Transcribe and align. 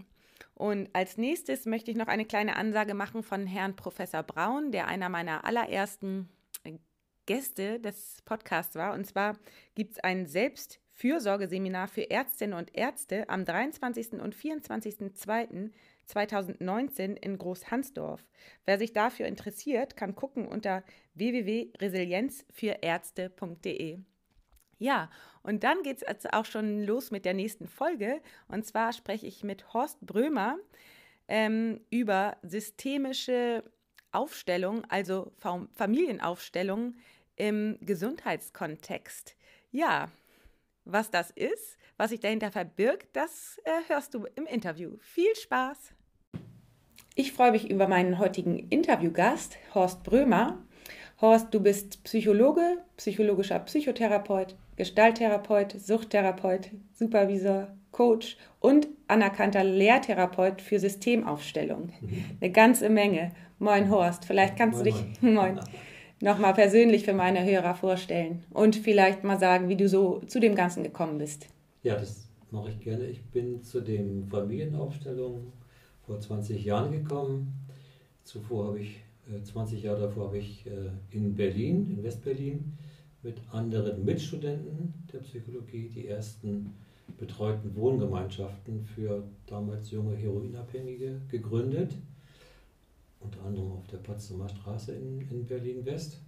Und 0.54 0.90
als 0.94 1.18
nächstes 1.18 1.66
möchte 1.66 1.92
ich 1.92 1.98
noch 1.98 2.08
eine 2.08 2.26
kleine 2.26 2.56
Ansage 2.56 2.94
machen 2.94 3.24
von 3.24 3.46
Herrn 3.46 3.76
Professor 3.76 4.24
Braun, 4.24 4.72
der 4.72 4.88
einer 4.88 5.10
meiner 5.10 5.44
allerersten 5.46 6.30
Gäste 7.26 7.80
des 7.80 8.22
Podcasts 8.26 8.76
war. 8.76 8.94
Und 8.94 9.06
zwar 9.06 9.38
gibt 9.76 9.92
es 9.92 10.00
ein 10.00 10.26
Selbstfürsorgeseminar 10.98 11.88
für 11.88 12.10
Ärztinnen 12.10 12.58
und 12.58 12.76
Ärzte 12.76 13.30
am 13.30 13.46
23. 13.46 14.14
und 14.14 14.36
24.02.2019 14.36 17.16
in 17.16 17.38
Großhansdorf. 17.38 18.26
Wer 18.66 18.80
sich 18.80 18.94
dafür 18.94 19.28
interessiert, 19.28 19.96
kann 19.96 20.16
gucken 20.16 20.48
unter 20.48 20.84
www.resilienzfürärzte.de. 21.14 24.00
Ja, 24.80 25.12
und 25.44 25.64
dann 25.64 25.84
geht 25.84 25.98
es 25.98 26.04
jetzt 26.08 26.34
auch 26.34 26.46
schon 26.46 26.84
los 26.84 27.12
mit 27.12 27.26
der 27.26 27.36
nächsten 27.36 27.68
Folge. 27.68 28.20
Und 28.48 28.66
zwar 28.66 28.92
spreche 28.92 29.28
ich 29.28 29.44
mit 29.44 29.72
Horst 29.74 30.02
Brömer 30.02 30.58
ähm, 31.28 31.80
über 31.92 32.38
systemische 32.42 33.64
Aufstellung, 34.12 34.84
also 34.86 35.32
Familienaufstellung 35.76 36.96
im 37.36 37.78
Gesundheitskontext. 37.82 39.36
Ja, 39.70 40.10
was 40.88 41.12
das 41.12 41.32
ist, 41.32 41.78
was 41.98 42.10
sich 42.10 42.20
dahinter 42.20 42.52
verbirgt, 42.52 43.08
das 43.14 43.60
äh, 43.64 43.72
hörst 43.88 44.14
du 44.14 44.26
im 44.36 44.46
Interview. 44.46 44.98
Viel 45.02 45.36
Spaß! 45.36 45.94
Ich 47.16 47.32
freue 47.32 47.52
mich 47.52 47.70
über 47.70 47.88
meinen 47.88 48.20
heutigen 48.20 48.58
Interviewgast, 48.70 49.58
Horst 49.74 50.04
Brömer. 50.04 50.64
Horst, 51.20 51.52
du 51.52 51.60
bist 51.60 52.04
Psychologe, 52.04 52.78
psychologischer 52.96 53.58
Psychotherapeut, 53.60 54.56
Gestalttherapeut, 54.76 55.72
Suchttherapeut, 55.80 56.70
Supervisor, 56.94 57.76
Coach 57.92 58.38
und 58.60 58.88
anerkannter 59.08 59.64
Lehrtherapeut 59.64 60.62
für 60.62 60.80
Systemaufstellung. 60.80 61.92
Mhm. 62.00 62.38
Eine 62.40 62.52
ganze 62.52 62.90
Menge. 62.90 63.32
Moin 63.58 63.90
Horst, 63.90 64.26
vielleicht 64.26 64.56
kannst 64.56 64.84
moin, 64.84 64.86
du 64.86 64.92
dich 64.92 65.22
moin. 65.22 65.34
moin 65.56 65.60
nochmal 66.20 66.54
persönlich 66.54 67.04
für 67.04 67.14
meine 67.14 67.44
Hörer 67.46 67.76
vorstellen 67.76 68.44
und 68.52 68.76
vielleicht 68.76 69.24
mal 69.24 69.40
sagen, 69.40 69.70
wie 69.70 69.76
du 69.76 69.88
so 69.88 70.22
zu 70.28 70.40
dem 70.40 70.56
Ganzen 70.56 70.84
gekommen 70.84 71.18
bist. 71.18 71.48
Ja, 71.84 71.96
das 71.96 72.28
mache 72.52 72.72
ich 72.72 72.80
gerne. 72.80 73.06
Ich 73.06 73.24
bin 73.26 73.64
zu 73.64 73.82
den 73.82 74.28
Familienaufstellungen 74.28 75.52
vor 76.06 76.20
20 76.20 76.64
Jahren 76.64 76.92
gekommen. 76.92 77.54
Zuvor 78.24 78.68
habe 78.68 78.80
ich, 78.80 79.02
20 79.44 79.80
äh, 79.84 79.88
Jahre 79.88 80.02
davor 80.02 80.28
habe 80.28 80.38
ich 80.38 80.66
äh, 80.66 80.90
in 81.12 81.36
Berlin, 81.36 81.90
in 81.92 82.04
Westberlin, 82.04 82.78
mit 83.24 83.38
anderen 83.52 84.06
Mitstudenten 84.06 84.94
der 85.12 85.20
Psychologie 85.20 85.90
die 85.94 86.08
ersten 86.08 86.74
betreuten 87.18 87.76
Wohngemeinschaften 87.76 88.86
für 88.86 89.24
damals 89.46 89.92
junge 89.92 90.16
Heroinabhängige 90.16 91.22
gegründet 91.30 91.94
unter 93.20 93.44
anderem 93.44 93.72
auf 93.72 93.88
der 93.88 93.98
Potsdamer 93.98 94.50
Straße 94.50 94.94
in, 94.94 95.22
in 95.30 95.46
Berlin-West, 95.46 96.20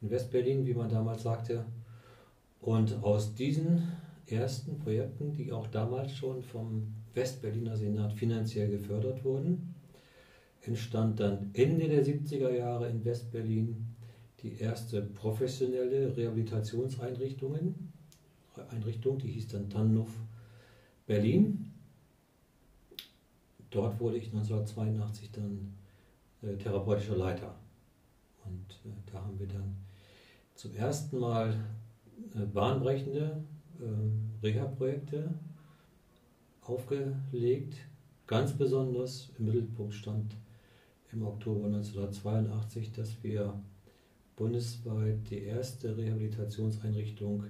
in 0.00 0.10
West-Berlin, 0.10 0.66
wie 0.66 0.74
man 0.74 0.88
damals 0.88 1.22
sagte. 1.22 1.64
Und 2.60 3.02
aus 3.02 3.34
diesen 3.34 3.92
ersten 4.26 4.78
Projekten, 4.78 5.32
die 5.32 5.52
auch 5.52 5.66
damals 5.66 6.12
schon 6.12 6.42
vom 6.42 6.94
Westberliner 7.14 7.76
Senat 7.76 8.12
finanziell 8.12 8.70
gefördert 8.70 9.24
wurden, 9.24 9.74
entstand 10.62 11.20
dann 11.20 11.50
Ende 11.54 11.88
der 11.88 12.04
70er 12.04 12.50
Jahre 12.50 12.88
in 12.88 13.04
Westberlin 13.04 13.86
die 14.42 14.58
erste 14.58 15.02
professionelle 15.02 16.16
Rehabilitationseinrichtung, 16.16 17.74
Einrichtung, 18.70 19.18
die 19.18 19.28
hieß 19.28 19.48
dann 19.48 19.70
Tannhof 19.70 20.10
Berlin. 21.06 21.72
Dort 23.70 24.00
wurde 24.00 24.18
ich 24.18 24.26
1982 24.26 25.30
dann 25.32 25.74
äh, 26.42 26.56
therapeutischer 26.56 27.16
Leiter. 27.16 27.54
Und 28.44 28.80
äh, 28.84 28.94
da 29.12 29.22
haben 29.22 29.38
wir 29.38 29.46
dann 29.46 29.76
zum 30.54 30.74
ersten 30.74 31.18
Mal 31.18 31.54
äh, 32.34 32.44
bahnbrechende 32.46 33.42
äh, 33.80 34.44
Reha-Projekte 34.46 35.34
aufgelegt. 36.62 37.76
Ganz 38.26 38.52
besonders 38.52 39.30
im 39.38 39.46
Mittelpunkt 39.46 39.94
stand 39.94 40.36
im 41.12 41.26
Oktober 41.26 41.66
1982, 41.66 42.92
dass 42.92 43.22
wir 43.22 43.60
bundesweit 44.36 45.28
die 45.28 45.42
erste 45.42 45.96
Rehabilitationseinrichtung 45.96 47.44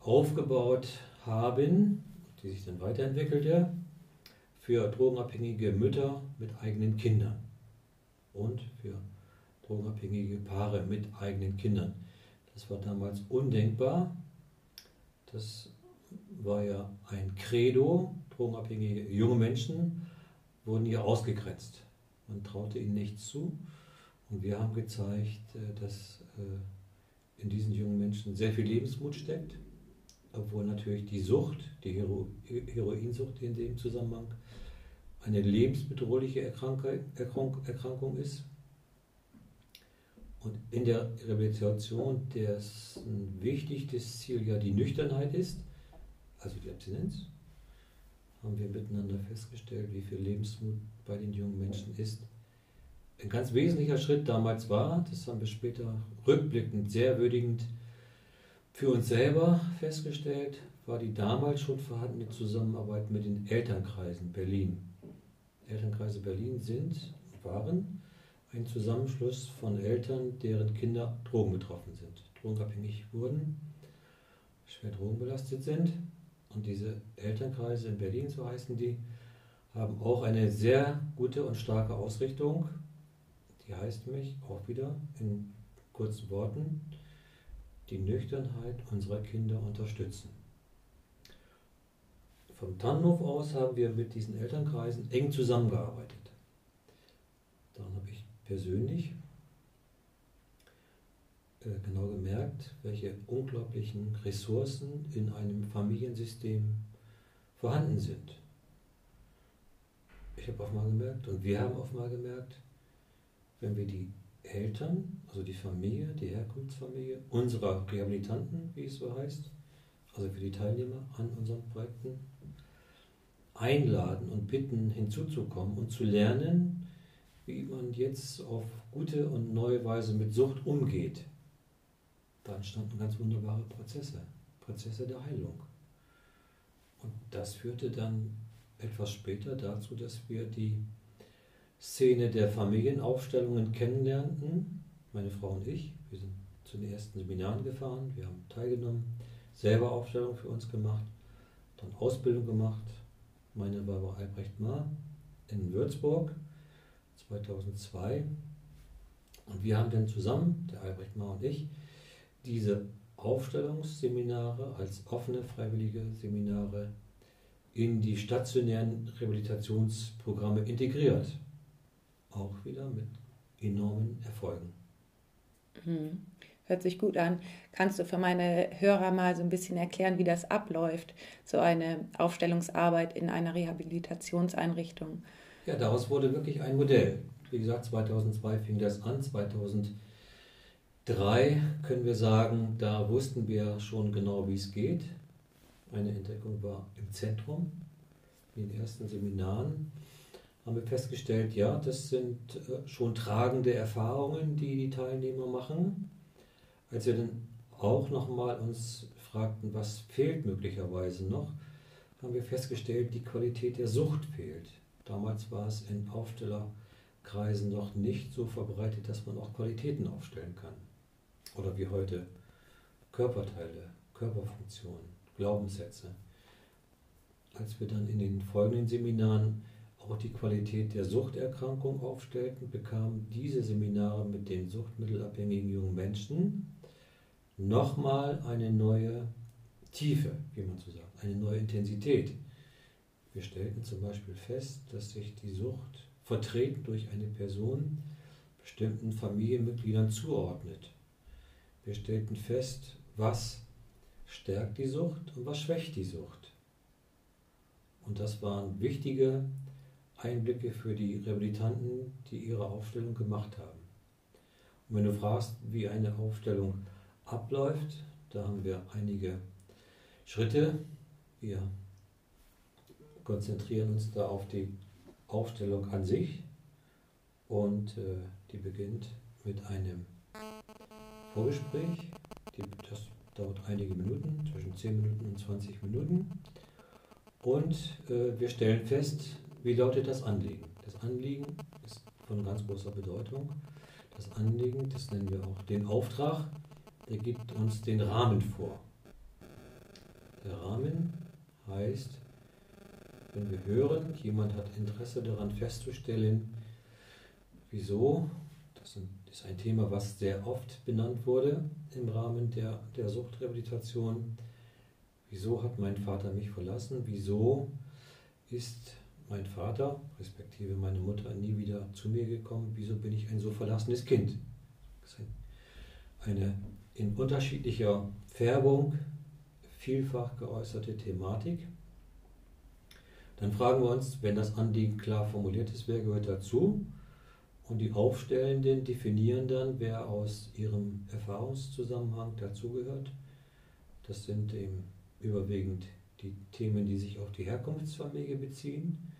aufgebaut 0.00 0.88
haben, 1.26 2.04
die 2.42 2.50
sich 2.50 2.64
dann 2.64 2.80
weiterentwickelte, 2.80 3.72
für 4.60 4.88
drogenabhängige 4.88 5.72
Mütter 5.72 6.22
mit 6.38 6.50
eigenen 6.62 6.96
Kindern 6.96 7.43
und 8.34 8.60
für 8.82 9.00
drogenabhängige 9.66 10.36
Paare 10.38 10.82
mit 10.82 11.06
eigenen 11.18 11.56
Kindern. 11.56 11.94
Das 12.52 12.68
war 12.70 12.78
damals 12.78 13.22
undenkbar. 13.28 14.14
Das 15.32 15.70
war 16.42 16.62
ja 16.62 16.90
ein 17.08 17.34
Credo. 17.34 18.14
Drogenabhängige 18.30 19.08
junge 19.10 19.36
Menschen 19.36 20.06
wurden 20.64 20.84
hier 20.84 21.04
ausgegrenzt. 21.04 21.82
Man 22.28 22.42
traute 22.42 22.78
ihnen 22.78 22.94
nichts 22.94 23.26
zu. 23.26 23.56
Und 24.30 24.42
wir 24.42 24.58
haben 24.58 24.74
gezeigt, 24.74 25.54
äh, 25.54 25.80
dass 25.80 26.20
äh, 26.38 27.42
in 27.42 27.50
diesen 27.50 27.72
jungen 27.72 27.98
Menschen 27.98 28.34
sehr 28.34 28.52
viel 28.52 28.64
Lebensmut 28.64 29.14
steckt, 29.14 29.58
obwohl 30.32 30.64
natürlich 30.64 31.04
die 31.04 31.20
Sucht, 31.20 31.58
die 31.84 31.92
Hero 31.92 32.28
Heroinsucht 32.44 33.42
in 33.42 33.54
dem 33.54 33.76
Zusammenhang, 33.76 34.28
eine 35.26 35.40
lebensbedrohliche 35.40 36.42
Erkrankung 36.42 38.16
ist. 38.18 38.44
Und 40.40 40.60
in 40.70 40.84
der 40.84 41.10
Rehabilitation 41.26 42.28
dessen 42.34 43.40
wichtigstes 43.40 44.20
Ziel 44.20 44.46
ja 44.46 44.58
die 44.58 44.72
Nüchternheit 44.72 45.34
ist, 45.34 45.60
also 46.40 46.58
die 46.60 46.70
Abstinenz, 46.70 47.26
haben 48.42 48.58
wir 48.58 48.68
miteinander 48.68 49.18
festgestellt, 49.20 49.88
wie 49.92 50.02
viel 50.02 50.18
Lebensmut 50.18 50.76
bei 51.06 51.16
den 51.16 51.32
jungen 51.32 51.58
Menschen 51.58 51.96
ist. 51.96 52.26
Ein 53.22 53.30
ganz 53.30 53.54
wesentlicher 53.54 53.96
Schritt 53.96 54.28
damals 54.28 54.68
war, 54.68 55.06
das 55.08 55.26
haben 55.26 55.40
wir 55.40 55.46
später 55.46 55.94
rückblickend 56.26 56.90
sehr 56.90 57.16
würdigend 57.16 57.64
für 58.72 58.90
uns 58.90 59.08
selber 59.08 59.60
festgestellt, 59.80 60.60
war 60.84 60.98
die 60.98 61.14
damals 61.14 61.62
schon 61.62 61.78
vorhandene 61.78 62.28
Zusammenarbeit 62.28 63.10
mit 63.10 63.24
den 63.24 63.46
Elternkreisen 63.46 64.32
Berlin. 64.32 64.93
Elternkreise 65.68 66.20
Berlin 66.20 66.60
sind, 66.60 67.14
waren 67.42 68.02
ein 68.52 68.66
Zusammenschluss 68.66 69.46
von 69.46 69.78
Eltern, 69.80 70.38
deren 70.38 70.74
Kinder 70.74 71.18
drogenbetroffen 71.24 71.94
sind, 71.94 72.22
drogenabhängig 72.40 73.06
wurden, 73.12 73.60
schwer 74.66 74.90
drogenbelastet 74.90 75.62
sind. 75.62 75.92
Und 76.54 76.66
diese 76.66 77.00
Elternkreise 77.16 77.88
in 77.88 77.98
Berlin, 77.98 78.28
so 78.28 78.46
heißen 78.46 78.76
die, 78.76 78.96
haben 79.74 80.00
auch 80.00 80.22
eine 80.22 80.48
sehr 80.48 81.00
gute 81.16 81.44
und 81.44 81.56
starke 81.56 81.94
Ausrichtung. 81.94 82.68
Die 83.66 83.74
heißt 83.74 84.06
mich 84.06 84.36
auch 84.48 84.66
wieder 84.68 84.94
in 85.18 85.52
kurzen 85.92 86.30
Worten, 86.30 86.80
die 87.90 87.98
Nüchternheit 87.98 88.82
unserer 88.90 89.20
Kinder 89.22 89.60
unterstützen. 89.60 90.30
Vom 92.64 92.78
Tannenhof 92.78 93.20
aus 93.20 93.52
haben 93.52 93.76
wir 93.76 93.90
mit 93.90 94.14
diesen 94.14 94.38
Elternkreisen 94.38 95.10
eng 95.10 95.30
zusammengearbeitet. 95.30 96.30
Daran 97.74 97.94
habe 97.94 98.08
ich 98.08 98.24
persönlich 98.46 99.14
äh, 101.60 101.78
genau 101.84 102.06
gemerkt, 102.06 102.74
welche 102.82 103.16
unglaublichen 103.26 104.16
Ressourcen 104.24 105.04
in 105.12 105.30
einem 105.34 105.62
Familiensystem 105.62 106.74
vorhanden 107.58 108.00
sind. 108.00 108.34
ich 110.38 110.48
habe 110.48 110.64
auch 110.64 110.72
mal 110.72 110.86
gemerkt 110.86 111.28
und 111.28 111.44
wir 111.44 111.60
haben 111.60 111.76
auch 111.76 111.92
mal 111.92 112.08
gemerkt, 112.08 112.62
wenn 113.60 113.76
wir 113.76 113.86
die 113.86 114.10
Eltern, 114.42 115.20
also 115.28 115.42
die 115.42 115.52
Familie, 115.52 116.14
die 116.18 116.28
Herkunftsfamilie 116.28 117.20
unserer 117.28 117.86
Rehabilitanten, 117.92 118.70
wie 118.74 118.84
es 118.84 118.96
so 118.96 119.14
heißt, 119.14 119.50
also 120.14 120.30
für 120.30 120.40
die 120.40 120.50
Teilnehmer 120.50 121.06
an 121.18 121.28
unseren 121.36 121.68
Projekten, 121.68 122.32
einladen 123.54 124.30
und 124.30 124.46
bitten, 124.46 124.90
hinzuzukommen 124.90 125.78
und 125.78 125.90
zu 125.90 126.04
lernen, 126.04 126.88
wie 127.46 127.64
man 127.64 127.92
jetzt 127.92 128.40
auf 128.40 128.64
gute 128.90 129.28
und 129.28 129.52
neue 129.52 129.84
Weise 129.84 130.14
mit 130.14 130.32
Sucht 130.32 130.66
umgeht. 130.66 131.24
Da 132.42 132.56
entstanden 132.56 132.98
ganz 132.98 133.18
wunderbare 133.18 133.62
Prozesse, 133.62 134.26
Prozesse 134.60 135.06
der 135.06 135.24
Heilung. 135.24 135.62
Und 137.02 137.12
das 137.30 137.54
führte 137.54 137.90
dann 137.90 138.30
etwas 138.78 139.10
später 139.10 139.56
dazu, 139.56 139.94
dass 139.94 140.28
wir 140.28 140.44
die 140.44 140.84
Szene 141.80 142.30
der 142.30 142.48
Familienaufstellungen 142.48 143.72
kennenlernten, 143.72 144.84
meine 145.12 145.30
Frau 145.30 145.56
und 145.56 145.66
ich. 145.66 145.92
Wir 146.10 146.18
sind 146.18 146.34
zu 146.64 146.78
den 146.78 146.90
ersten 146.90 147.18
Seminaren 147.18 147.62
gefahren, 147.62 148.12
wir 148.16 148.26
haben 148.26 148.44
teilgenommen, 148.48 149.04
selber 149.52 149.92
Aufstellungen 149.92 150.36
für 150.36 150.48
uns 150.48 150.68
gemacht, 150.68 151.04
dann 151.76 151.94
Ausbildung 151.96 152.46
gemacht. 152.46 152.82
Meine 153.54 153.86
war 153.86 154.00
bei 154.00 154.16
Albrecht 154.16 154.58
Mahr 154.58 154.90
in 155.48 155.72
Würzburg 155.72 156.34
2002. 157.28 158.24
Und 159.46 159.62
wir 159.62 159.78
haben 159.78 159.90
dann 159.90 160.08
zusammen, 160.08 160.66
der 160.72 160.82
Albrecht 160.82 161.14
Mahr 161.14 161.34
und 161.36 161.44
ich, 161.44 161.68
diese 162.44 162.86
Aufstellungsseminare 163.16 164.74
als 164.76 165.06
offene 165.06 165.42
freiwillige 165.42 166.04
Seminare 166.12 166.92
in 167.74 168.00
die 168.00 168.16
stationären 168.16 169.08
Rehabilitationsprogramme 169.20 170.62
integriert. 170.62 171.38
Auch 172.30 172.64
wieder 172.64 172.90
mit 172.90 173.08
enormen 173.60 174.18
Erfolgen. 174.24 174.72
Mhm. 175.84 176.26
Hört 176.66 176.82
sich 176.82 176.98
gut 176.98 177.18
an. 177.18 177.40
Kannst 177.72 177.98
du 177.98 178.04
für 178.06 178.16
meine 178.16 178.70
Hörer 178.78 179.10
mal 179.10 179.36
so 179.36 179.42
ein 179.42 179.50
bisschen 179.50 179.76
erklären, 179.76 180.16
wie 180.16 180.24
das 180.24 180.50
abläuft, 180.50 181.14
so 181.44 181.58
eine 181.58 182.08
Aufstellungsarbeit 182.16 183.14
in 183.16 183.28
einer 183.28 183.54
Rehabilitationseinrichtung? 183.54 185.22
Ja, 185.66 185.76
daraus 185.76 186.08
wurde 186.08 186.32
wirklich 186.32 186.62
ein 186.62 186.76
Modell. 186.76 187.18
Wie 187.50 187.58
gesagt, 187.58 187.84
2002 187.84 188.58
fing 188.60 188.78
das 188.78 189.02
an. 189.02 189.22
2003 189.22 189.94
können 191.82 192.04
wir 192.06 192.14
sagen, 192.14 192.76
da 192.78 193.10
wussten 193.10 193.46
wir 193.46 193.78
schon 193.78 194.10
genau, 194.10 194.48
wie 194.48 194.54
es 194.54 194.72
geht. 194.72 195.04
Eine 195.92 196.10
Entdeckung 196.10 196.62
war 196.62 196.86
im 196.96 197.12
Zentrum. 197.12 197.72
In 198.56 198.68
den 198.68 198.80
ersten 198.80 199.06
Seminaren 199.06 199.92
haben 200.64 200.76
wir 200.76 200.82
festgestellt, 200.82 201.54
ja, 201.54 201.76
das 201.78 202.08
sind 202.08 202.56
äh, 202.56 202.88
schon 202.88 203.14
tragende 203.14 203.74
Erfahrungen, 203.74 204.56
die 204.56 204.76
die 204.76 204.90
Teilnehmer 204.90 205.46
machen. 205.46 206.10
Als 206.94 207.06
wir 207.06 207.16
dann 207.16 207.48
auch 207.76 208.08
nochmal 208.08 208.56
uns 208.60 209.08
fragten, 209.16 209.74
was 209.74 209.98
fehlt 209.98 210.46
möglicherweise 210.46 211.26
noch, 211.26 211.52
haben 212.22 212.34
wir 212.34 212.44
festgestellt, 212.44 213.12
die 213.12 213.24
Qualität 213.24 213.78
der 213.78 213.88
Sucht 213.88 214.24
fehlt. 214.24 214.68
Damals 215.04 215.50
war 215.50 215.66
es 215.66 215.90
in 215.90 216.08
Aufstellerkreisen 216.08 217.72
noch 217.72 217.96
nicht 217.96 218.32
so 218.32 218.46
verbreitet, 218.46 219.08
dass 219.08 219.26
man 219.26 219.38
auch 219.38 219.52
Qualitäten 219.54 220.06
aufstellen 220.06 220.54
kann. 220.54 220.74
Oder 221.56 221.76
wie 221.76 221.88
heute 221.88 222.28
Körperteile, 223.10 223.90
Körperfunktionen. 224.14 225.12
Glaubenssätze. 225.36 226.14
Als 227.54 227.80
wir 227.80 227.88
dann 227.88 228.08
in 228.08 228.20
den 228.20 228.40
folgenden 228.40 228.86
Seminaren 228.86 229.64
auch 229.98 230.16
die 230.16 230.32
Qualität 230.32 230.94
der 230.94 231.04
Suchterkrankung 231.04 232.00
aufstellten, 232.04 232.70
bekamen 232.70 233.26
diese 233.30 233.64
Seminare 233.64 234.24
mit 234.24 234.48
den 234.48 234.70
suchtmittelabhängigen 234.70 235.70
jungen 235.70 235.94
Menschen 235.96 236.73
nochmal 237.56 238.40
eine 238.46 238.70
neue 238.70 239.28
Tiefe, 239.92 240.36
wie 240.54 240.62
man 240.62 240.78
so 240.78 240.90
sagt, 240.90 241.22
eine 241.22 241.36
neue 241.36 241.58
Intensität. 241.58 242.32
Wir 243.32 243.42
stellten 243.42 243.84
zum 243.84 244.00
Beispiel 244.00 244.34
fest, 244.34 244.82
dass 244.92 245.10
sich 245.10 245.34
die 245.36 245.50
Sucht 245.50 246.08
vertreten 246.22 246.82
durch 246.84 247.08
eine 247.10 247.26
Person 247.26 247.98
bestimmten 248.60 249.12
Familienmitgliedern 249.12 250.10
zuordnet. 250.10 250.92
Wir 251.84 251.94
stellten 251.94 252.34
fest, 252.34 252.96
was 253.16 253.64
stärkt 254.26 254.78
die 254.78 254.86
Sucht 254.86 255.36
und 255.36 255.44
was 255.46 255.60
schwächt 255.60 255.96
die 255.96 256.04
Sucht. 256.04 256.52
Und 258.06 258.18
das 258.18 258.42
waren 258.42 258.80
wichtige 258.80 259.44
Einblicke 260.16 260.70
für 260.70 260.94
die 260.94 261.16
Rehabilitanten, 261.16 262.12
die 262.30 262.38
ihre 262.38 262.64
Aufstellung 262.64 263.14
gemacht 263.14 263.58
haben. 263.58 263.80
Und 264.88 264.96
wenn 264.96 265.04
du 265.04 265.12
fragst, 265.12 265.56
wie 265.70 265.88
eine 265.88 266.14
Aufstellung 266.16 266.86
abläuft, 267.34 268.04
da 268.30 268.46
haben 268.46 268.64
wir 268.64 268.82
einige 268.94 269.40
Schritte. 270.24 270.78
Wir 271.40 271.60
konzentrieren 273.24 273.92
uns 273.92 274.10
da 274.10 274.26
auf 274.26 274.46
die 274.48 274.72
Aufstellung 275.26 275.90
an 275.90 276.04
sich 276.04 276.42
und 277.48 277.98
äh, 277.98 278.16
die 278.52 278.58
beginnt 278.58 279.08
mit 279.44 279.64
einem 279.66 280.06
Vorgespräch. 281.32 282.10
Die, 282.56 282.62
das 282.88 283.08
dauert 283.34 283.60
einige 283.66 283.94
Minuten, 283.94 284.40
zwischen 284.52 284.76
10 284.76 284.96
Minuten 284.96 285.24
und 285.26 285.38
20 285.38 285.82
Minuten. 285.82 286.30
Und 287.42 287.74
äh, 288.08 288.38
wir 288.38 288.48
stellen 288.48 288.86
fest, 288.86 289.36
wie 289.62 289.74
lautet 289.74 290.06
das 290.06 290.22
Anliegen. 290.22 290.64
Das 290.84 290.96
Anliegen 291.02 291.56
ist 291.84 292.04
von 292.26 292.44
ganz 292.44 292.64
großer 292.66 292.90
Bedeutung. 292.90 293.48
Das 294.16 294.30
Anliegen, 294.32 294.88
das 294.88 295.10
nennen 295.10 295.30
wir 295.30 295.42
auch 295.44 295.60
den 295.62 295.86
Auftrag, 295.86 296.46
der 297.08 297.18
gibt 297.18 297.52
uns 297.52 297.82
den 297.82 298.00
Rahmen 298.00 298.40
vor. 298.40 298.80
Der 300.44 300.56
Rahmen 300.58 301.12
heißt, 301.66 302.10
wenn 303.34 303.50
wir 303.50 303.64
hören, 303.64 304.14
jemand 304.22 304.54
hat 304.54 304.76
Interesse 304.76 305.22
daran 305.22 305.50
festzustellen, 305.50 306.54
wieso, 307.70 308.30
das 308.74 308.98
ist 309.30 309.44
ein 309.46 309.58
Thema, 309.58 309.90
was 309.90 310.18
sehr 310.18 310.46
oft 310.46 310.84
benannt 310.84 311.26
wurde 311.26 311.68
im 311.94 312.08
Rahmen 312.08 312.50
der, 312.50 312.80
der 312.96 313.08
Suchtrehabilitation. 313.08 314.36
Wieso 315.30 315.62
hat 315.62 315.78
mein 315.78 315.96
Vater 315.96 316.32
mich 316.32 316.50
verlassen? 316.50 317.02
Wieso 317.06 317.72
ist 318.50 318.92
mein 319.28 319.46
Vater, 319.46 320.00
respektive 320.20 320.74
meine 320.74 321.00
Mutter, 321.00 321.34
nie 321.34 321.56
wieder 321.56 321.92
zu 321.92 322.08
mir 322.08 322.26
gekommen? 322.26 322.72
Wieso 322.74 322.94
bin 322.94 323.12
ich 323.12 323.28
ein 323.30 323.40
so 323.40 323.50
verlassenes 323.50 324.04
Kind? 324.04 324.38
Das 325.02 325.18
ist 325.18 325.26
eine 326.20 326.54
in 326.94 327.14
unterschiedlicher 327.14 328.10
Färbung 328.26 328.98
vielfach 329.78 330.36
geäußerte 330.36 330.96
Thematik. 330.96 331.66
Dann 333.36 333.52
fragen 333.52 333.82
wir 333.82 333.90
uns, 333.90 334.22
wenn 334.22 334.34
das 334.34 334.56
Anliegen 334.56 334.96
klar 334.96 335.26
formuliert 335.26 335.70
ist, 335.70 335.88
wer 335.88 336.00
gehört 336.00 336.28
dazu? 336.28 336.86
Und 337.64 337.78
die 337.78 337.92
Aufstellenden 337.92 338.84
definieren 338.84 339.48
dann, 339.48 339.80
wer 339.80 340.08
aus 340.08 340.50
ihrem 340.56 341.06
Erfahrungszusammenhang 341.10 342.36
dazugehört. 342.36 343.12
Das 344.06 344.24
sind 344.24 344.52
eben 344.52 344.84
überwiegend 345.18 345.86
die 346.20 346.34
Themen, 346.52 346.86
die 346.86 346.98
sich 346.98 347.18
auf 347.18 347.32
die 347.32 347.44
Herkunftsfamilie 347.44 348.36
beziehen. 348.36 349.12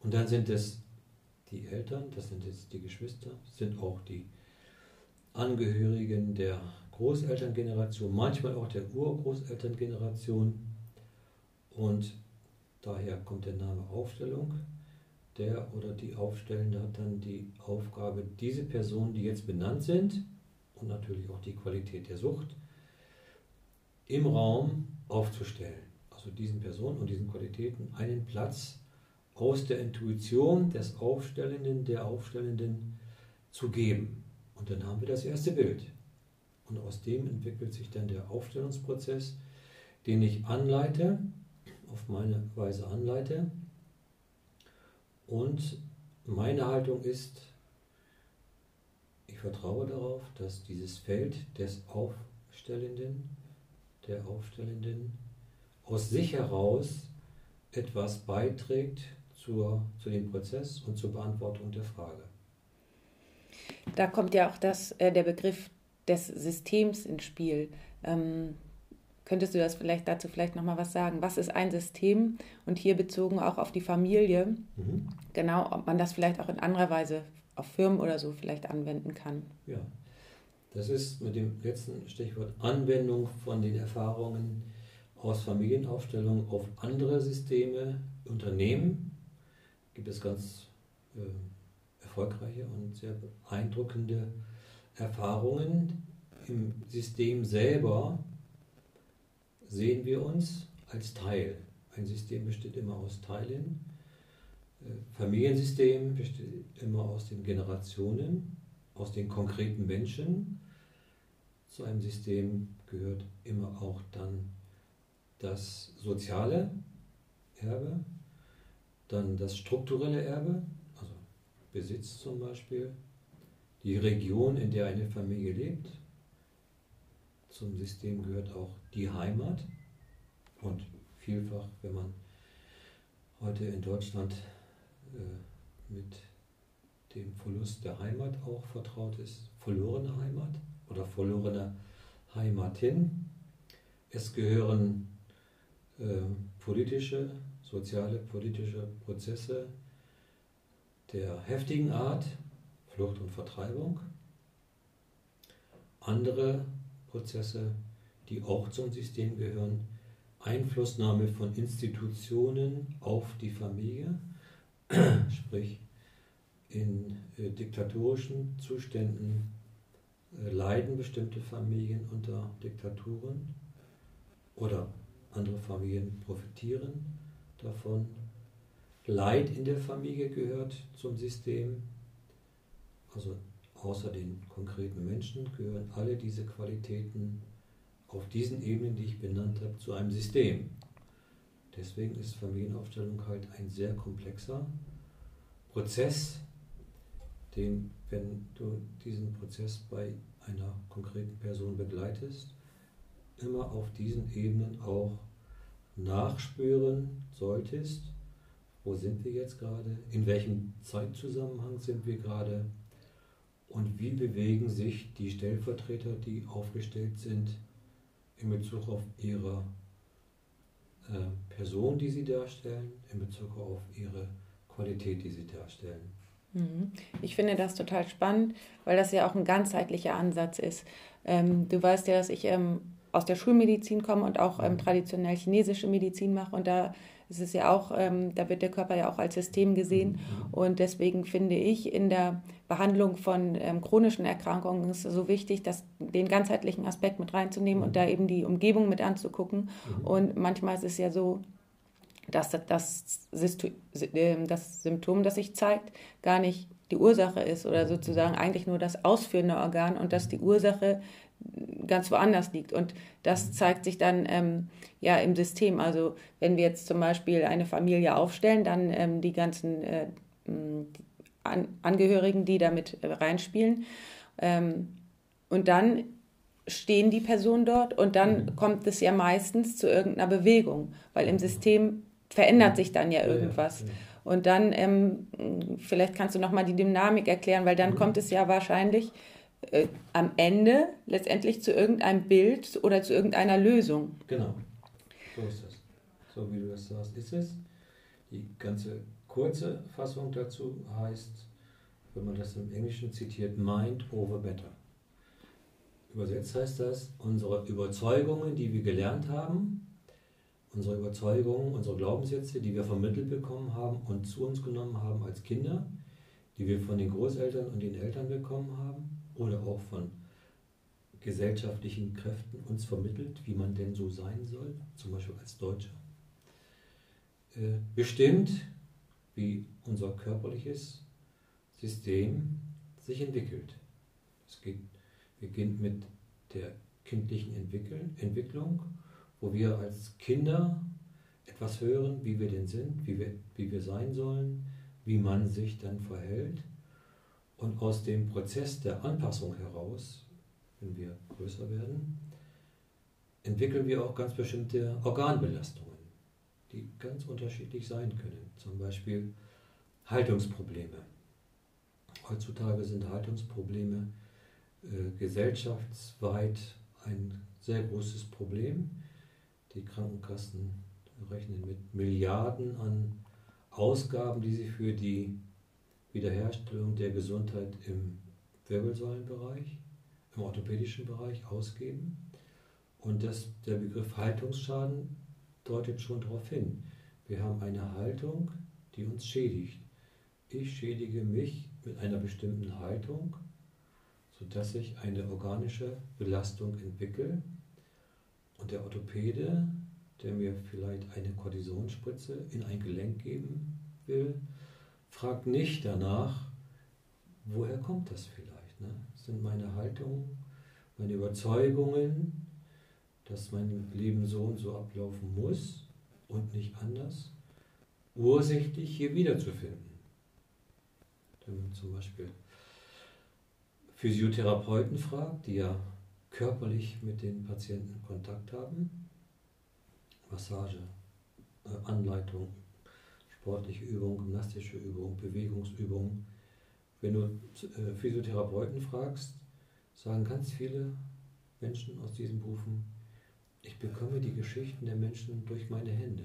Und 0.00 0.14
dann 0.14 0.26
sind 0.26 0.48
es 0.48 0.82
die 1.50 1.66
Eltern, 1.66 2.10
das 2.14 2.28
sind 2.28 2.44
jetzt 2.44 2.72
die 2.72 2.80
Geschwister, 2.80 3.30
sind 3.44 3.78
auch 3.80 4.00
die 4.02 4.26
Angehörigen 5.40 6.34
der 6.34 6.60
Großelterngeneration, 6.92 8.14
manchmal 8.14 8.54
auch 8.54 8.68
der 8.68 8.94
Urgroßelterngeneration. 8.94 10.58
Und 11.70 12.12
daher 12.82 13.16
kommt 13.18 13.46
der 13.46 13.54
Name 13.54 13.82
Aufstellung 13.90 14.52
der 15.40 15.72
oder 15.74 15.92
die 15.92 16.14
Aufstellende 16.14 16.82
hat 16.82 16.98
dann 16.98 17.20
die 17.20 17.50
Aufgabe, 17.64 18.22
diese 18.38 18.64
Personen, 18.64 19.14
die 19.14 19.22
jetzt 19.22 19.46
benannt 19.46 19.82
sind, 19.82 20.22
und 20.74 20.88
natürlich 20.88 21.28
auch 21.28 21.40
die 21.40 21.54
Qualität 21.54 22.08
der 22.08 22.16
Sucht, 22.16 22.56
im 24.06 24.26
Raum 24.26 24.88
aufzustellen. 25.08 25.90
Also 26.10 26.30
diesen 26.30 26.60
Personen 26.60 26.98
und 26.98 27.08
diesen 27.08 27.30
Qualitäten 27.30 27.92
einen 27.94 28.24
Platz 28.24 28.80
aus 29.34 29.66
der 29.66 29.78
Intuition 29.80 30.70
des 30.70 30.96
Aufstellenden, 30.98 31.84
der 31.84 32.06
Aufstellenden 32.06 32.98
zu 33.50 33.70
geben. 33.70 34.19
Und 34.60 34.70
dann 34.70 34.84
haben 34.84 35.00
wir 35.00 35.08
das 35.08 35.24
erste 35.24 35.52
Bild. 35.52 35.82
Und 36.68 36.78
aus 36.78 37.02
dem 37.02 37.26
entwickelt 37.26 37.72
sich 37.72 37.88
dann 37.88 38.06
der 38.06 38.30
Aufstellungsprozess, 38.30 39.38
den 40.06 40.22
ich 40.22 40.44
anleite, 40.44 41.18
auf 41.88 42.08
meine 42.08 42.48
Weise 42.54 42.86
anleite, 42.86 43.50
und 45.26 45.78
meine 46.26 46.66
Haltung 46.66 47.02
ist, 47.02 47.40
ich 49.28 49.38
vertraue 49.38 49.86
darauf, 49.86 50.22
dass 50.34 50.64
dieses 50.64 50.98
Feld 50.98 51.36
des 51.56 51.82
Aufstellenden, 51.88 53.36
der 54.06 54.26
Aufstellenden 54.26 55.12
aus 55.84 56.10
sich 56.10 56.34
heraus 56.34 57.06
etwas 57.72 58.18
beiträgt 58.18 59.02
zur, 59.34 59.82
zu 60.02 60.10
dem 60.10 60.30
Prozess 60.30 60.80
und 60.82 60.98
zur 60.98 61.12
Beantwortung 61.12 61.72
der 61.72 61.84
Frage. 61.84 62.29
Da 63.94 64.06
kommt 64.06 64.34
ja 64.34 64.48
auch 64.50 64.58
das, 64.58 64.92
äh, 64.92 65.12
der 65.12 65.22
Begriff 65.22 65.70
des 66.08 66.26
Systems 66.26 67.06
ins 67.06 67.24
Spiel. 67.24 67.70
Ähm, 68.02 68.54
könntest 69.24 69.54
du 69.54 69.58
das 69.58 69.74
vielleicht 69.74 70.08
dazu 70.08 70.28
vielleicht 70.28 70.56
nochmal 70.56 70.76
was 70.76 70.92
sagen? 70.92 71.22
Was 71.22 71.38
ist 71.38 71.54
ein 71.54 71.70
System 71.70 72.38
und 72.66 72.78
hier 72.78 72.96
bezogen 72.96 73.38
auch 73.38 73.58
auf 73.58 73.72
die 73.72 73.80
Familie? 73.80 74.56
Mhm. 74.76 75.08
Genau, 75.32 75.70
ob 75.70 75.86
man 75.86 75.98
das 75.98 76.12
vielleicht 76.12 76.40
auch 76.40 76.48
in 76.48 76.58
anderer 76.58 76.90
Weise 76.90 77.22
auf 77.54 77.66
Firmen 77.66 78.00
oder 78.00 78.18
so 78.18 78.32
vielleicht 78.32 78.70
anwenden 78.70 79.14
kann. 79.14 79.42
Ja, 79.66 79.78
das 80.72 80.88
ist 80.88 81.20
mit 81.20 81.36
dem 81.36 81.60
letzten 81.62 82.08
Stichwort 82.08 82.54
Anwendung 82.58 83.28
von 83.44 83.60
den 83.60 83.76
Erfahrungen 83.76 84.64
aus 85.16 85.42
Familienaufstellungen 85.42 86.48
auf 86.48 86.66
andere 86.76 87.20
Systeme, 87.20 88.00
Unternehmen. 88.24 89.12
Gibt 89.94 90.08
es 90.08 90.20
ganz 90.20 90.68
äh, 91.14 91.20
erfolgreiche 92.10 92.66
und 92.66 92.96
sehr 92.96 93.14
beeindruckende 93.14 94.32
Erfahrungen. 94.96 96.02
Im 96.48 96.74
System 96.88 97.44
selber 97.44 98.18
sehen 99.68 100.04
wir 100.04 100.22
uns 100.24 100.66
als 100.88 101.14
Teil. 101.14 101.56
Ein 101.96 102.06
System 102.06 102.46
besteht 102.46 102.76
immer 102.76 102.96
aus 102.96 103.20
Teilen. 103.20 103.80
Äh, 104.80 104.90
Familiensystem 105.12 106.16
besteht 106.16 106.64
immer 106.80 107.04
aus 107.04 107.28
den 107.28 107.44
Generationen, 107.44 108.56
aus 108.94 109.12
den 109.12 109.28
konkreten 109.28 109.86
Menschen. 109.86 110.60
Zu 111.68 111.84
einem 111.84 112.00
System 112.00 112.68
gehört 112.86 113.24
immer 113.44 113.80
auch 113.80 114.02
dann 114.10 114.50
das 115.38 115.94
soziale 115.96 116.70
Erbe, 117.60 118.00
dann 119.06 119.36
das 119.36 119.56
strukturelle 119.56 120.22
Erbe, 120.22 120.62
Besitz 121.72 122.18
zum 122.18 122.40
Beispiel, 122.40 122.92
die 123.82 123.96
Region, 123.96 124.56
in 124.56 124.70
der 124.70 124.86
eine 124.86 125.06
Familie 125.06 125.52
lebt. 125.52 125.90
Zum 127.48 127.76
System 127.76 128.22
gehört 128.22 128.52
auch 128.54 128.74
die 128.94 129.08
Heimat 129.10 129.64
und 130.60 130.82
vielfach, 131.18 131.68
wenn 131.82 131.94
man 131.94 132.14
heute 133.40 133.64
in 133.64 133.80
Deutschland 133.80 134.32
äh, 135.14 135.92
mit 135.92 136.22
dem 137.14 137.32
Verlust 137.34 137.84
der 137.84 137.98
Heimat 137.98 138.40
auch 138.44 138.64
vertraut 138.66 139.18
ist, 139.18 139.50
verlorene 139.58 140.16
Heimat 140.16 140.54
oder 140.88 141.06
verlorene 141.06 141.74
Heimatin. 142.34 143.28
Es 144.10 144.32
gehören 144.32 145.08
äh, 145.98 146.20
politische, 146.58 147.30
soziale, 147.62 148.18
politische 148.18 148.86
Prozesse 149.04 149.68
der 151.12 151.40
heftigen 151.42 151.90
Art, 151.90 152.24
Flucht 152.86 153.20
und 153.20 153.30
Vertreibung. 153.30 154.00
Andere 156.00 156.64
Prozesse, 157.08 157.74
die 158.28 158.42
auch 158.42 158.70
zum 158.70 158.90
System 158.90 159.38
gehören, 159.38 159.86
Einflussnahme 160.40 161.28
von 161.28 161.54
Institutionen 161.54 162.94
auf 163.00 163.26
die 163.40 163.50
Familie, 163.50 164.18
sprich 165.30 165.80
in 166.70 167.16
äh, 167.36 167.50
diktatorischen 167.50 168.58
Zuständen 168.58 169.52
äh, 170.38 170.50
leiden 170.50 170.96
bestimmte 170.96 171.40
Familien 171.40 172.08
unter 172.10 172.50
Diktaturen 172.62 173.54
oder 174.54 174.92
andere 175.32 175.58
Familien 175.58 176.20
profitieren 176.20 177.04
davon. 177.58 178.08
Leid 179.06 179.50
in 179.50 179.64
der 179.64 179.78
Familie 179.78 180.28
gehört 180.28 180.76
zum 180.94 181.16
System, 181.16 181.82
also 183.14 183.36
außer 183.74 184.10
den 184.10 184.40
konkreten 184.48 185.04
Menschen 185.04 185.50
gehören 185.56 185.90
alle 185.94 186.16
diese 186.16 186.44
Qualitäten 186.44 187.42
auf 188.08 188.28
diesen 188.28 188.62
Ebenen, 188.62 188.94
die 188.94 189.04
ich 189.04 189.18
benannt 189.18 189.60
habe, 189.60 189.76
zu 189.78 189.94
einem 189.94 190.10
System. 190.10 190.70
Deswegen 191.76 192.14
ist 192.16 192.34
Familienaufstellung 192.34 193.26
halt 193.26 193.48
ein 193.58 193.70
sehr 193.70 193.94
komplexer 193.94 194.66
Prozess, 195.72 196.40
den, 197.56 197.90
wenn 198.10 198.46
du 198.54 198.82
diesen 199.04 199.32
Prozess 199.32 199.78
bei 199.88 200.12
einer 200.46 200.74
konkreten 200.88 201.38
Person 201.38 201.76
begleitest, 201.76 202.54
immer 203.38 203.70
auf 203.72 203.90
diesen 203.92 204.30
Ebenen 204.32 204.80
auch 204.80 205.18
nachspüren 205.96 207.24
solltest, 207.32 208.02
wo 208.84 208.94
sind 208.96 209.24
wir 209.24 209.32
jetzt 209.32 209.58
gerade, 209.58 209.98
in 210.10 210.26
welchem 210.26 210.74
Zeitzusammenhang 210.82 211.78
sind 211.78 212.06
wir 212.06 212.18
gerade 212.18 212.64
und 213.68 213.98
wie 213.98 214.10
bewegen 214.10 214.68
sich 214.68 215.12
die 215.14 215.30
Stellvertreter, 215.30 216.14
die 216.14 216.44
aufgestellt 216.48 217.18
sind, 217.18 217.50
in 218.38 218.50
Bezug 218.50 218.88
auf 218.88 219.04
ihre 219.18 219.64
äh, 221.08 221.54
Person, 221.54 221.98
die 221.98 222.08
sie 222.08 222.24
darstellen, 222.24 222.92
in 223.12 223.20
Bezug 223.20 223.56
auf 223.58 223.82
ihre 223.96 224.28
Qualität, 224.68 225.22
die 225.22 225.30
sie 225.30 225.46
darstellen. 225.46 226.12
Mhm. 226.52 226.92
Ich 227.22 227.36
finde 227.36 227.54
das 227.54 227.74
total 227.74 228.08
spannend, 228.08 228.56
weil 228.84 228.96
das 228.96 229.12
ja 229.12 229.28
auch 229.28 229.34
ein 229.34 229.44
ganzheitlicher 229.44 230.14
Ansatz 230.14 230.58
ist. 230.58 230.84
Ähm, 231.24 231.68
du 231.68 231.82
weißt 231.82 232.08
ja, 232.08 232.14
dass 232.14 232.28
ich 232.28 232.44
ähm, 232.46 232.80
aus 233.12 233.24
der 233.24 233.36
Schulmedizin 233.36 234.02
komme 234.02 234.24
und 234.24 234.38
auch 234.38 234.62
ähm, 234.62 234.78
traditionell 234.78 235.36
chinesische 235.36 235.86
Medizin 235.86 236.34
mache 236.34 236.56
und 236.56 236.66
da 236.66 236.94
ist 237.30 237.40
es 237.40 237.52
ja 237.52 237.72
auch, 237.72 237.92
ähm, 237.96 238.34
da 238.34 238.48
wird 238.48 238.60
der 238.60 238.70
Körper 238.70 238.96
ja 238.96 239.10
auch 239.10 239.18
als 239.18 239.34
System 239.34 239.74
gesehen 239.74 240.12
mhm. 240.12 240.52
und 240.52 240.78
deswegen 240.78 241.24
finde 241.24 241.54
ich 241.54 241.92
in 241.92 242.10
der 242.10 242.42
Behandlung 242.68 243.16
von 243.16 243.54
ähm, 243.54 243.80
chronischen 243.80 244.24
Erkrankungen 244.24 244.90
ist 244.90 245.04
es 245.04 245.14
so 245.14 245.28
wichtig, 245.28 245.62
dass 245.62 245.84
den 245.98 246.28
ganzheitlichen 246.28 246.86
Aspekt 246.86 247.18
mit 247.20 247.32
reinzunehmen 247.32 247.82
und 247.82 247.96
da 247.96 248.06
eben 248.06 248.26
die 248.26 248.44
Umgebung 248.44 248.88
mit 248.88 249.00
anzugucken 249.00 249.70
mhm. 249.98 250.06
und 250.06 250.36
manchmal 250.36 250.74
ist 250.74 250.84
es 250.84 250.98
ja 250.98 251.10
so, 251.10 251.40
dass 252.30 252.50
das, 252.50 253.28
ähm, 254.12 254.46
das 254.46 254.82
Symptom, 254.82 255.22
das 255.22 255.36
sich 255.36 255.54
zeigt, 255.54 255.92
gar 256.22 256.38
nicht 256.38 256.68
die 256.90 256.96
Ursache 256.96 257.40
ist 257.40 257.66
oder 257.66 257.86
sozusagen 257.86 258.34
eigentlich 258.34 258.66
nur 258.66 258.78
das 258.78 259.04
ausführende 259.04 259.56
Organ 259.56 259.96
und 259.96 260.12
dass 260.12 260.28
die 260.28 260.38
Ursache 260.38 261.00
ganz 261.86 262.10
woanders 262.10 262.52
liegt. 262.52 262.72
Und 262.72 262.94
das 263.22 263.52
zeigt 263.52 263.84
sich 263.84 263.98
dann 263.98 264.26
ähm, 264.28 264.68
ja 265.00 265.16
im 265.16 265.34
System. 265.36 265.80
Also 265.80 266.14
wenn 266.38 266.56
wir 266.56 266.64
jetzt 266.64 266.86
zum 266.86 267.00
Beispiel 267.00 267.44
eine 267.44 267.66
Familie 267.66 268.16
aufstellen, 268.16 268.64
dann 268.64 268.92
ähm, 268.92 269.20
die 269.20 269.32
ganzen 269.32 269.82
äh, 269.82 270.06
An 271.42 271.68
Angehörigen, 271.82 272.44
die 272.44 272.58
damit 272.58 272.98
äh, 273.02 273.12
reinspielen. 273.12 273.84
Ähm, 274.40 274.88
und 275.48 275.68
dann 275.68 276.04
stehen 276.68 277.10
die 277.10 277.20
Personen 277.20 277.64
dort 277.64 277.98
und 277.98 278.16
dann 278.16 278.44
mhm. 278.44 278.56
kommt 278.56 278.86
es 278.86 279.00
ja 279.00 279.12
meistens 279.12 279.76
zu 279.76 279.88
irgendeiner 279.88 280.28
Bewegung, 280.28 280.92
weil 281.14 281.26
im 281.26 281.38
System 281.38 282.04
verändert 282.28 282.76
sich 282.76 282.92
dann 282.92 283.10
ja 283.10 283.26
irgendwas. 283.26 283.84
Und 284.22 284.46
dann, 284.46 284.72
ähm, 284.72 285.78
vielleicht 285.78 286.14
kannst 286.14 286.34
du 286.34 286.38
nochmal 286.38 286.64
die 286.64 286.76
Dynamik 286.76 287.26
erklären, 287.26 287.64
weil 287.64 287.74
dann 287.74 287.90
mhm. 287.90 287.96
kommt 287.96 288.16
es 288.16 288.30
ja 288.30 288.46
wahrscheinlich 288.46 289.12
äh, 289.62 289.88
am 290.12 290.32
Ende 290.36 290.88
letztendlich 291.06 291.62
zu 291.62 291.72
irgendeinem 291.72 292.28
Bild 292.28 292.82
oder 292.82 293.02
zu 293.02 293.12
irgendeiner 293.12 293.58
Lösung. 293.58 294.16
Genau, 294.26 294.54
so 295.36 295.42
ist 295.42 295.64
es. 295.68 295.82
So 296.34 296.50
wie 296.52 296.60
du 296.60 296.68
das 296.68 296.88
sagst, 296.88 297.16
ist 297.16 297.32
es. 297.32 297.54
Die 298.30 298.46
ganze 298.58 299.02
kurze 299.26 299.82
Fassung 299.94 300.32
dazu 300.32 300.84
heißt, 300.98 301.46
wenn 302.14 302.24
man 302.24 302.34
das 302.34 302.56
im 302.56 302.72
Englischen 302.72 303.12
zitiert, 303.12 303.58
Mind 303.58 304.04
over 304.12 304.38
Better. 304.38 304.70
Übersetzt 306.12 306.54
heißt 306.54 306.80
das, 306.80 307.12
unsere 307.18 307.64
Überzeugungen, 307.66 308.54
die 308.54 308.72
wir 308.72 308.82
gelernt 308.82 309.28
haben, 309.28 309.86
unsere 310.72 310.96
Überzeugungen, 310.96 311.74
unsere 311.74 311.96
Glaubenssätze, 311.96 312.60
die 312.60 312.74
wir 312.74 312.82
vermittelt 312.82 313.28
bekommen 313.28 313.74
haben 313.74 314.02
und 314.06 314.24
zu 314.24 314.46
uns 314.46 314.62
genommen 314.62 315.00
haben 315.00 315.22
als 315.22 315.42
Kinder, 315.42 315.86
die 316.58 316.66
wir 316.66 316.80
von 316.80 316.98
den 316.98 317.10
Großeltern 317.10 317.66
und 317.66 317.80
den 317.80 317.94
Eltern 317.94 318.28
bekommen 318.28 318.76
haben 318.76 319.19
oder 319.40 319.60
auch 319.60 319.80
von 319.80 320.10
gesellschaftlichen 321.20 322.14
Kräften 322.14 322.60
uns 322.68 322.84
vermittelt, 322.84 323.40
wie 323.44 323.54
man 323.54 323.74
denn 323.74 323.94
so 323.94 324.08
sein 324.08 324.46
soll, 324.46 324.74
zum 324.96 325.12
Beispiel 325.12 325.34
als 325.38 325.58
Deutscher, 325.58 325.90
äh, 327.56 327.78
bestimmt, 327.94 328.50
wie 329.34 329.64
unser 329.84 330.12
körperliches 330.12 331.02
System 331.78 332.58
sich 332.98 333.20
entwickelt. 333.20 333.74
Es 334.48 334.60
geht, 334.60 334.78
beginnt 335.40 335.80
mit 335.80 336.04
der 336.54 336.72
kindlichen 337.04 337.56
Entwicklung 337.56 338.80
wo 339.40 339.52
wir 339.54 339.78
als 339.78 340.16
Kinder 340.18 340.80
etwas 341.46 341.80
hören, 341.80 342.24
wie 342.24 342.38
wir 342.38 342.48
denn 342.48 342.66
sind, 342.66 343.06
wie 343.06 343.18
wir, 343.18 343.34
wie 343.56 343.70
wir 343.70 343.80
sein 343.80 344.12
sollen, 344.12 344.64
wie 345.04 345.18
man 345.18 345.48
sich 345.48 345.78
dann 345.78 346.00
verhält. 346.00 346.62
Und 347.60 347.80
aus 347.82 348.02
dem 348.02 348.28
Prozess 348.30 348.80
der 348.80 349.04
Anpassung 349.04 349.54
heraus, 349.54 350.24
wenn 350.80 350.96
wir 350.96 351.16
größer 351.28 351.70
werden, 351.70 352.18
entwickeln 353.42 353.86
wir 353.86 354.02
auch 354.02 354.14
ganz 354.14 354.34
bestimmte 354.34 354.98
Organbelastungen, 355.04 355.98
die 356.72 356.88
ganz 356.98 357.26
unterschiedlich 357.26 357.86
sein 357.86 358.16
können. 358.16 358.50
Zum 358.56 358.78
Beispiel 358.78 359.34
Haltungsprobleme. 360.06 361.04
Heutzutage 362.28 362.82
sind 362.82 363.06
Haltungsprobleme 363.10 364.08
äh, 364.82 365.10
gesellschaftsweit 365.18 366.58
ein 367.04 367.42
sehr 367.60 367.82
großes 367.82 368.24
Problem. 368.24 368.90
Die 369.74 369.84
Krankenkassen 369.84 370.82
rechnen 371.30 371.60
mit 371.60 371.94
Milliarden 371.94 372.76
an 372.78 373.24
Ausgaben, 373.70 374.40
die 374.40 374.54
sie 374.54 374.66
für 374.66 374.94
die 374.94 375.38
Wiederherstellung 376.12 376.94
der 376.96 377.10
Gesundheit 377.10 377.76
im 377.86 378.18
Wirbelsäulenbereich, 378.66 379.78
im 380.34 380.42
orthopädischen 380.42 381.06
Bereich 381.06 381.44
ausgeben. 381.46 382.16
Und 382.98 383.22
das, 383.22 383.50
der 383.66 383.76
Begriff 383.76 384.16
Haltungsschaden 384.16 385.16
deutet 385.64 386.00
schon 386.00 386.20
darauf 386.20 386.48
hin. 386.48 386.84
Wir 387.26 387.42
haben 387.42 387.62
eine 387.62 387.92
Haltung, 387.92 388.50
die 388.94 389.04
uns 389.04 389.26
schädigt. 389.26 389.80
Ich 390.48 390.76
schädige 390.76 391.22
mich 391.22 391.68
mit 391.84 391.98
einer 391.98 392.18
bestimmten 392.18 392.78
Haltung, 392.80 393.36
sodass 394.32 394.74
ich 394.74 394.98
eine 394.98 395.28
organische 395.30 395.96
Belastung 396.18 396.76
entwickle. 396.78 397.42
Und 398.58 398.72
der 398.72 398.82
Orthopäde, 398.82 399.68
der 400.22 400.34
mir 400.34 400.54
vielleicht 400.56 401.08
eine 401.16 401.32
Kortisonspritze 401.32 402.46
in 402.50 402.64
ein 402.64 402.80
Gelenk 402.80 403.22
geben 403.22 403.78
will, 404.06 404.40
fragt 405.10 405.46
nicht 405.46 405.84
danach, 405.84 406.50
woher 407.44 407.78
kommt 407.78 408.10
das 408.10 408.26
vielleicht? 408.26 408.80
Ne? 408.80 408.94
Sind 409.14 409.42
meine 409.42 409.74
Haltungen, 409.74 410.38
meine 410.96 411.12
Überzeugungen, 411.12 412.46
dass 413.24 413.52
mein 413.52 413.90
Leben 413.92 414.26
so 414.26 414.44
und 414.44 414.58
so 414.58 414.76
ablaufen 414.76 415.34
muss 415.34 415.84
und 416.28 416.54
nicht 416.54 416.74
anders, 416.78 417.32
ursächlich 418.14 418.96
hier 418.96 419.14
wiederzufinden? 419.14 419.90
Wenn 421.46 421.62
man 421.62 421.74
zum 421.74 421.92
Beispiel 421.92 422.30
Physiotherapeuten 423.94 424.96
fragt, 424.96 425.46
die 425.46 425.56
ja 425.56 425.76
körperlich 426.30 427.02
mit 427.02 427.20
den 427.22 427.44
Patienten 427.44 428.00
Kontakt 428.06 428.52
haben, 428.52 429.08
Massage, 430.30 430.78
äh, 431.64 431.68
Anleitung, 431.84 432.48
sportliche 433.40 433.86
Übung, 433.86 434.18
gymnastische 434.18 434.76
Übung, 434.76 435.16
Bewegungsübung. 435.16 436.24
Wenn 437.00 437.14
du 437.14 437.22
äh, 437.22 437.94
Physiotherapeuten 437.94 438.80
fragst, 438.80 439.34
sagen 439.94 440.24
ganz 440.24 440.52
viele 440.52 440.92
Menschen 441.60 441.98
aus 442.02 442.14
diesen 442.14 442.40
Berufen, 442.40 442.84
ich 443.62 443.78
bekomme 443.78 444.20
die 444.20 444.34
Geschichten 444.34 444.84
der 444.84 444.96
Menschen 444.96 445.44
durch 445.46 445.70
meine 445.70 445.90
Hände. 445.90 446.24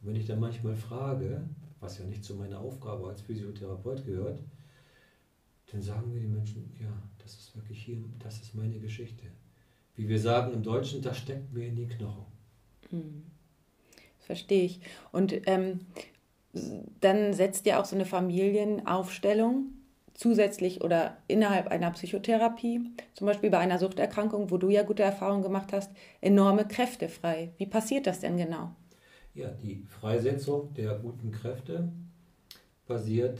Und 0.00 0.08
wenn 0.08 0.16
ich 0.16 0.26
dann 0.26 0.40
manchmal 0.40 0.76
frage, 0.76 1.48
was 1.80 1.98
ja 1.98 2.04
nicht 2.04 2.24
zu 2.24 2.34
meiner 2.34 2.60
Aufgabe 2.60 3.08
als 3.08 3.20
Physiotherapeut 3.22 4.04
gehört, 4.04 4.40
dann 5.72 5.82
sagen 5.82 6.12
mir 6.12 6.20
die 6.20 6.26
Menschen, 6.26 6.70
ja, 6.80 6.92
das 7.18 7.34
ist 7.34 7.56
wirklich 7.56 7.82
hier, 7.82 7.98
das 8.20 8.40
ist 8.40 8.54
meine 8.54 8.78
Geschichte. 8.78 9.24
Wie 9.96 10.08
wir 10.08 10.20
sagen 10.20 10.52
im 10.52 10.62
Deutschen, 10.62 11.02
das 11.02 11.18
steckt 11.18 11.52
mir 11.52 11.66
in 11.66 11.74
die 11.74 11.88
Knochen. 11.88 12.26
Hm. 12.90 13.24
Verstehe 14.20 14.64
ich. 14.64 14.80
Und 15.12 15.32
ähm, 15.46 15.80
dann 17.00 17.32
setzt 17.32 17.66
ihr 17.66 17.80
auch 17.80 17.84
so 17.84 17.96
eine 17.96 18.06
Familienaufstellung 18.06 19.66
zusätzlich 20.14 20.82
oder 20.82 21.18
innerhalb 21.28 21.68
einer 21.68 21.90
Psychotherapie, 21.90 22.80
zum 23.14 23.26
Beispiel 23.26 23.50
bei 23.50 23.58
einer 23.58 23.78
Suchterkrankung, 23.78 24.50
wo 24.50 24.56
du 24.56 24.70
ja 24.70 24.82
gute 24.82 25.02
Erfahrungen 25.02 25.42
gemacht 25.42 25.72
hast, 25.72 25.90
enorme 26.20 26.66
Kräfte 26.66 27.08
frei. 27.08 27.52
Wie 27.58 27.66
passiert 27.66 28.06
das 28.06 28.20
denn 28.20 28.36
genau? 28.36 28.74
Ja, 29.34 29.50
die 29.50 29.84
Freisetzung 29.84 30.72
der 30.74 30.98
guten 30.98 31.30
Kräfte 31.30 31.92
basiert 32.86 33.38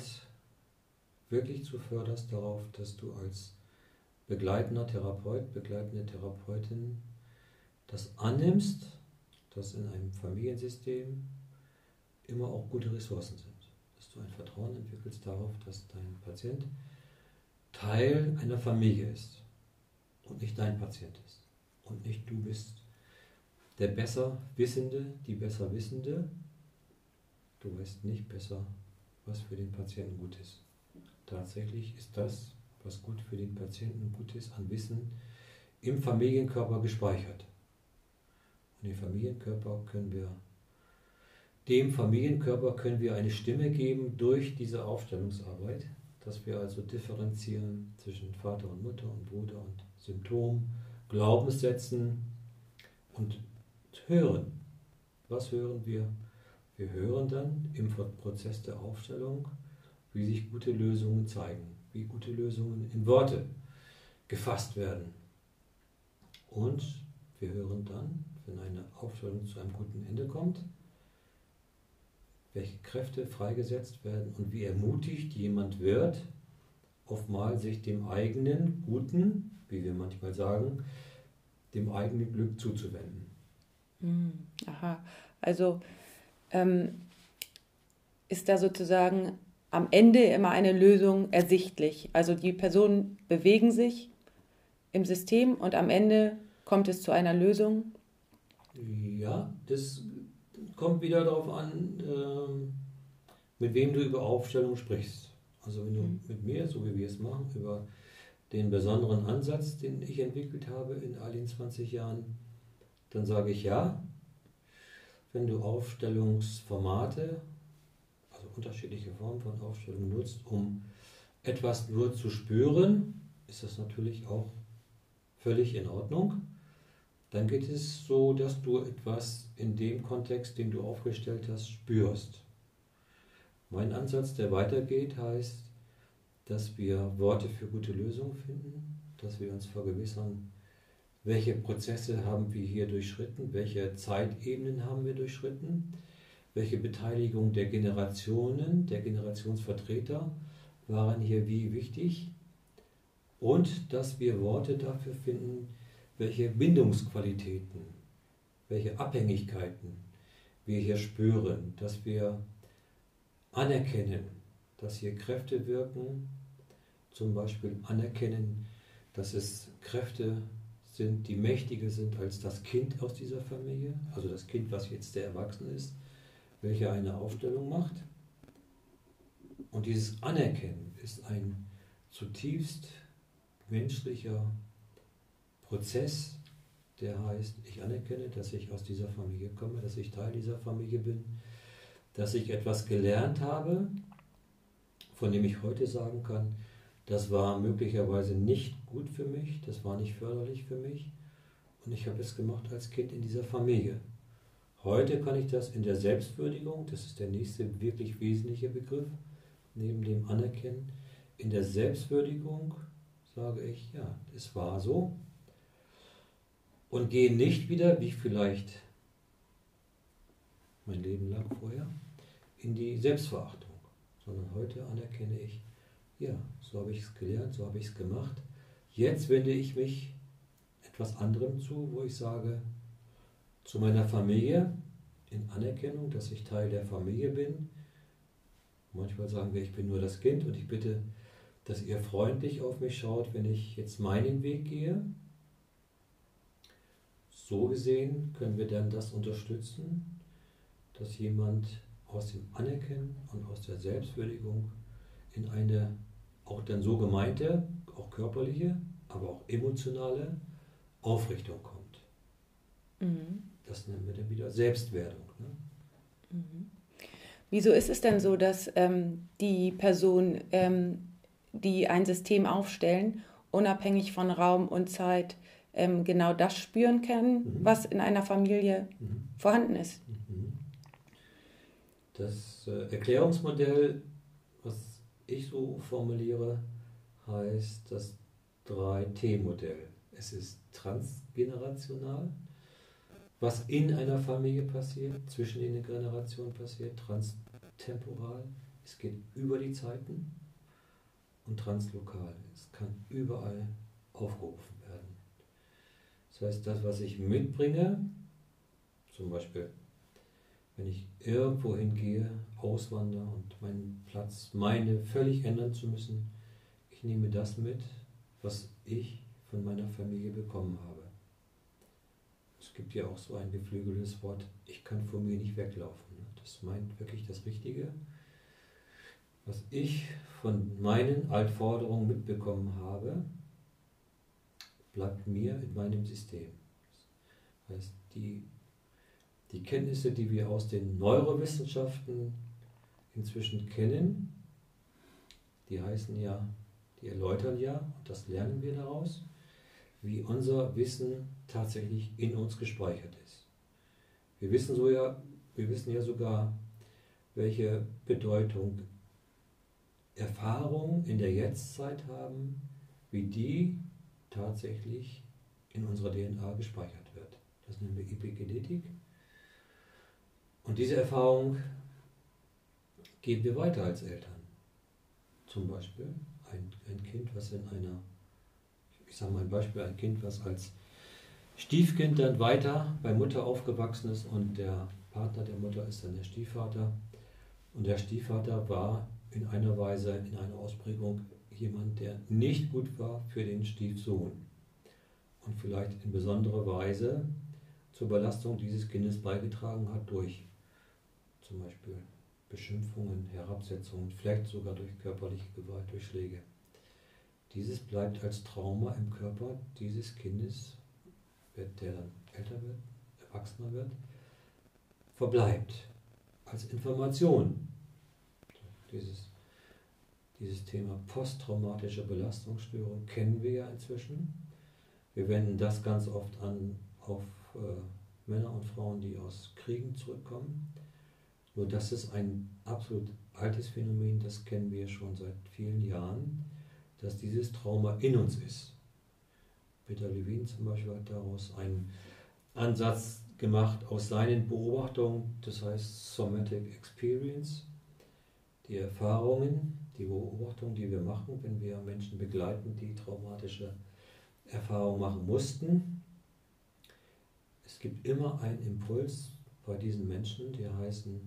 wirklich 1.31 1.65
zuvörderst 1.65 2.31
darauf, 2.33 2.63
dass 2.73 2.97
du 2.97 3.15
als 3.15 3.57
begleitender 4.27 4.87
Therapeut, 4.87 5.53
begleitende 5.53 6.05
Therapeutin 6.05 6.99
das 7.87 8.19
annimmst, 8.19 8.99
dass 9.55 9.75
in 9.75 9.89
einem 9.89 10.13
Familiensystem 10.13 11.25
immer 12.29 12.47
auch 12.47 12.69
gute 12.69 12.93
Ressourcen 12.93 13.37
sind. 13.37 13.71
Dass 13.97 14.11
du 14.11 14.21
ein 14.21 14.29
Vertrauen 14.29 14.77
entwickelst 14.77 15.27
darauf, 15.27 15.59
dass 15.65 15.87
dein 15.89 16.19
Patient 16.25 16.65
Teil 17.73 18.37
einer 18.41 18.59
Familie 18.59 19.11
ist 19.11 19.43
und 20.25 20.41
nicht 20.41 20.59
dein 20.59 20.79
Patient 20.79 21.21
ist 21.27 21.43
und 21.85 22.05
nicht 22.07 22.29
du 22.29 22.41
bist 22.41 22.83
der 23.79 23.89
besser 23.89 24.41
Wissende, 24.57 25.05
die 25.27 25.35
besser 25.35 25.71
Wissende. 25.73 26.29
Du 27.61 27.79
weißt 27.79 28.05
nicht 28.05 28.29
besser, 28.29 28.67
was 29.27 29.41
für 29.41 29.57
den 29.57 29.73
Patienten 29.73 30.17
gut 30.19 30.39
ist. 30.41 30.63
Tatsächlich 31.27 31.97
ist 31.97 32.17
das, 32.17 32.55
was 32.83 33.03
gut 33.03 33.21
für 33.21 33.37
den 33.37 33.55
Patienten 33.55 34.13
gut 34.13 34.35
ist, 34.35 34.53
an 34.53 34.71
Wissen 34.71 35.11
im 35.83 36.01
Familienkörper 36.01 36.81
gespeichert. 36.81 37.45
Und 38.81 38.91
im 38.91 38.97
Familienkörper 38.97 39.83
können 39.87 40.13
wir 40.13 40.35
dem 41.69 41.91
Familienkörper 41.91 42.77
können 42.77 43.01
wir 43.01 43.15
eine 43.15 43.31
Stimme 43.31 43.71
geben 43.71 44.17
durch 44.17 44.55
diese 44.55 44.85
Aufstellungsarbeit, 44.85 45.87
dass 46.21 46.47
wir 46.47 46.61
also 46.61 46.83
differenzieren 46.83 47.93
zwischen 47.97 48.33
Vater 48.35 48.71
und 48.71 48.83
Mutter 48.83 49.11
und 49.11 49.27
Bruder 49.27 49.59
und 49.59 49.85
Symptom, 49.99 50.69
Glaubenssätzen 51.09 52.25
und 53.13 53.41
hören. 54.07 54.53
Was 55.29 55.51
hören 55.51 55.85
wir? 55.85 56.09
Wir 56.77 56.91
hören 56.91 57.29
dann 57.29 57.71
im 57.75 57.89
Prozess 57.89 58.63
der 58.63 58.79
Aufstellung, 58.79 59.49
wie 60.13 60.27
sich 60.27 60.51
gute 60.51 60.73
Lösungen 60.73 61.27
zeigen, 61.27 61.67
wie 61.93 62.05
gute 62.05 62.31
Lösungen 62.31 62.91
in 62.93 63.07
Worte 63.07 63.47
gefasst 64.29 64.77
werden. 64.77 65.15
Und 66.49 67.03
wir 67.41 67.51
hören 67.53 67.85
dann, 67.85 68.25
wenn 68.47 68.59
eine 68.59 68.85
Aufstellung 69.01 69.47
zu 69.47 69.59
einem 69.61 69.73
guten 69.73 70.07
Ende 70.07 70.27
kommt, 70.27 70.61
welche 72.57 72.79
Kräfte 72.79 73.27
freigesetzt 73.27 74.05
werden 74.05 74.35
und 74.37 74.51
wie 74.51 74.65
ermutigt 74.65 75.35
jemand 75.35 75.79
wird, 75.79 76.27
oftmals 77.05 77.63
sich 77.63 77.83
dem 77.83 78.09
eigenen 78.09 78.83
Guten, 78.85 79.61
wie 79.69 79.85
wir 79.85 79.95
manchmal 79.95 80.33
sagen, 80.33 80.85
dem 81.75 81.93
eigenen 81.93 82.33
Glück 82.33 82.59
zuzuwenden. 82.59 83.27
Hm, 84.01 84.33
aha, 84.67 85.05
also 85.41 85.81
ähm, 86.51 87.03
ist 88.29 88.49
da 88.49 88.57
sozusagen 88.57 89.39
am 89.71 89.89
Ende 89.91 90.23
immer 90.23 90.51
eine 90.51 90.73
Lösung 90.73 91.31
ersichtlich. 91.33 92.09
Also 92.15 92.35
die 92.35 92.55
Personen 92.55 93.19
bewegen 93.29 93.71
sich 93.71 94.11
im 94.93 95.05
System 95.05 95.55
und 95.55 95.75
am 95.75 95.91
Ende 95.91 96.39
kommt 96.65 96.89
es 96.89 97.03
zu 97.03 97.13
einer 97.13 97.35
Lösung. 97.35 97.93
Ja, 99.19 99.53
das 99.67 100.03
kommt 100.77 101.03
wieder 101.03 101.25
darauf 101.25 101.49
an, 101.49 102.01
äh, 102.01 102.67
mit 103.59 103.75
wem 103.75 103.93
du 103.93 104.01
über 104.01 104.23
Aufstellung 104.23 104.77
sprichst. 104.77 105.31
Also 105.63 105.85
wenn 105.85 105.95
du 105.95 106.03
mhm. 106.03 106.21
mit 106.29 106.45
mir, 106.45 106.69
so 106.69 106.85
wie 106.85 106.97
wir 106.97 107.07
es 107.07 107.19
machen, 107.19 107.51
über 107.55 107.87
den 108.53 108.71
besonderen 108.71 109.27
Ansatz, 109.27 109.79
den 109.79 110.01
ich 110.03 110.21
entwickelt 110.21 110.69
habe 110.69 110.95
in 110.95 111.17
all 111.19 111.33
den 111.33 111.47
20 111.47 111.91
Jahren, 111.91 112.37
dann 113.11 113.27
sage 113.27 113.51
ich 113.51 113.65
ja. 113.65 114.03
Wenn 115.33 115.47
du 115.47 115.61
Aufstellungsformate, 115.61 117.43
also 118.31 118.49
unterschiedliche 118.57 119.13
Formen 119.13 119.41
von 119.41 119.61
Aufstellungen 119.61 120.11
nutzt, 120.11 120.41
um 120.47 120.85
etwas 121.43 121.89
nur 121.89 122.15
zu 122.15 122.31
spüren, 122.31 123.21
ist 123.47 123.63
das 123.63 123.79
natürlich 123.79 124.27
auch 124.27 124.51
völlig 125.37 125.75
in 125.75 125.89
Ordnung 125.89 126.43
dann 127.37 127.49
geht 127.49 127.69
es 127.69 128.07
so, 128.07 128.33
dass 128.33 128.63
du 128.63 128.79
etwas 128.79 129.51
in 129.57 129.77
dem 129.77 130.03
Kontext, 130.03 130.57
den 130.57 130.71
du 130.71 130.81
aufgestellt 130.81 131.49
hast, 131.51 131.69
spürst. 131.69 132.43
Mein 133.69 133.93
Ansatz, 133.93 134.33
der 134.33 134.51
weitergeht, 134.51 135.19
heißt, 135.19 135.59
dass 136.47 136.79
wir 136.79 137.13
Worte 137.19 137.51
für 137.51 137.67
gute 137.67 137.93
Lösungen 137.93 138.37
finden, 138.37 139.01
dass 139.19 139.39
wir 139.39 139.53
uns 139.53 139.67
vergewissern, 139.67 140.51
welche 141.25 141.55
Prozesse 141.55 142.25
haben 142.25 142.55
wir 142.55 142.65
hier 142.65 142.87
durchschritten, 142.87 143.53
welche 143.53 143.95
Zeitebenen 143.97 144.87
haben 144.87 145.05
wir 145.05 145.15
durchschritten, 145.15 145.93
welche 146.55 146.79
Beteiligung 146.79 147.53
der 147.53 147.67
Generationen, 147.67 148.87
der 148.87 149.03
Generationsvertreter 149.03 150.35
waren 150.89 151.21
hier 151.21 151.47
wie 151.47 151.75
wichtig 151.75 152.31
und 153.41 153.93
dass 153.93 154.21
wir 154.21 154.41
Worte 154.41 154.79
dafür 154.79 155.15
finden, 155.15 155.76
welche 156.19 156.49
Bindungsqualitäten, 156.49 157.81
welche 158.69 158.99
Abhängigkeiten 158.99 159.97
wir 160.65 160.81
hier 160.81 160.97
spüren, 160.97 161.75
dass 161.77 162.05
wir 162.05 162.43
anerkennen, 163.53 164.25
dass 164.79 164.97
hier 164.97 165.15
Kräfte 165.15 165.67
wirken, 165.67 166.29
zum 167.13 167.35
Beispiel 167.35 167.77
anerkennen, 167.85 168.67
dass 169.13 169.33
es 169.35 169.69
Kräfte 169.81 170.43
sind, 170.93 171.29
die 171.29 171.37
mächtiger 171.37 171.91
sind 171.91 172.17
als 172.19 172.41
das 172.41 172.63
Kind 172.63 173.03
aus 173.03 173.15
dieser 173.15 173.41
Familie, 173.41 173.95
also 174.15 174.29
das 174.29 174.47
Kind, 174.47 174.71
was 174.71 174.91
jetzt 174.91 175.15
der 175.15 175.27
Erwachsene 175.27 175.71
ist, 175.71 175.95
welcher 176.63 176.93
eine 176.93 177.17
Aufstellung 177.17 177.69
macht. 177.69 177.95
Und 179.71 179.87
dieses 179.87 180.23
Anerkennen 180.23 180.95
ist 181.03 181.25
ein 181.27 181.67
zutiefst 182.11 182.89
menschlicher 183.69 184.51
Prozess, 185.69 186.39
der 187.01 187.23
heißt, 187.27 187.57
ich 187.65 187.83
anerkenne, 187.83 188.29
dass 188.29 188.53
ich 188.53 188.71
aus 188.73 188.85
dieser 188.85 189.09
Familie 189.09 189.51
komme, 189.51 189.81
dass 189.81 189.97
ich 189.97 190.11
Teil 190.11 190.33
dieser 190.33 190.59
Familie 190.59 191.01
bin, 191.01 191.25
dass 192.15 192.35
ich 192.35 192.51
etwas 192.51 192.87
gelernt 192.87 193.41
habe, 193.41 193.89
von 195.15 195.33
dem 195.33 195.45
ich 195.45 195.63
heute 195.63 195.87
sagen 195.87 196.23
kann, 196.23 196.55
das 197.07 197.31
war 197.31 197.61
möglicherweise 197.61 198.35
nicht 198.35 198.75
gut 198.87 199.09
für 199.09 199.25
mich, 199.25 199.61
das 199.63 199.85
war 199.85 199.99
nicht 199.99 200.15
förderlich 200.15 200.65
für 200.65 200.77
mich 200.77 201.11
und 201.85 201.93
ich 201.93 202.07
habe 202.07 202.21
es 202.23 202.37
gemacht 202.37 202.73
als 202.73 202.91
Kind 202.91 203.13
in 203.13 203.23
dieser 203.23 203.45
Familie. 203.45 204.01
Heute 204.83 205.21
kann 205.21 205.37
ich 205.37 205.51
das 205.51 205.71
in 205.71 205.83
der 205.83 205.97
Selbstwürdigung, 205.97 206.87
das 206.91 207.07
ist 207.07 207.19
der 207.19 207.29
nächste 207.29 207.81
wirklich 207.81 208.21
wesentliche 208.21 208.69
Begriff, 208.69 209.09
neben 209.75 210.03
dem 210.03 210.29
Anerkennen, 210.29 210.91
in 211.39 211.51
der 211.51 211.65
Selbstwürdigung 211.65 212.75
sage 213.35 213.63
ich, 213.63 213.93
ja, 213.93 214.19
es 214.35 214.55
war 214.55 214.81
so 214.81 215.17
und 216.97 217.11
gehe 217.11 217.35
nicht 217.35 217.69
wieder, 217.69 218.01
wie 218.01 218.11
vielleicht 218.11 218.81
mein 220.87 221.03
Leben 221.03 221.31
lang 221.31 221.47
vorher, 221.61 221.87
in 222.59 222.75
die 222.75 222.97
Selbstverachtung, 222.97 223.75
sondern 224.25 224.55
heute 224.55 224.85
anerkenne 224.87 225.39
ich, 225.41 225.61
ja, 226.19 226.35
so 226.61 226.81
habe 226.81 226.93
ich 226.93 227.01
es 227.01 227.15
gelernt, 227.15 227.55
so 227.55 227.67
habe 227.67 227.79
ich 227.79 227.87
es 227.87 227.95
gemacht. 227.95 228.41
Jetzt 228.93 229.29
wende 229.29 229.51
ich 229.51 229.77
mich 229.77 230.15
etwas 230.87 231.17
anderem 231.19 231.61
zu, 231.61 231.91
wo 231.93 232.03
ich 232.03 232.17
sage, 232.17 232.63
zu 233.65 233.79
meiner 233.79 234.09
Familie, 234.09 234.73
in 235.31 235.49
Anerkennung, 235.51 236.09
dass 236.11 236.31
ich 236.31 236.45
Teil 236.45 236.71
der 236.71 236.87
Familie 236.87 237.31
bin. 237.31 237.69
Manchmal 238.95 239.29
sagen 239.29 239.53
wir, 239.53 239.61
ich 239.61 239.73
bin 239.73 239.89
nur 239.89 240.01
das 240.01 240.21
Kind 240.21 240.45
und 240.47 240.57
ich 240.57 240.67
bitte, 240.67 241.03
dass 241.65 241.83
ihr 241.83 242.01
freundlich 242.01 242.63
auf 242.63 242.81
mich 242.81 242.97
schaut, 242.97 243.35
wenn 243.35 243.45
ich 243.45 243.77
jetzt 243.77 243.99
meinen 244.01 244.43
Weg 244.43 244.65
gehe. 244.65 245.05
So 247.49 247.69
gesehen 247.69 248.33
können 248.37 248.59
wir 248.59 248.67
dann 248.67 248.91
das 248.91 249.13
unterstützen, 249.13 250.19
dass 250.95 251.17
jemand 251.17 251.81
aus 252.09 252.33
dem 252.33 252.45
Anerkennen 252.53 253.15
und 253.33 253.47
aus 253.47 253.63
der 253.63 253.79
Selbstwürdigung 253.79 254.73
in 255.33 255.49
eine 255.51 255.97
auch 256.45 256.63
dann 256.63 256.83
so 256.83 256.99
gemeinte, 256.99 257.69
auch 257.97 258.11
körperliche, 258.11 258.77
aber 259.07 259.29
auch 259.29 259.43
emotionale 259.47 260.41
Aufrichtung 261.03 261.63
kommt. 261.63 262.03
Mhm. 262.99 263.45
Das 263.65 263.87
nennen 263.87 264.05
wir 264.05 264.15
dann 264.15 264.29
wieder 264.29 264.51
Selbstwerdung. 264.51 265.31
Ne? 265.39 265.47
Mhm. 266.31 266.71
Wieso 267.51 267.71
ist 267.71 267.91
es 267.91 268.01
denn 268.01 268.19
so, 268.19 268.35
dass 268.35 268.73
ähm, 268.75 269.29
die 269.41 269.71
Personen, 269.71 270.43
ähm, 270.51 270.99
die 271.53 271.87
ein 271.87 272.07
System 272.07 272.45
aufstellen, 272.45 273.23
unabhängig 273.53 274.11
von 274.11 274.33
Raum 274.33 274.67
und 274.67 274.91
Zeit, 274.91 275.37
ähm, 275.77 276.03
genau 276.05 276.33
das 276.33 276.57
spüren 276.57 277.03
können, 277.03 277.45
mhm. 277.45 277.65
was 277.65 277.85
in 277.85 278.01
einer 278.01 278.23
Familie 278.23 278.89
mhm. 278.99 279.29
vorhanden 279.39 279.77
ist? 279.77 280.03
Mhm. 280.09 280.53
Das 282.15 282.67
äh, 282.67 282.93
Erklärungsmodell, 282.93 284.03
was 284.65 285.01
ich 285.27 285.49
so 285.49 285.79
formuliere, 285.79 286.59
heißt 287.27 287.93
das 287.93 288.17
3T-Modell. 288.67 289.89
Es 290.13 290.33
ist 290.33 290.59
transgenerational, 290.73 292.33
was 293.39 293.69
in 293.69 293.93
einer 293.93 294.19
Familie 294.19 294.63
passiert, 294.63 295.29
zwischen 295.31 295.61
den 295.61 295.83
Generationen 295.83 296.55
passiert, 296.55 296.99
transtemporal, 296.99 298.45
es 298.83 298.97
geht 298.97 299.17
über 299.35 299.59
die 299.59 299.73
Zeiten 299.73 300.35
und 301.45 301.59
translokal. 301.59 302.35
Es 302.55 302.71
kann 302.73 303.05
überall 303.09 303.69
aufgerufen 304.13 304.61
werden. 304.71 304.76
Das 306.39 306.49
heißt, 306.49 306.67
das, 306.67 306.85
was 306.85 307.01
ich 307.01 307.19
mitbringe, 307.19 307.99
zum 309.13 309.31
Beispiel, 309.31 309.71
wenn 310.77 310.87
ich 310.89 311.07
irgendwo 311.21 311.77
hingehe, 311.77 312.31
auswandere 312.59 313.25
und 313.25 313.63
meinen 313.63 314.03
Platz 314.05 314.51
meine 314.53 314.99
völlig 314.99 315.45
ändern 315.45 315.73
zu 315.73 315.89
müssen, 315.89 316.31
ich 316.91 317.03
nehme 317.05 317.31
das 317.31 317.57
mit, 317.57 317.81
was 318.43 318.69
ich 318.85 319.23
von 319.51 319.65
meiner 319.65 319.89
Familie 319.89 320.31
bekommen 320.31 320.79
habe. 320.87 321.05
Es 322.61 322.75
gibt 322.75 322.93
ja 322.93 323.07
auch 323.07 323.17
so 323.17 323.37
ein 323.37 323.51
geflügeltes 323.51 324.23
Wort, 324.23 324.47
ich 324.67 324.85
kann 324.85 325.07
vor 325.07 325.21
mir 325.21 325.39
nicht 325.39 325.57
weglaufen. 325.57 326.19
Ne? 326.19 326.27
Das 326.43 326.63
meint 326.63 327.01
wirklich 327.01 327.27
das 327.27 327.47
Richtige. 327.47 327.95
Was 329.47 329.65
ich 329.71 330.09
von 330.43 330.83
meinen 330.83 331.31
Altforderungen 331.31 332.09
mitbekommen 332.09 332.75
habe, 332.75 333.25
bleibt 334.97 335.27
mir 335.27 335.55
in 335.63 335.75
meinem 335.75 336.05
System. 336.07 336.49
Das 337.69 337.77
heißt, 337.77 337.93
die, 338.15 338.43
die 339.53 339.63
Kenntnisse, 339.63 340.11
die 340.11 340.31
wir 340.31 340.49
aus 340.49 340.69
den 340.69 340.99
Neurowissenschaften 340.99 342.33
inzwischen 343.15 343.69
kennen, 343.69 344.33
die 345.69 345.83
heißen 345.83 346.19
ja, 346.19 346.49
die 347.01 347.09
erläutern 347.09 347.59
ja, 347.59 347.75
und 347.75 348.09
das 348.09 348.27
lernen 348.27 348.63
wir 348.63 348.75
daraus, 348.75 349.23
wie 350.01 350.23
unser 350.23 350.75
Wissen 350.75 351.29
tatsächlich 351.47 352.13
in 352.17 352.35
uns 352.35 352.57
gespeichert 352.57 353.15
ist. 353.23 353.47
Wir 354.41 354.51
wissen, 354.51 354.75
so 354.77 354.89
ja, 354.89 355.23
wir 355.55 355.69
wissen 355.69 355.93
ja 355.93 356.01
sogar, 356.01 356.59
welche 357.35 357.87
Bedeutung 358.07 358.81
Erfahrungen 360.15 361.05
in 361.05 361.19
der 361.19 361.33
Jetztzeit 361.33 362.03
haben, 362.07 362.63
wie 363.11 363.25
die 363.25 363.79
tatsächlich 364.37 365.23
in 365.71 365.85
unserer 365.87 366.13
DNA 366.13 366.53
gespeichert 366.55 367.15
wird. 367.15 367.37
Das 367.67 367.81
nennen 367.81 367.97
wir 367.97 368.05
Epigenetik. 368.05 368.85
Und 370.65 370.79
diese 370.79 370.97
Erfahrung 370.97 371.59
geben 373.23 373.45
wir 373.45 373.57
weiter 373.57 373.85
als 373.85 374.03
Eltern. 374.03 374.33
Zum 375.47 375.69
Beispiel 375.69 376.15
ein, 376.51 376.73
ein 376.89 377.03
Kind, 377.03 377.35
was 377.35 377.53
in 377.53 377.67
einer 377.69 378.03
ich 379.17 379.17
sage 379.17 379.33
mal 379.33 379.41
ein 379.41 379.49
Beispiel, 379.49 379.83
ein 379.83 379.97
Kind, 379.97 380.23
was 380.23 380.45
als 380.45 380.73
Stiefkind 381.57 382.19
dann 382.19 382.39
weiter 382.39 382.95
bei 383.03 383.15
Mutter 383.15 383.45
aufgewachsen 383.45 384.11
ist 384.11 384.27
und 384.27 384.59
der 384.59 384.89
Partner 385.11 385.43
der 385.43 385.57
Mutter 385.57 385.87
ist 385.87 386.05
dann 386.05 386.15
der 386.15 386.25
Stiefvater. 386.25 386.93
Und 387.73 387.87
der 387.87 387.97
Stiefvater 387.97 388.69
war 388.69 389.09
in 389.31 389.47
einer 389.47 389.77
Weise, 389.79 390.17
in 390.17 390.37
einer 390.37 390.55
Ausprägung 390.57 391.23
jemand, 391.61 392.01
der 392.01 392.21
nicht 392.29 392.71
gut 392.71 392.99
war 392.99 393.25
für 393.29 393.45
den 393.45 393.65
Stiefsohn. 393.65 394.33
Und 395.45 395.61
vielleicht 395.61 396.05
in 396.05 396.13
besonderer 396.13 396.67
Weise 396.67 397.25
zur 397.93 398.09
Belastung 398.09 398.57
dieses 398.57 398.89
Kindes 398.89 399.23
beigetragen 399.23 399.89
hat 399.93 400.11
durch 400.11 400.45
zum 401.41 401.61
Beispiel 401.61 401.97
Beschimpfungen, 402.49 403.29
Herabsetzungen, 403.33 404.11
vielleicht 404.11 404.47
sogar 404.47 404.75
durch 404.75 404.99
körperliche 404.99 405.51
Gewalt, 405.55 405.91
durch 405.91 406.07
Schläge. 406.07 406.43
Dieses 407.55 407.79
bleibt 407.79 408.23
als 408.23 408.43
Trauma 408.45 408.93
im 408.95 409.11
Körper 409.11 409.59
dieses 409.79 410.15
Kindes, 410.17 410.77
der 411.57 411.67
dann 411.77 412.13
älter 412.35 412.61
wird, 412.63 412.79
erwachsener 413.29 413.73
wird, 413.73 413.93
verbleibt 415.15 415.89
als 416.45 416.65
Information. 416.65 417.69
Dieses, 418.93 419.31
dieses 420.39 420.65
Thema 420.65 421.01
posttraumatische 421.07 422.07
Belastungsstörung 422.07 423.07
kennen 423.07 423.43
wir 423.43 423.53
ja 423.53 423.69
inzwischen. 423.69 424.35
Wir 425.15 425.29
wenden 425.29 425.57
das 425.57 425.83
ganz 425.83 426.09
oft 426.09 426.39
an 426.41 426.77
auf 427.01 427.25
äh, 427.55 428.31
Männer 428.31 428.53
und 428.53 428.65
Frauen, 428.65 429.01
die 429.01 429.19
aus 429.19 429.53
Kriegen 429.55 429.97
zurückkommen. 429.97 430.73
Nur 431.55 431.67
das 431.67 431.93
ist 431.93 432.13
ein 432.13 432.51
absolut 432.65 433.09
altes 433.33 433.69
Phänomen, 433.69 434.19
das 434.21 434.45
kennen 434.45 434.71
wir 434.71 434.87
schon 434.87 435.17
seit 435.17 435.35
vielen 435.53 435.83
Jahren 435.83 436.45
dass 436.99 437.19
dieses 437.19 437.53
Trauma 437.53 437.97
in 438.01 438.17
uns 438.17 438.37
ist. 438.37 438.73
Peter 439.87 440.09
Levin 440.09 440.47
zum 440.47 440.65
Beispiel 440.65 440.95
hat 440.95 441.09
daraus 441.09 441.55
einen 441.57 441.91
Ansatz 442.55 443.23
gemacht 443.39 443.87
aus 443.89 444.09
seinen 444.09 444.49
Beobachtungen, 444.49 445.37
das 445.43 445.63
heißt 445.63 446.15
Somatic 446.15 446.75
Experience, 446.75 447.67
die 448.67 448.79
Erfahrungen, 448.79 449.86
die 449.99 450.05
Beobachtungen, 450.05 450.75
die 450.75 450.91
wir 450.91 451.01
machen, 451.01 451.39
wenn 451.43 451.61
wir 451.61 451.79
Menschen 451.79 452.19
begleiten, 452.19 452.77
die 452.77 452.95
traumatische 452.95 453.73
Erfahrungen 454.47 455.01
machen 455.01 455.27
mussten. 455.27 456.03
Es 457.65 457.79
gibt 457.79 458.07
immer 458.07 458.41
einen 458.41 458.65
Impuls 458.65 459.31
bei 459.65 459.77
diesen 459.77 460.07
Menschen, 460.07 460.53
die 460.53 460.69
heißen, 460.69 461.21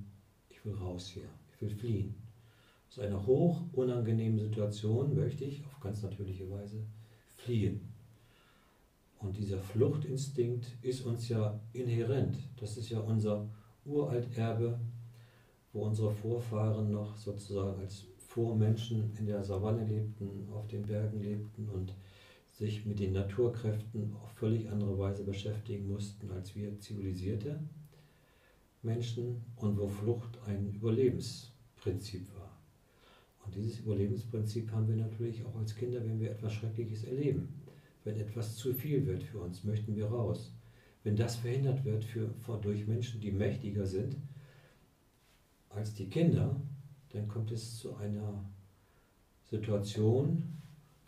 ich 0.49 0.65
will 0.65 0.73
raus 0.73 1.07
hier, 1.07 1.29
ich 1.53 1.61
will 1.61 1.69
fliehen. 1.69 2.15
Aus 2.89 2.99
einer 2.99 3.25
hoch 3.25 3.61
unangenehmen 3.73 4.39
Situation 4.39 5.15
möchte 5.15 5.45
ich 5.45 5.63
auf 5.65 5.79
ganz 5.79 6.01
natürliche 6.01 6.49
Weise 6.49 6.83
fliehen. 7.37 7.81
Und 9.19 9.37
dieser 9.37 9.59
Fluchtinstinkt 9.59 10.67
ist 10.81 11.05
uns 11.05 11.27
ja 11.27 11.59
inhärent. 11.73 12.37
Das 12.59 12.77
ist 12.77 12.89
ja 12.89 12.99
unser 12.99 13.47
Uralterbe, 13.85 14.79
wo 15.73 15.83
unsere 15.83 16.11
Vorfahren 16.11 16.91
noch 16.91 17.17
sozusagen 17.17 17.79
als 17.81 18.05
vor 18.29 18.55
Menschen 18.55 19.11
in 19.17 19.25
der 19.25 19.43
Savanne 19.43 19.83
lebten, 19.85 20.47
auf 20.53 20.67
den 20.67 20.83
Bergen 20.83 21.19
lebten 21.19 21.67
und 21.67 21.95
sich 22.51 22.85
mit 22.85 22.99
den 22.99 23.13
Naturkräften 23.13 24.13
auf 24.21 24.29
völlig 24.33 24.69
andere 24.69 24.99
Weise 24.99 25.23
beschäftigen 25.23 25.87
mussten 25.87 26.29
als 26.31 26.55
wir 26.55 26.79
zivilisierte 26.79 27.59
Menschen 28.83 29.41
und 29.55 29.79
wo 29.79 29.87
Flucht 29.87 30.37
ein 30.45 30.71
Überlebensprinzip 30.75 32.27
war. 32.35 32.55
Und 33.43 33.55
dieses 33.55 33.79
Überlebensprinzip 33.79 34.71
haben 34.71 34.87
wir 34.87 34.97
natürlich 34.97 35.43
auch 35.43 35.55
als 35.55 35.75
Kinder, 35.75 36.05
wenn 36.05 36.19
wir 36.19 36.29
etwas 36.29 36.53
Schreckliches 36.53 37.05
erleben. 37.05 37.49
Wenn 38.03 38.17
etwas 38.17 38.55
zu 38.55 38.75
viel 38.75 39.07
wird 39.07 39.23
für 39.23 39.39
uns, 39.39 39.63
möchten 39.63 39.95
wir 39.95 40.05
raus. 40.05 40.53
Wenn 41.03 41.15
das 41.15 41.37
verhindert 41.37 41.83
wird 41.83 42.05
für, 42.05 42.29
durch 42.61 42.85
Menschen, 42.85 43.21
die 43.21 43.31
mächtiger 43.31 43.87
sind 43.87 44.17
als 45.69 45.95
die 45.95 46.09
Kinder, 46.09 46.55
dann 47.11 47.27
kommt 47.27 47.51
es 47.51 47.77
zu 47.77 47.95
einer 47.95 48.45
Situation, 49.49 50.59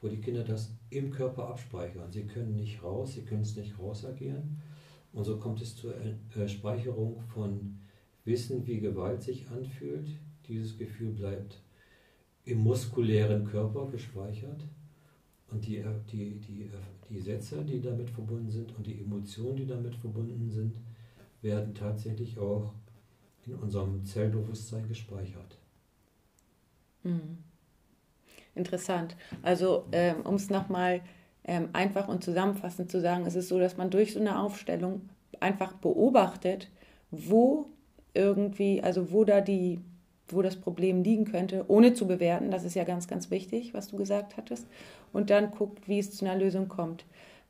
wo 0.02 0.08
die 0.08 0.20
Kinder 0.20 0.44
das 0.44 0.74
im 0.90 1.12
Körper 1.12 1.48
abspeichern. 1.48 2.12
Sie 2.12 2.26
können 2.26 2.56
nicht 2.56 2.84
raus, 2.84 3.14
sie 3.14 3.22
können 3.22 3.42
es 3.42 3.56
nicht 3.56 3.78
rausagieren. 3.78 4.62
Und 5.14 5.26
so 5.26 5.38
kommt 5.38 5.62
es 5.62 5.76
zur 5.76 5.94
äh, 5.96 6.48
Speicherung 6.48 7.22
von 7.34 7.80
Wissen, 8.26 8.66
wie 8.66 8.80
Gewalt 8.80 9.22
sich 9.22 9.50
anfühlt. 9.50 10.10
Dieses 10.48 10.78
Gefühl 10.78 11.12
bleibt 11.12 11.62
im 12.46 12.60
muskulären 12.60 13.46
Körper 13.46 13.90
gespeichert. 13.92 14.64
Und 15.50 15.68
die, 15.68 15.78
äh, 15.78 15.94
die, 16.12 16.40
die, 16.40 16.64
äh, 16.64 16.70
die 17.10 17.20
Sätze, 17.20 17.64
die 17.64 17.82
damit 17.82 18.10
verbunden 18.10 18.50
sind 18.50 18.76
und 18.76 18.88
die 18.88 19.02
Emotionen, 19.02 19.58
die 19.58 19.68
damit 19.68 19.96
verbunden 19.96 20.50
sind, 20.50 20.78
werden 21.42 21.76
tatsächlich 21.76 22.40
auch 22.40 22.74
in 23.46 23.56
unserem 23.56 24.04
Zellbewusstsein 24.06 24.88
gespeichert. 24.88 25.61
Mhm. 27.04 27.38
Interessant. 28.56 29.16
Also 29.44 29.86
ähm, 29.92 30.22
um 30.24 30.36
es 30.36 30.50
nochmal 30.50 31.02
ähm, 31.44 31.70
einfach 31.74 32.08
und 32.08 32.24
zusammenfassend 32.24 32.92
zu 32.92 33.02
sagen, 33.02 33.26
ist 33.26 33.36
es 33.36 33.48
so, 33.48 33.60
dass 33.60 33.78
man 33.78 33.90
durch 33.90 34.14
so 34.14 34.20
eine 34.20 34.40
Aufstellung 34.40 35.10
einfach 35.40 35.74
beobachtet, 35.74 36.70
wo 37.10 37.68
irgendwie, 38.14 38.82
also 38.84 39.12
wo 39.12 39.24
da 39.24 39.42
die, 39.42 39.80
wo 40.28 40.42
das 40.42 40.58
Problem 40.58 41.04
liegen 41.04 41.26
könnte, 41.26 41.66
ohne 41.68 41.94
zu 41.94 42.08
bewerten. 42.08 42.52
Das 42.52 42.64
ist 42.64 42.76
ja 42.76 42.84
ganz, 42.84 43.08
ganz 43.08 43.32
wichtig, 43.32 43.74
was 43.74 43.88
du 43.88 43.98
gesagt 43.98 44.38
hattest. 44.38 44.68
Und 45.14 45.30
dann 45.30 45.52
guckt, 45.52 45.88
wie 45.88 46.00
es 46.00 46.12
zu 46.12 46.26
einer 46.26 46.38
Lösung 46.38 46.68
kommt. 46.68 47.06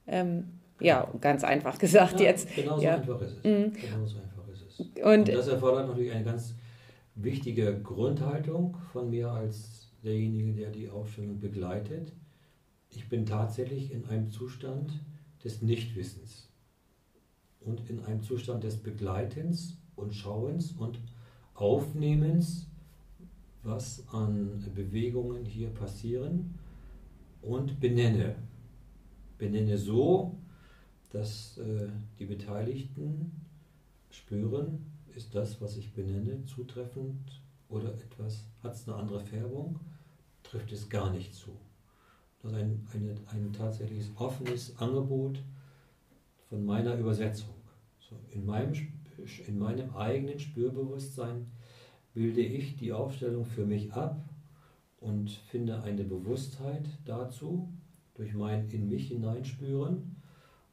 Ähm, 0.07 0.59
ja, 0.79 1.07
ganz 1.19 1.43
einfach 1.43 1.77
gesagt 1.77 2.19
ja, 2.19 2.27
jetzt. 2.27 2.53
Genau 2.55 2.77
so 2.77 2.83
ja. 2.83 2.95
einfach 2.95 3.21
ist 3.21 3.37
es. 3.37 3.43
Mhm. 3.43 3.73
Genau 3.73 4.05
so 4.05 4.17
einfach 4.17 4.47
ist 4.51 4.65
es. 4.67 4.79
Und, 4.79 5.03
und 5.03 5.27
das 5.29 5.47
erfordert 5.47 5.87
natürlich 5.87 6.11
eine 6.11 6.23
ganz 6.23 6.55
wichtige 7.15 7.79
Grundhaltung 7.81 8.77
von 8.91 9.09
mir 9.09 9.31
als 9.31 9.91
derjenige, 10.03 10.53
der 10.53 10.71
die 10.71 10.89
Aufstellung 10.89 11.39
begleitet. 11.39 12.13
Ich 12.89 13.07
bin 13.09 13.25
tatsächlich 13.25 13.91
in 13.91 14.05
einem 14.05 14.31
Zustand 14.31 14.99
des 15.43 15.61
Nichtwissens 15.61 16.49
und 17.61 17.89
in 17.89 17.99
einem 18.01 18.23
Zustand 18.23 18.63
des 18.63 18.77
Begleitens 18.77 19.77
und 19.95 20.13
Schauens 20.13 20.71
und 20.73 20.99
Aufnehmens, 21.53 22.67
was 23.63 24.07
an 24.09 24.71
Bewegungen 24.73 25.45
hier 25.45 25.69
passieren 25.69 26.55
und 27.41 27.79
benenne. 27.79 28.35
Benenne 29.37 29.77
so, 29.77 30.37
dass 31.11 31.57
äh, 31.57 31.87
die 32.17 32.25
Beteiligten 32.25 33.31
spüren, 34.09 34.90
ist 35.15 35.35
das, 35.35 35.61
was 35.61 35.77
ich 35.77 35.93
benenne, 35.93 36.43
zutreffend 36.45 37.41
oder 37.69 37.93
etwas, 37.93 38.45
hat 38.63 38.73
es 38.73 38.87
eine 38.87 38.97
andere 38.97 39.19
Färbung, 39.21 39.79
trifft 40.43 40.71
es 40.71 40.89
gar 40.89 41.11
nicht 41.11 41.33
zu. 41.33 41.51
Das 42.41 42.51
ist 42.51 42.57
ein, 42.57 42.87
eine, 42.93 43.15
ein 43.27 43.53
tatsächliches 43.53 44.11
offenes 44.15 44.77
Angebot 44.77 45.41
von 46.49 46.65
meiner 46.65 46.97
Übersetzung. 46.97 47.53
So, 47.99 48.15
in, 48.31 48.45
meinem, 48.45 48.73
in 49.47 49.59
meinem 49.59 49.95
eigenen 49.95 50.39
Spürbewusstsein 50.39 51.47
bilde 52.13 52.41
ich 52.41 52.75
die 52.75 52.91
Aufstellung 52.91 53.45
für 53.45 53.65
mich 53.65 53.93
ab 53.93 54.21
und 54.99 55.29
finde 55.29 55.81
eine 55.83 56.03
Bewusstheit 56.03 56.87
dazu 57.05 57.71
durch 58.15 58.33
mein 58.33 58.69
in 58.69 58.89
mich 58.89 59.07
hineinspüren 59.07 60.15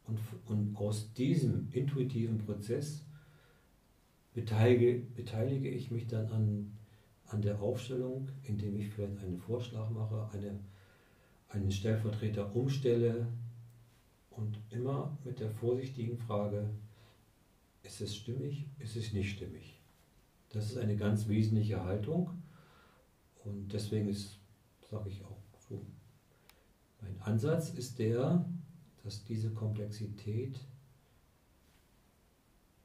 und, 0.06 0.18
und 0.46 0.76
aus 0.76 1.12
diesem 1.12 1.68
intuitiven 1.70 2.38
Prozess 2.38 3.04
beteilige, 4.38 5.00
beteilige 5.16 5.68
ich 5.68 5.90
mich 5.90 6.06
dann 6.06 6.28
an, 6.28 6.72
an 7.26 7.42
der 7.42 7.60
Aufstellung, 7.60 8.28
indem 8.44 8.78
ich 8.78 8.88
vielleicht 8.88 9.18
einen 9.18 9.38
Vorschlag 9.38 9.90
mache, 9.90 10.28
eine, 10.32 10.60
einen 11.48 11.72
Stellvertreter 11.72 12.54
umstelle 12.54 13.26
und 14.30 14.56
immer 14.70 15.18
mit 15.24 15.40
der 15.40 15.50
vorsichtigen 15.50 16.16
Frage, 16.18 16.70
ist 17.82 18.00
es 18.00 18.14
stimmig, 18.14 18.66
ist 18.78 18.94
es 18.94 19.12
nicht 19.12 19.32
stimmig? 19.32 19.80
Das 20.50 20.66
ist 20.66 20.78
eine 20.78 20.96
ganz 20.96 21.26
wesentliche 21.26 21.82
Haltung 21.82 22.30
und 23.44 23.72
deswegen 23.72 24.08
ist, 24.08 24.38
sage 24.88 25.10
ich 25.10 25.24
auch 25.24 25.40
so, 25.68 25.84
mein 27.00 27.20
Ansatz 27.22 27.70
ist 27.70 27.98
der, 27.98 28.44
dass 29.02 29.24
diese 29.24 29.50
Komplexität 29.50 30.60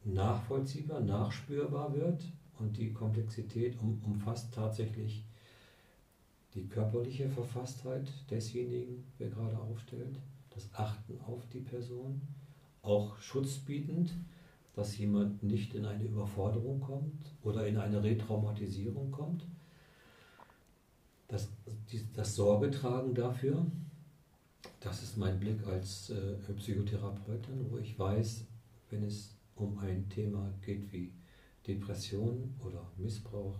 nachvollziehbar, 0.05 1.01
nachspürbar 1.01 1.93
wird 1.95 2.23
und 2.59 2.77
die 2.77 2.91
Komplexität 2.93 3.79
um, 3.81 4.01
umfasst 4.05 4.53
tatsächlich 4.53 5.23
die 6.53 6.67
körperliche 6.67 7.29
Verfasstheit 7.29 8.11
desjenigen, 8.29 9.03
der 9.19 9.29
gerade 9.29 9.57
aufstellt, 9.57 10.19
das 10.51 10.69
Achten 10.73 11.19
auf 11.21 11.41
die 11.51 11.61
Person, 11.61 12.21
auch 12.81 13.17
schutzbietend, 13.17 14.13
dass 14.75 14.97
jemand 14.97 15.41
nicht 15.43 15.73
in 15.73 15.85
eine 15.85 16.03
Überforderung 16.03 16.79
kommt 16.79 17.33
oder 17.43 17.65
in 17.67 17.77
eine 17.77 18.03
Retraumatisierung 18.03 19.11
kommt, 19.11 19.45
das, 21.27 21.49
das 22.13 22.35
Sorgetragen 22.35 23.13
dafür, 23.13 23.65
das 24.79 25.01
ist 25.01 25.17
mein 25.17 25.39
Blick 25.39 25.65
als 25.65 26.09
äh, 26.09 26.35
Psychotherapeutin, 26.57 27.71
wo 27.71 27.77
ich 27.77 27.97
weiß, 27.97 28.45
wenn 28.89 29.03
es 29.03 29.35
um 29.55 29.77
ein 29.79 30.09
Thema 30.09 30.53
geht 30.61 30.91
wie 30.91 31.13
Depression 31.67 32.53
oder 32.59 32.89
Missbrauch 32.97 33.57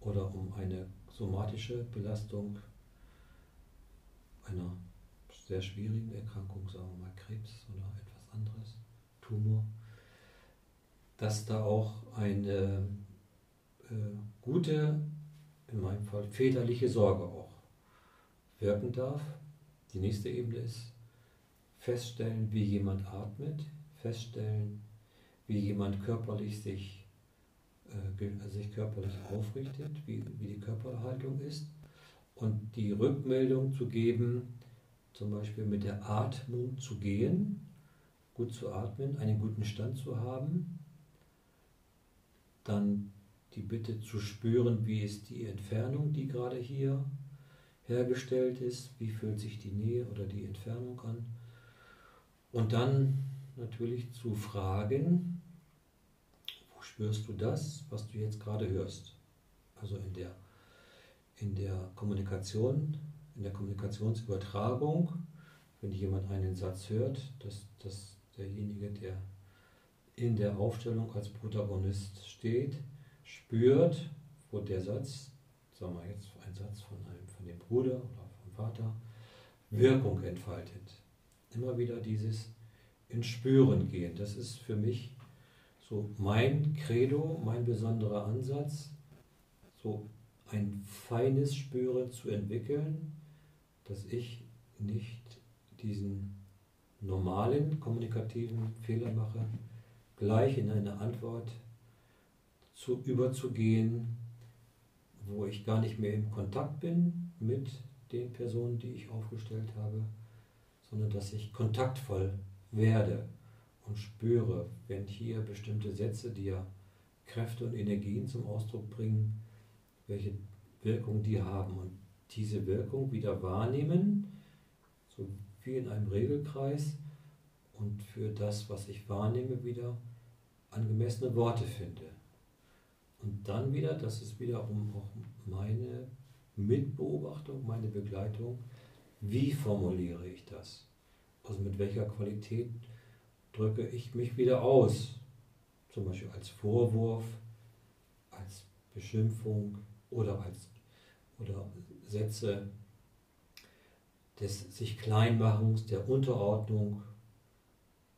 oder 0.00 0.32
um 0.34 0.52
eine 0.54 0.86
somatische 1.10 1.84
Belastung 1.84 2.58
einer 4.44 4.76
sehr 5.46 5.60
schwierigen 5.60 6.12
Erkrankung, 6.12 6.68
sagen 6.68 6.88
wir 6.90 7.06
mal 7.06 7.12
Krebs 7.16 7.66
oder 7.74 7.86
etwas 8.00 8.32
anderes, 8.32 8.76
Tumor, 9.20 9.64
dass 11.16 11.44
da 11.44 11.62
auch 11.62 12.12
eine 12.14 12.86
äh, 13.90 13.94
gute, 14.40 15.00
in 15.68 15.80
meinem 15.80 16.04
Fall 16.04 16.26
väterliche 16.26 16.88
Sorge 16.88 17.24
auch 17.24 17.52
wirken 18.58 18.92
darf. 18.92 19.22
Die 19.92 19.98
nächste 19.98 20.28
Ebene 20.28 20.58
ist 20.58 20.92
feststellen, 21.78 22.50
wie 22.52 22.64
jemand 22.64 23.06
atmet, 23.06 23.64
feststellen, 23.96 24.82
wie 25.46 25.58
jemand 25.58 26.02
körperlich 26.04 26.60
sich, 26.62 27.06
äh, 27.88 28.48
sich 28.50 28.72
körperlich 28.72 29.14
aufrichtet, 29.30 29.90
wie, 30.06 30.24
wie 30.38 30.54
die 30.54 30.60
Körperhaltung 30.60 31.40
ist 31.40 31.66
und 32.34 32.74
die 32.76 32.92
Rückmeldung 32.92 33.72
zu 33.72 33.88
geben, 33.88 34.54
zum 35.12 35.30
Beispiel 35.30 35.64
mit 35.64 35.84
der 35.84 36.08
Atmung 36.08 36.76
zu 36.78 36.98
gehen, 36.98 37.60
gut 38.34 38.52
zu 38.52 38.72
atmen, 38.72 39.16
einen 39.18 39.38
guten 39.38 39.64
Stand 39.64 39.96
zu 39.96 40.18
haben, 40.18 40.78
dann 42.64 43.12
die 43.54 43.62
Bitte 43.62 44.00
zu 44.00 44.18
spüren, 44.18 44.84
wie 44.86 45.02
ist 45.02 45.30
die 45.30 45.44
Entfernung, 45.44 46.12
die 46.12 46.26
gerade 46.26 46.56
hier 46.56 47.04
hergestellt 47.86 48.60
ist, 48.60 48.98
wie 48.98 49.10
fühlt 49.10 49.38
sich 49.38 49.58
die 49.58 49.70
Nähe 49.70 50.06
oder 50.06 50.24
die 50.24 50.44
Entfernung 50.44 51.00
an. 51.02 51.24
Und 52.50 52.72
dann 52.72 53.22
natürlich 53.56 54.12
zu 54.12 54.34
fragen, 54.34 55.33
spürst 56.84 57.26
du 57.28 57.32
das, 57.32 57.84
was 57.90 58.06
du 58.08 58.18
jetzt 58.18 58.40
gerade 58.40 58.68
hörst? 58.68 59.14
Also 59.80 59.96
in 59.96 60.12
der, 60.12 60.34
in 61.36 61.54
der 61.54 61.90
Kommunikation, 61.94 62.96
in 63.34 63.42
der 63.42 63.52
Kommunikationsübertragung, 63.52 65.12
wenn 65.80 65.92
jemand 65.92 66.30
einen 66.30 66.54
Satz 66.54 66.88
hört, 66.90 67.20
dass, 67.40 67.66
dass 67.78 68.16
derjenige, 68.36 68.90
der 68.90 69.20
in 70.16 70.36
der 70.36 70.56
Aufstellung 70.56 71.12
als 71.14 71.28
Protagonist 71.28 72.26
steht, 72.26 72.76
spürt, 73.22 74.10
wo 74.50 74.60
der 74.60 74.80
Satz, 74.80 75.30
sagen 75.72 75.96
wir 75.96 76.06
jetzt 76.06 76.28
ein 76.46 76.54
Satz 76.54 76.82
von, 76.82 76.98
einem, 77.06 77.26
von 77.26 77.44
dem 77.44 77.58
Bruder 77.58 77.96
oder 77.96 78.30
vom 78.42 78.52
Vater, 78.52 78.94
Wirkung 79.70 80.22
entfaltet. 80.22 81.02
Immer 81.54 81.76
wieder 81.76 81.96
dieses 81.96 82.50
ins 83.08 83.26
Spüren 83.26 83.88
gehen. 83.88 84.14
Das 84.14 84.36
ist 84.36 84.58
für 84.58 84.76
mich 84.76 85.16
so 85.94 86.10
mein 86.18 86.74
Credo, 86.74 87.40
mein 87.44 87.64
besonderer 87.64 88.26
Ansatz, 88.26 88.90
so 89.80 90.10
ein 90.50 90.82
feines 90.84 91.54
Spüren 91.54 92.10
zu 92.10 92.30
entwickeln, 92.30 93.12
dass 93.84 94.04
ich 94.06 94.42
nicht 94.80 95.40
diesen 95.80 96.34
normalen 97.00 97.78
kommunikativen 97.78 98.74
Fehler 98.82 99.12
mache, 99.12 99.46
gleich 100.16 100.58
in 100.58 100.68
eine 100.72 100.98
Antwort 100.98 101.52
zu 102.74 103.00
überzugehen, 103.04 104.16
wo 105.26 105.46
ich 105.46 105.64
gar 105.64 105.80
nicht 105.80 106.00
mehr 106.00 106.14
im 106.14 106.28
Kontakt 106.32 106.80
bin 106.80 107.30
mit 107.38 107.70
den 108.10 108.32
Personen, 108.32 108.80
die 108.80 108.94
ich 108.94 109.10
aufgestellt 109.10 109.72
habe, 109.76 110.04
sondern 110.90 111.10
dass 111.10 111.32
ich 111.32 111.52
kontaktvoll 111.52 112.36
werde 112.72 113.28
und 113.86 113.98
spüre, 113.98 114.68
wenn 114.88 115.06
hier 115.06 115.40
bestimmte 115.40 115.92
Sätze, 115.92 116.32
ja 116.38 116.66
Kräfte 117.26 117.66
und 117.66 117.74
Energien 117.74 118.26
zum 118.26 118.46
Ausdruck 118.46 118.88
bringen, 118.90 119.40
welche 120.06 120.32
Wirkung 120.82 121.22
die 121.22 121.40
haben 121.40 121.78
und 121.78 121.90
diese 122.30 122.66
Wirkung 122.66 123.10
wieder 123.10 123.42
wahrnehmen, 123.42 124.42
so 125.08 125.28
wie 125.62 125.78
in 125.78 125.88
einem 125.88 126.08
Regelkreis 126.08 126.96
und 127.74 128.02
für 128.02 128.30
das, 128.32 128.68
was 128.68 128.88
ich 128.88 129.08
wahrnehme, 129.08 129.62
wieder 129.64 129.96
angemessene 130.70 131.34
Worte 131.34 131.64
finde. 131.64 132.10
Und 133.22 133.48
dann 133.48 133.72
wieder, 133.72 133.94
das 133.94 134.20
ist 134.20 134.38
wiederum 134.38 134.94
auch 134.94 135.08
meine 135.46 136.06
Mitbeobachtung, 136.56 137.66
meine 137.66 137.88
Begleitung, 137.88 138.58
wie 139.20 139.52
formuliere 139.52 140.26
ich 140.28 140.44
das? 140.44 140.86
Also 141.44 141.60
mit 141.60 141.78
welcher 141.78 142.04
Qualität 142.04 142.70
drücke 143.54 143.86
ich 143.86 144.14
mich 144.14 144.36
wieder 144.36 144.62
aus? 144.62 145.14
Zum 145.92 146.04
Beispiel 146.04 146.30
als 146.30 146.48
Vorwurf, 146.48 147.24
als 148.30 148.64
Beschimpfung 148.92 149.78
oder 150.10 150.40
als 150.40 150.68
oder 151.38 151.66
Sätze 152.06 152.68
des 154.40 154.76
sich 154.76 154.98
Kleinmachens, 154.98 155.86
der 155.86 156.08
Unterordnung, 156.08 157.02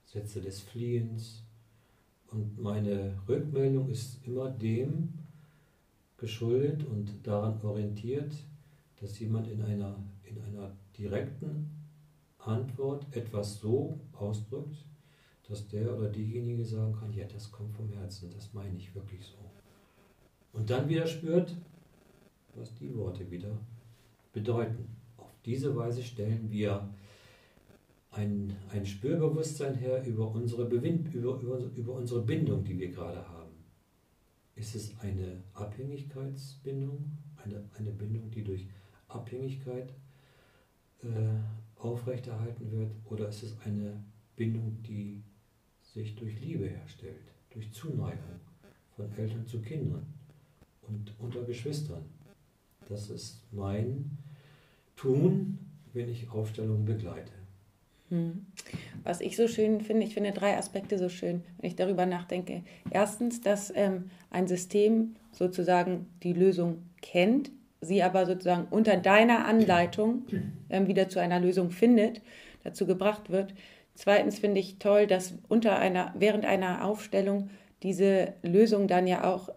Sätze 0.05 0.41
des 0.41 0.61
Fliehens. 0.61 1.43
Und 2.31 2.59
meine 2.59 3.15
Rückmeldung 3.29 3.89
ist 3.89 4.27
immer 4.27 4.51
dem 4.51 5.15
geschuldet 6.17 6.85
und 6.85 7.27
daran 7.27 7.61
orientiert, 7.63 8.33
dass 9.01 9.19
jemand 9.19 9.49
in 9.49 9.63
einer, 9.63 9.97
in 10.25 10.43
einer 10.43 10.73
direkten 10.99 11.71
Antwort 12.39 13.07
etwas 13.15 13.61
so 13.61 14.01
ausdrückt, 14.13 14.77
dass 15.49 15.69
der 15.69 15.97
oder 15.97 16.09
diejenige 16.09 16.65
sagen 16.65 16.95
kann, 16.99 17.13
ja, 17.13 17.27
das 17.27 17.51
kommt 17.51 17.75
vom 17.75 17.89
Herzen, 17.91 18.31
das 18.35 18.53
meine 18.53 18.77
ich 18.77 18.95
wirklich 18.95 19.25
so. 19.25 19.39
Und 20.53 20.71
dann 20.71 20.89
wieder 20.89 21.07
spürt, 21.07 21.55
was 22.55 22.75
die 22.75 22.95
Worte 22.97 23.31
wieder 23.31 23.59
bedeuten. 24.33 24.89
Auf 25.17 25.31
diese 25.45 25.77
Weise 25.77 26.03
stellen 26.03 26.51
wir 26.51 26.89
ein, 28.11 28.57
ein 28.71 28.87
Spürbewusstsein 28.87 29.75
her 29.75 30.05
über 30.05 30.31
unsere, 30.31 30.65
Bewind, 30.65 31.15
über, 31.15 31.39
über, 31.41 31.59
über 31.59 31.93
unsere 31.93 32.23
Bindung, 32.23 32.65
die 32.65 32.79
wir 32.79 32.89
gerade 32.89 33.29
haben. 33.29 33.53
Ist 34.55 34.75
es 34.75 34.99
eine 35.01 35.43
Abhängigkeitsbindung, 35.53 37.13
eine, 37.45 37.63
eine 37.79 37.91
Bindung, 37.91 38.31
die 38.31 38.43
durch 38.43 38.67
Abhängigkeit 39.09 39.93
äh, 41.03 41.79
aufrechterhalten 41.79 42.73
wird, 42.73 42.91
oder 43.05 43.29
ist 43.29 43.43
es 43.43 43.59
eine 43.61 44.03
Bindung, 44.35 44.83
die 44.83 45.23
sich 45.97 46.15
durch 46.15 46.39
Liebe 46.41 46.67
herstellt, 46.67 47.33
durch 47.51 47.73
Zuneigung 47.73 48.41
von 48.95 49.11
Eltern 49.17 49.47
zu 49.47 49.61
Kindern 49.61 50.07
und 50.83 51.13
unter 51.19 51.43
Geschwistern? 51.43 52.05
Das 52.89 53.09
ist 53.09 53.43
mein 53.51 54.19
Tun, 54.95 55.59
wenn 55.95 56.09
ich 56.11 56.31
Aufstellungen 56.31 56.85
begleite. 56.85 57.33
Hm. 58.11 58.47
Was 59.03 59.21
ich 59.21 59.37
so 59.37 59.49
schön 59.49 59.81
finde, 59.81 60.07
ich 60.07 60.15
finde 60.15 60.33
drei 60.33 60.57
Aspekte 60.57 60.99
so 60.99 61.09
schön, 61.09 61.43
wenn 61.59 61.69
ich 61.69 61.77
darüber 61.77 62.07
nachdenke. 62.07 62.63
Erstens, 62.91 63.41
dass 63.41 63.73
ähm, 63.75 64.11
ein 64.31 64.47
System 64.47 65.17
sozusagen 65.33 66.07
die 66.23 66.35
Lösung 66.35 66.83
kennt, 67.01 67.51
sie 67.81 68.03
aber 68.03 68.27
sozusagen 68.27 68.69
unter 68.71 68.97
deiner 68.99 69.47
Anleitung 69.47 70.27
ähm, 70.71 70.87
wieder 70.87 71.09
zu 71.09 71.21
einer 71.21 71.41
Lösung 71.41 71.71
findet, 71.71 72.21
dazu 72.65 72.87
gebracht 72.87 73.31
wird. 73.31 73.55
Zweitens 73.97 74.39
finde 74.39 74.61
ich 74.61 74.79
toll, 74.79 75.07
dass 75.07 75.35
unter 75.49 75.79
einer, 75.79 76.15
während 76.17 76.45
einer 76.45 76.85
Aufstellung 76.85 77.51
diese 77.83 78.35
Lösung 78.43 78.89
dann 78.89 79.07
ja 79.07 79.25
auch 79.25 79.49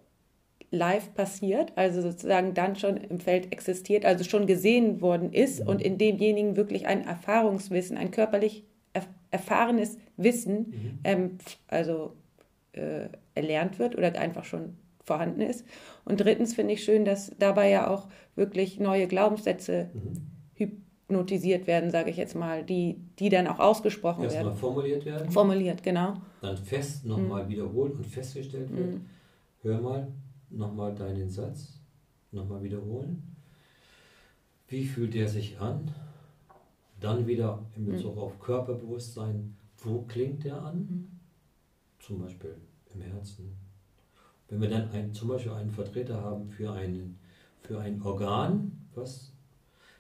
live 0.71 1.13
passiert, 1.13 1.73
also 1.75 2.01
sozusagen 2.01 2.53
dann 2.53 2.75
schon 2.75 2.97
im 2.97 3.19
Feld 3.19 3.51
existiert, 3.51 4.05
also 4.05 4.23
schon 4.23 4.47
gesehen 4.47 5.01
worden 5.01 5.33
ist 5.33 5.61
mhm. 5.61 5.69
und 5.69 5.81
in 5.81 5.97
demjenigen 5.97 6.55
wirklich 6.55 6.87
ein 6.87 7.05
Erfahrungswissen, 7.05 7.97
ein 7.97 8.11
körperlich 8.11 8.63
erf 8.93 9.07
erfahrenes 9.31 9.97
Wissen, 10.17 10.57
mhm. 10.57 10.99
ähm, 11.03 11.37
also 11.67 12.13
äh, 12.71 13.09
erlernt 13.35 13.77
wird 13.77 13.95
oder 13.95 14.17
einfach 14.17 14.45
schon 14.45 14.77
vorhanden 15.03 15.41
ist. 15.41 15.65
Und 16.05 16.21
drittens 16.21 16.55
finde 16.55 16.73
ich 16.73 16.83
schön, 16.83 17.05
dass 17.05 17.31
dabei 17.37 17.69
ja 17.69 17.89
auch 17.89 18.07
wirklich 18.35 18.79
neue 18.79 19.07
Glaubenssätze 19.07 19.89
mhm. 19.93 20.29
Hypnotisiert 21.09 21.67
werden, 21.67 21.89
sage 21.89 22.11
ich 22.11 22.17
jetzt 22.17 22.35
mal, 22.35 22.63
die, 22.63 22.97
die 23.17 23.29
dann 23.29 23.47
auch 23.47 23.59
ausgesprochen 23.59 24.23
Erst 24.23 24.35
werden. 24.35 24.49
Erstmal 24.49 24.71
formuliert 24.71 25.05
werden. 25.05 25.31
Formuliert, 25.31 25.83
genau. 25.83 26.13
Dann 26.41 26.57
fest 26.57 27.05
nochmal 27.05 27.45
mhm. 27.45 27.49
wiederholt 27.49 27.93
und 27.95 28.05
festgestellt 28.05 28.71
wird. 28.75 28.93
Mhm. 28.95 29.05
Hör 29.61 29.81
mal, 29.81 30.07
nochmal 30.49 30.93
deinen 30.95 31.29
Satz, 31.29 31.79
nochmal 32.31 32.63
wiederholen. 32.63 33.35
Wie 34.67 34.85
fühlt 34.85 35.15
der 35.15 35.27
sich 35.27 35.59
an? 35.59 35.91
Dann 36.99 37.25
wieder 37.25 37.65
in 37.75 37.85
Bezug 37.85 38.15
mhm. 38.15 38.21
auf 38.21 38.39
Körperbewusstsein, 38.39 39.55
wo 39.79 40.01
klingt 40.03 40.43
der 40.43 40.61
an? 40.61 40.77
Mhm. 40.77 41.07
Zum 41.99 42.19
Beispiel 42.19 42.55
im 42.93 43.01
Herzen. 43.01 43.55
Wenn 44.47 44.61
wir 44.61 44.69
dann 44.69 44.89
ein, 44.91 45.13
zum 45.13 45.29
Beispiel 45.29 45.51
einen 45.51 45.71
Vertreter 45.71 46.21
haben 46.21 46.49
für, 46.49 46.71
einen, 46.71 47.19
für 47.61 47.79
ein 47.79 48.01
Organ, 48.01 48.71
was 48.95 49.28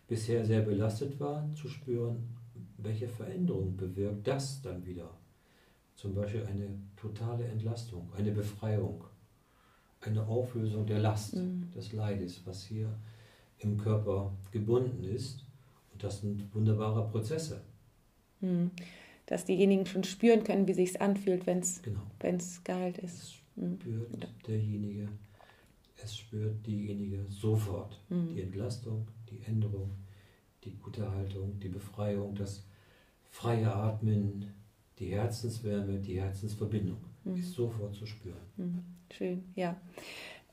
bisher 0.09 0.45
sehr 0.45 0.61
belastet 0.61 1.17
war, 1.21 1.49
zu 1.55 1.69
spüren, 1.69 2.35
welche 2.77 3.07
Veränderung 3.07 3.77
bewirkt 3.77 4.27
das 4.27 4.61
dann 4.61 4.85
wieder. 4.85 5.09
Zum 5.95 6.13
Beispiel 6.13 6.45
eine 6.45 6.67
totale 6.97 7.45
Entlastung, 7.45 8.11
eine 8.17 8.31
Befreiung 8.31 9.05
eine 10.01 10.25
Auflösung 10.25 10.85
der 10.85 10.99
Last, 10.99 11.35
mhm. 11.35 11.69
des 11.75 11.93
Leides, 11.93 12.41
was 12.45 12.63
hier 12.63 12.89
im 13.59 13.77
Körper 13.77 14.33
gebunden 14.51 15.03
ist. 15.03 15.45
Und 15.91 16.03
das 16.03 16.21
sind 16.21 16.53
wunderbare 16.53 17.09
Prozesse. 17.09 17.61
Mhm. 18.39 18.71
Dass 19.25 19.45
diejenigen 19.45 19.85
schon 19.85 20.03
spüren 20.03 20.43
können, 20.43 20.67
wie 20.67 20.73
sich 20.73 21.01
anfühlt, 21.01 21.45
wenn 21.45 21.59
es 21.59 21.81
genau. 21.81 22.01
geheilt 22.63 22.97
ist. 22.99 23.21
Es 23.21 23.41
mhm. 23.55 23.79
spürt 23.79 24.11
mhm. 24.11 24.43
derjenige, 24.47 25.09
es 26.01 26.15
spürt 26.15 26.65
diejenige 26.65 27.25
sofort. 27.29 27.99
Mhm. 28.09 28.29
Die 28.35 28.41
Entlastung, 28.41 29.07
die 29.31 29.41
Änderung, 29.45 29.91
die 30.63 30.75
gute 30.77 31.09
Haltung, 31.11 31.59
die 31.59 31.69
Befreiung, 31.69 32.35
das 32.35 32.65
freie 33.29 33.73
Atmen, 33.73 34.53
die 34.97 35.07
Herzenswärme, 35.07 35.99
die 35.99 36.19
Herzensverbindung 36.19 36.97
mhm. 37.23 37.35
ist 37.35 37.53
sofort 37.53 37.95
zu 37.95 38.05
spüren. 38.05 38.37
Mhm. 38.57 38.83
Schön, 39.11 39.43
ja. 39.55 39.75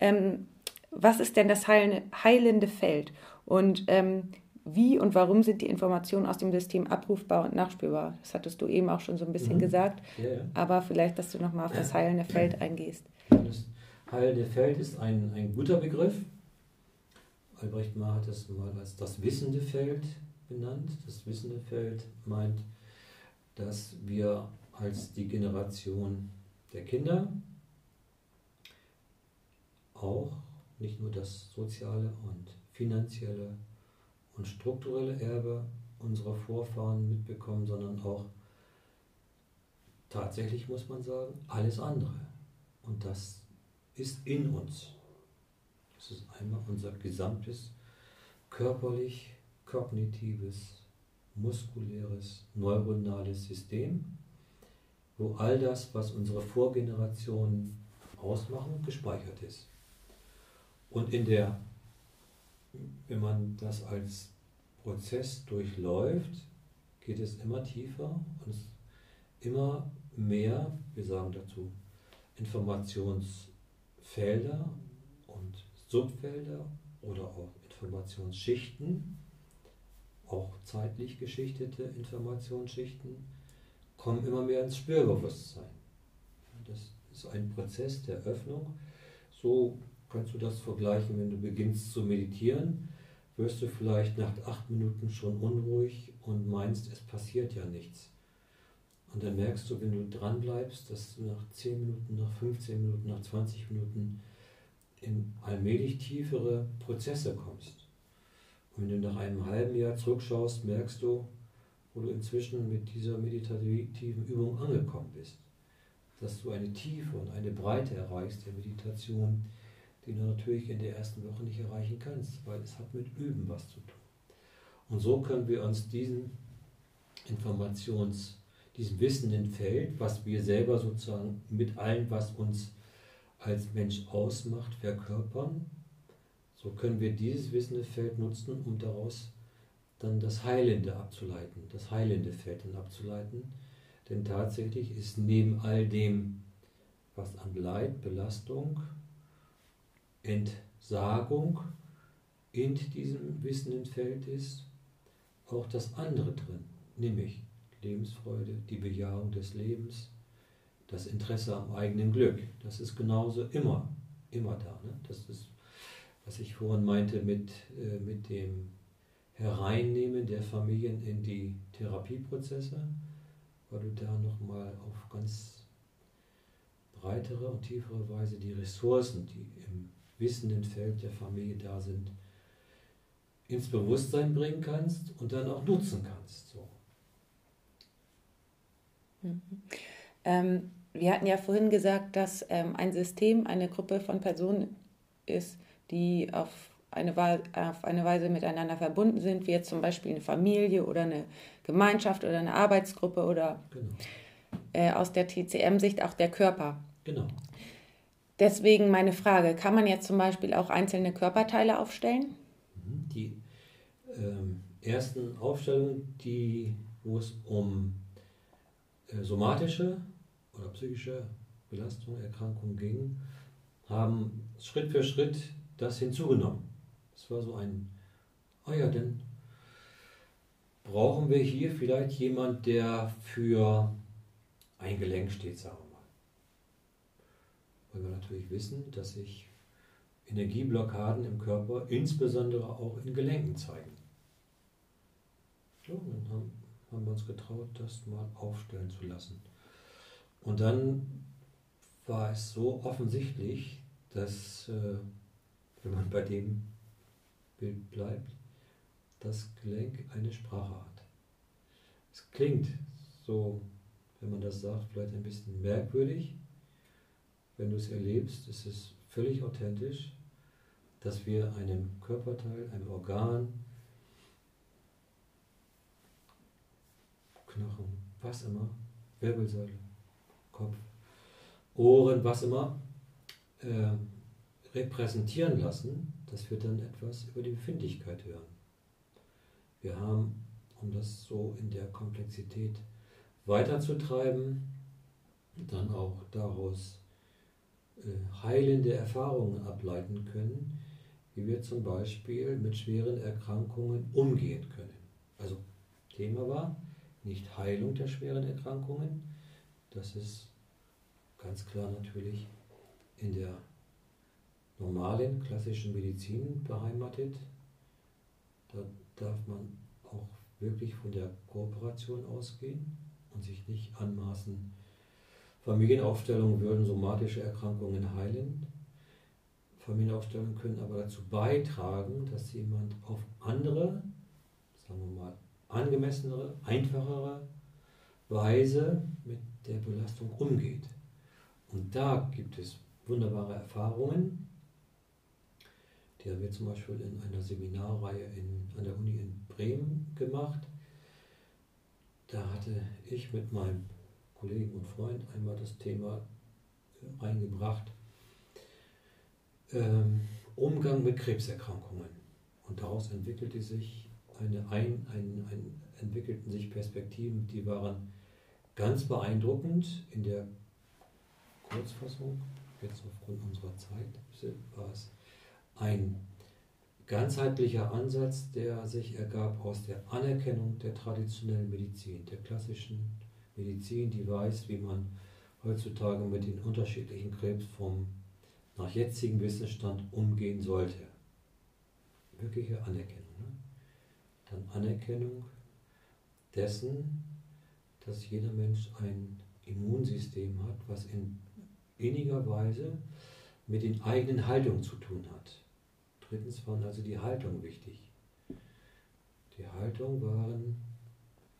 Ähm, 0.00 0.46
was 0.90 1.20
ist 1.20 1.36
denn 1.36 1.48
das 1.48 1.66
heilende 1.68 2.68
Feld? 2.68 3.12
Und 3.44 3.84
ähm, 3.88 4.28
wie 4.64 4.98
und 4.98 5.14
warum 5.14 5.42
sind 5.42 5.62
die 5.62 5.66
Informationen 5.66 6.26
aus 6.26 6.38
dem 6.38 6.50
System 6.50 6.86
abrufbar 6.88 7.44
und 7.44 7.54
nachspürbar? 7.54 8.18
Das 8.22 8.34
hattest 8.34 8.60
du 8.60 8.66
eben 8.66 8.88
auch 8.88 9.00
schon 9.00 9.16
so 9.16 9.24
ein 9.24 9.32
bisschen 9.32 9.56
mhm. 9.56 9.60
gesagt. 9.60 10.02
Ja, 10.18 10.24
ja. 10.24 10.40
Aber 10.54 10.82
vielleicht, 10.82 11.18
dass 11.18 11.30
du 11.30 11.38
nochmal 11.38 11.66
auf 11.66 11.72
das 11.72 11.94
heilende 11.94 12.24
Feld 12.24 12.60
eingehst. 12.60 13.06
Das 13.30 13.66
heilende 14.10 14.44
Feld 14.44 14.78
ist 14.78 14.98
ein, 14.98 15.32
ein 15.34 15.54
guter 15.54 15.76
Begriff. 15.76 16.14
Albrecht 17.60 17.96
Mahr 17.96 18.16
hat 18.16 18.28
es 18.28 18.48
mal 18.48 18.72
als 18.78 18.96
das 18.96 19.20
wissende 19.22 19.60
Feld 19.60 20.04
benannt. 20.48 20.90
Das 21.06 21.26
wissende 21.26 21.58
Feld 21.60 22.04
meint, 22.24 22.60
dass 23.54 23.96
wir 24.02 24.48
als 24.72 25.12
die 25.12 25.26
Generation 25.26 26.30
der 26.72 26.84
Kinder 26.84 27.32
auch 29.94 30.32
nicht 30.78 31.00
nur 31.00 31.10
das 31.10 31.50
soziale 31.52 32.12
und 32.28 32.54
finanzielle 32.72 33.54
und 34.36 34.46
strukturelle 34.46 35.18
Erbe 35.20 35.64
unserer 35.98 36.36
Vorfahren 36.36 37.08
mitbekommen, 37.08 37.66
sondern 37.66 37.98
auch 38.00 38.26
tatsächlich, 40.10 40.68
muss 40.68 40.88
man 40.88 41.02
sagen, 41.02 41.32
alles 41.48 41.80
andere. 41.80 42.14
Und 42.82 43.04
das 43.04 43.40
ist 43.94 44.26
in 44.26 44.50
uns. 44.50 44.95
Das 46.08 46.18
ist 46.18 46.26
einmal 46.40 46.62
unser 46.66 46.92
gesamtes 46.92 47.72
körperlich, 48.50 49.34
kognitives, 49.64 50.82
muskuläres, 51.34 52.46
neuronales 52.54 53.44
System, 53.44 54.04
wo 55.18 55.34
all 55.34 55.58
das, 55.58 55.94
was 55.94 56.12
unsere 56.12 56.40
Vorgenerationen 56.40 57.78
ausmachen, 58.16 58.82
gespeichert 58.82 59.42
ist. 59.42 59.68
Und 60.90 61.12
in 61.12 61.24
der 61.24 61.60
wenn 63.08 63.20
man 63.20 63.56
das 63.56 63.82
als 63.84 64.32
Prozess 64.82 65.46
durchläuft, 65.46 66.46
geht 67.00 67.20
es 67.20 67.36
immer 67.36 67.62
tiefer 67.62 68.20
und 68.44 68.54
immer 69.40 69.90
mehr, 70.16 70.76
wir 70.94 71.04
sagen 71.04 71.32
dazu, 71.32 71.72
Informationsfelder 72.36 74.68
Subfelder 75.86 76.66
oder 77.02 77.24
auch 77.24 77.52
Informationsschichten, 77.64 79.18
auch 80.26 80.58
zeitlich 80.64 81.18
geschichtete 81.18 81.84
Informationsschichten, 81.84 83.16
kommen 83.96 84.26
immer 84.26 84.42
mehr 84.42 84.64
ins 84.64 84.76
Spürbewusstsein. 84.76 85.70
Das 86.64 86.92
ist 87.12 87.26
ein 87.26 87.48
Prozess 87.50 88.02
der 88.02 88.22
Öffnung. 88.24 88.74
So 89.30 89.78
kannst 90.08 90.34
du 90.34 90.38
das 90.38 90.58
vergleichen, 90.58 91.18
wenn 91.18 91.30
du 91.30 91.38
beginnst 91.38 91.92
zu 91.92 92.02
meditieren, 92.02 92.88
wirst 93.36 93.62
du 93.62 93.68
vielleicht 93.68 94.18
nach 94.18 94.32
acht 94.46 94.68
Minuten 94.70 95.10
schon 95.10 95.36
unruhig 95.38 96.12
und 96.22 96.48
meinst, 96.48 96.92
es 96.92 97.00
passiert 97.00 97.54
ja 97.54 97.64
nichts. 97.64 98.10
Und 99.12 99.22
dann 99.22 99.36
merkst 99.36 99.70
du, 99.70 99.80
wenn 99.80 99.92
du 99.92 100.18
dran 100.18 100.40
bleibst, 100.40 100.90
dass 100.90 101.16
du 101.16 101.24
nach 101.24 101.48
10 101.50 101.80
Minuten, 101.80 102.16
nach 102.16 102.32
15 102.34 102.82
Minuten, 102.82 103.08
nach 103.08 103.20
20 103.20 103.70
Minuten 103.70 104.20
in 105.00 105.32
allmählich 105.42 105.98
tiefere 105.98 106.68
Prozesse 106.78 107.34
kommst. 107.34 107.88
Und 108.76 108.82
wenn 108.82 109.00
du 109.00 109.08
nach 109.08 109.16
einem 109.16 109.46
halben 109.46 109.76
Jahr 109.76 109.96
zurückschaust, 109.96 110.64
merkst 110.64 111.02
du, 111.02 111.26
wo 111.94 112.00
du 112.00 112.08
inzwischen 112.08 112.68
mit 112.68 112.92
dieser 112.94 113.18
meditativen 113.18 114.26
Übung 114.26 114.58
angekommen 114.58 115.10
bist, 115.14 115.38
dass 116.20 116.42
du 116.42 116.50
eine 116.50 116.72
Tiefe 116.72 117.16
und 117.16 117.30
eine 117.30 117.50
Breite 117.50 117.94
erreichst 117.94 118.44
der 118.46 118.52
Meditation, 118.52 119.44
die 120.04 120.12
du 120.12 120.22
natürlich 120.22 120.68
in 120.70 120.78
der 120.78 120.96
ersten 120.96 121.24
Woche 121.24 121.44
nicht 121.44 121.60
erreichen 121.60 121.98
kannst, 121.98 122.44
weil 122.46 122.60
es 122.60 122.78
hat 122.78 122.92
mit 122.92 123.06
Üben 123.18 123.48
was 123.48 123.68
zu 123.68 123.80
tun. 123.80 124.00
Und 124.88 125.00
so 125.00 125.20
können 125.20 125.48
wir 125.48 125.62
uns 125.62 125.88
diesen 125.88 126.30
Informations- 127.28 128.36
diesem 128.76 129.00
wissenden 129.00 129.46
Feld, 129.46 129.98
was 129.98 130.24
wir 130.24 130.42
selber 130.42 130.78
sozusagen 130.78 131.42
mit 131.48 131.76
allem, 131.78 132.10
was 132.10 132.32
uns 132.32 132.74
als 133.46 133.72
Mensch 133.74 134.06
ausmacht, 134.08 134.74
verkörpern, 134.74 135.64
so 136.56 136.70
können 136.70 136.98
wir 136.98 137.12
dieses 137.12 137.52
wissende 137.52 137.84
Feld 137.84 138.18
nutzen, 138.18 138.60
um 138.64 138.76
daraus 138.76 139.32
dann 140.00 140.18
das 140.18 140.42
Heilende 140.42 140.96
abzuleiten, 140.96 141.62
das 141.70 141.90
heilende 141.92 142.32
Feld 142.32 142.64
dann 142.64 142.74
abzuleiten. 142.74 143.52
Denn 144.08 144.24
tatsächlich 144.24 144.96
ist 144.96 145.18
neben 145.18 145.60
all 145.60 145.86
dem, 145.86 146.42
was 147.14 147.38
an 147.38 147.54
Leid, 147.54 148.02
Belastung, 148.02 148.80
Entsagung 150.24 151.60
in 152.50 152.74
diesem 152.74 153.42
wissenden 153.44 153.84
Feld 153.84 154.26
ist, 154.26 154.64
auch 155.46 155.66
das 155.68 155.94
andere 155.94 156.32
drin, 156.32 156.64
nämlich 156.96 157.40
Lebensfreude, 157.80 158.54
die 158.68 158.78
Bejahung 158.78 159.30
des 159.30 159.54
Lebens, 159.54 160.10
das 160.88 161.06
Interesse 161.06 161.56
am 161.56 161.74
eigenen 161.74 162.12
Glück. 162.12 162.40
Das 162.62 162.80
ist 162.80 162.96
genauso 162.96 163.44
immer, 163.46 163.88
immer 164.30 164.56
da. 164.56 164.80
Ne? 164.84 164.98
Das 165.08 165.28
ist, 165.28 165.48
was 166.24 166.38
ich 166.38 166.54
vorhin 166.54 166.84
meinte 166.84 167.22
mit, 167.22 167.50
äh, 167.76 167.98
mit 167.98 168.28
dem 168.28 168.70
Hereinnehmen 169.34 170.26
der 170.26 170.42
Familien 170.42 171.02
in 171.02 171.22
die 171.22 171.56
Therapieprozesse, 171.72 172.80
weil 173.70 173.80
du 173.80 173.90
da 173.90 174.18
nochmal 174.18 174.72
auf 174.86 175.08
ganz 175.10 175.66
breitere 177.00 177.46
und 177.48 177.62
tiefere 177.62 178.08
Weise 178.08 178.38
die 178.38 178.52
Ressourcen, 178.52 179.26
die 179.26 179.46
im 179.66 179.90
wissenden 180.18 180.64
Feld 180.64 181.02
der 181.02 181.10
Familie 181.10 181.56
da 181.56 181.80
sind, 181.80 182.10
ins 183.48 183.68
Bewusstsein 183.68 184.34
bringen 184.34 184.60
kannst 184.60 185.12
und 185.20 185.32
dann 185.32 185.48
auch 185.48 185.64
nutzen 185.64 186.02
kannst. 186.02 186.48
So. 186.48 186.68
Mhm. 189.22 189.40
Ähm, 190.24 190.70
wir 191.00 191.12
hatten 191.12 191.26
ja 191.26 191.36
vorhin 191.36 191.70
gesagt, 191.70 192.16
dass 192.16 192.44
ähm, 192.48 192.74
ein 192.76 192.92
System 192.92 193.46
eine 193.46 193.68
Gruppe 193.68 194.00
von 194.00 194.20
Personen 194.20 194.76
ist, 195.26 195.58
die 195.90 196.28
auf 196.32 196.48
eine, 196.90 197.14
auf 197.52 197.84
eine 197.84 198.04
Weise 198.04 198.28
miteinander 198.28 198.76
verbunden 198.76 199.20
sind, 199.20 199.46
wie 199.46 199.52
jetzt 199.52 199.68
zum 199.68 199.80
Beispiel 199.80 200.12
eine 200.12 200.20
Familie 200.20 200.84
oder 200.84 201.02
eine 201.02 201.24
Gemeinschaft 201.64 202.24
oder 202.24 202.38
eine 202.38 202.54
Arbeitsgruppe 202.54 203.24
oder 203.24 203.60
genau. 203.70 203.86
äh, 204.72 204.92
aus 204.92 205.12
der 205.12 205.26
TCM-Sicht 205.26 206.02
auch 206.02 206.14
der 206.14 206.30
Körper. 206.30 206.78
Genau. 207.04 207.26
Deswegen 208.38 208.90
meine 208.90 209.12
Frage, 209.12 209.54
kann 209.54 209.74
man 209.74 209.86
jetzt 209.86 210.06
zum 210.06 210.18
Beispiel 210.18 210.54
auch 210.54 210.70
einzelne 210.70 211.12
Körperteile 211.12 211.78
aufstellen? 211.78 212.34
Mhm. 212.84 213.08
Die 213.14 213.36
ähm, 214.16 214.60
ersten 214.82 215.36
Aufstellungen, 215.38 216.14
die, 216.22 216.74
wo 217.02 217.18
es 217.18 217.38
um 217.44 217.94
äh, 219.08 219.22
somatische 219.22 220.00
oder 220.58 220.68
psychische 220.68 221.26
Belastung, 221.70 222.20
Erkrankung 222.20 222.76
ging, 222.76 223.16
haben 223.88 224.48
Schritt 224.58 224.90
für 224.90 225.02
Schritt 225.02 225.36
das 225.76 225.98
hinzugenommen. 225.98 226.62
Es 227.14 227.30
war 227.30 227.42
so 227.42 227.54
ein, 227.54 227.88
ah 228.64 228.74
ja, 228.74 228.88
denn 228.88 229.20
brauchen 230.84 231.28
wir 231.28 231.38
hier 231.38 231.70
vielleicht 231.72 232.18
jemand, 232.18 232.66
der 232.66 233.14
für 233.22 233.94
ein 234.78 234.98
Gelenk 234.98 235.30
steht, 235.30 235.58
sagen 235.58 235.76
wir 235.78 235.96
mal. 235.96 236.04
Weil 237.92 238.02
wir 238.04 238.16
natürlich 238.18 238.50
wissen, 238.50 238.90
dass 238.90 239.14
sich 239.14 239.48
Energieblockaden 240.28 241.24
im 241.24 241.38
Körper 241.38 241.86
insbesondere 241.88 242.68
auch 242.68 242.98
in 243.04 243.14
Gelenken 243.14 243.56
zeigen. 243.56 243.92
So, 245.86 245.94
dann 245.94 246.28
haben 246.30 246.50
haben 246.90 247.04
wir 247.04 247.12
uns 247.12 247.26
getraut, 247.26 247.68
das 247.74 248.06
mal 248.06 248.28
aufstellen 248.34 248.88
zu 248.88 249.06
lassen. 249.06 249.42
Und 250.46 250.60
dann 250.60 251.24
war 252.06 252.30
es 252.30 252.52
so 252.52 252.80
offensichtlich, 252.84 253.80
dass, 254.10 254.68
äh, 254.68 254.96
wenn 255.82 255.92
man 255.92 256.08
bei 256.08 256.22
dem 256.22 256.62
Bild 257.58 257.90
bleibt, 257.90 258.30
das 259.18 259.50
Gelenk 259.60 260.04
eine 260.14 260.30
Sprache 260.30 260.72
hat. 260.72 261.02
Es 262.12 262.30
klingt 262.30 262.68
so, 263.26 263.60
wenn 264.20 264.30
man 264.30 264.40
das 264.40 264.60
sagt, 264.60 264.86
vielleicht 264.92 265.14
ein 265.14 265.24
bisschen 265.24 265.60
merkwürdig. 265.62 266.36
Wenn 267.56 267.72
du 267.72 267.76
es 267.76 267.90
erlebst, 267.90 268.46
ist 268.46 268.66
es 268.66 268.94
völlig 269.08 269.42
authentisch, 269.42 270.12
dass 271.00 271.26
wir 271.26 271.52
einem 271.56 272.00
Körperteil, 272.00 272.70
einem 272.72 272.88
Organ, 272.88 273.52
Knochen, 277.46 277.98
was 278.20 278.44
immer, 278.44 278.70
Wirbelsäule, 279.18 279.85
Kopf, 280.56 280.76
Ohren, 281.74 282.24
was 282.24 282.42
immer, 282.42 282.80
äh, 283.60 283.90
repräsentieren 284.74 285.58
lassen, 285.60 286.14
dass 286.30 286.50
wir 286.50 286.58
dann 286.58 286.80
etwas 286.80 287.24
über 287.24 287.42
die 287.42 287.50
Befindlichkeit 287.50 288.24
hören. 288.24 288.56
Wir 289.82 289.98
haben, 290.00 290.34
um 290.80 290.90
das 290.90 291.24
so 291.24 291.54
in 291.58 291.70
der 291.70 291.86
Komplexität 291.92 292.80
weiterzutreiben, 293.44 294.62
dann 295.56 295.90
auch 295.90 296.24
daraus 296.30 297.00
äh, 297.98 298.42
heilende 298.42 298.94
Erfahrungen 298.94 299.62
ableiten 299.66 300.24
können, 300.24 300.78
wie 301.34 301.46
wir 301.46 301.60
zum 301.62 301.82
Beispiel 301.82 302.56
mit 302.56 302.76
schweren 302.76 303.18
Erkrankungen 303.18 304.08
umgehen 304.14 304.66
können. 304.70 304.96
Also 305.38 305.58
Thema 306.14 306.48
war, 306.48 306.82
nicht 307.24 307.56
Heilung 307.58 307.94
der 307.94 308.08
schweren 308.08 308.44
Erkrankungen. 308.44 309.22
Das 309.90 310.16
ist 310.16 310.45
ganz 311.46 311.64
klar 311.64 311.90
natürlich 311.90 312.48
in 313.18 313.32
der 313.32 313.56
normalen 314.78 315.40
klassischen 315.40 315.92
Medizin 315.92 316.62
beheimatet. 316.64 317.36
Da 318.72 318.78
darf 319.14 319.46
man 319.46 319.78
auch 320.04 320.28
wirklich 320.58 320.94
von 320.94 321.12
der 321.12 321.30
Kooperation 321.46 322.26
ausgehen 322.26 322.98
und 323.30 323.44
sich 323.44 323.66
nicht 323.68 323.96
anmaßen, 323.96 324.72
Familienaufstellungen 325.64 326.60
würden 326.60 326.84
somatische 326.84 327.42
Erkrankungen 327.42 328.14
heilen. 328.14 328.66
Familienaufstellungen 329.78 330.54
können 330.54 330.78
aber 330.78 330.98
dazu 330.98 331.24
beitragen, 331.28 332.24
dass 332.30 332.52
jemand 332.52 332.94
auf 333.02 333.20
andere, 333.40 334.02
sagen 334.86 335.00
wir 335.00 335.22
mal, 335.22 335.36
angemessenere, 335.68 336.54
einfachere 336.64 337.48
Weise 338.28 339.02
mit 339.24 339.38
der 339.66 339.78
Belastung 339.78 340.30
umgeht. 340.38 340.86
Und 341.76 341.94
da 341.94 342.30
gibt 342.34 342.56
es 342.56 342.78
wunderbare 343.06 343.54
Erfahrungen. 343.54 344.48
Die 346.18 346.30
haben 346.30 346.40
wir 346.40 346.50
zum 346.50 346.66
Beispiel 346.66 346.98
in 347.02 347.22
einer 347.22 347.42
Seminarreihe 347.42 348.24
in, 348.34 348.66
an 348.78 348.84
der 348.84 348.96
Uni 348.96 349.20
in 349.20 349.44
Bremen 349.46 350.10
gemacht. 350.14 350.66
Da 352.28 352.50
hatte 352.50 352.80
ich 353.10 353.30
mit 353.30 353.52
meinem 353.52 353.84
Kollegen 354.34 354.72
und 354.72 354.88
Freund 354.88 355.22
einmal 355.34 355.54
das 355.56 355.76
Thema 355.76 356.26
reingebracht. 357.20 357.92
Ähm, 359.72 360.22
Umgang 360.56 361.04
mit 361.04 361.18
Krebserkrankungen. 361.18 362.08
Und 362.66 362.80
daraus 362.80 363.12
entwickelte 363.12 363.60
sich 363.60 364.08
eine, 364.40 364.66
ein, 364.70 365.06
ein, 365.12 365.46
ein, 365.50 365.80
entwickelten 366.00 366.50
sich 366.50 366.70
Perspektiven, 366.70 367.46
die 367.46 367.66
waren 367.66 368.14
ganz 368.74 369.04
beeindruckend. 369.04 370.06
In 370.10 370.22
der 370.22 370.48
Kurzfassung, 371.68 372.40
jetzt 372.82 373.02
aufgrund 373.04 373.42
unserer 373.42 373.74
Zeit, 373.76 374.20
war 374.74 374.90
es 374.90 375.10
ein 375.76 376.16
ganzheitlicher 377.06 377.92
Ansatz, 377.92 378.50
der 378.50 378.86
sich 378.86 379.16
ergab 379.18 379.64
aus 379.64 379.84
der 379.84 380.02
Anerkennung 380.10 380.78
der 380.78 380.94
traditionellen 380.94 381.70
Medizin, 381.70 382.24
der 382.26 382.38
klassischen 382.38 383.10
Medizin, 383.56 384.10
die 384.10 384.26
weiß, 384.26 384.68
wie 384.68 384.78
man 384.78 385.06
heutzutage 385.64 386.24
mit 386.24 386.44
den 386.46 386.58
unterschiedlichen 386.60 387.30
Krebsformen 387.30 388.06
nach 388.76 388.90
jetzigem 388.90 389.40
Wissensstand 389.40 390.02
umgehen 390.12 390.60
sollte. 390.60 390.98
Wirkliche 392.38 392.82
Anerkennung. 392.82 393.24
Ne? 393.38 393.46
Dann 394.50 394.68
Anerkennung 394.74 395.44
dessen, 396.54 397.24
dass 398.04 398.28
jeder 398.28 398.52
Mensch 398.52 398.90
ein 399.00 399.38
Immunsystem 399.64 400.62
hat, 400.62 400.76
was 400.86 401.06
in 401.06 401.38
inniger 401.98 402.46
Weise 402.48 402.96
mit 403.66 403.82
den 403.82 404.00
eigenen 404.02 404.46
Haltungen 404.46 404.82
zu 404.82 404.96
tun 404.96 405.26
hat. 405.32 405.62
Drittens 406.28 406.66
waren 406.66 406.84
also 406.84 407.02
die 407.02 407.18
Haltung 407.18 407.62
wichtig. 407.62 408.12
Die 409.56 409.66
Haltung 409.66 410.20
waren 410.22 410.76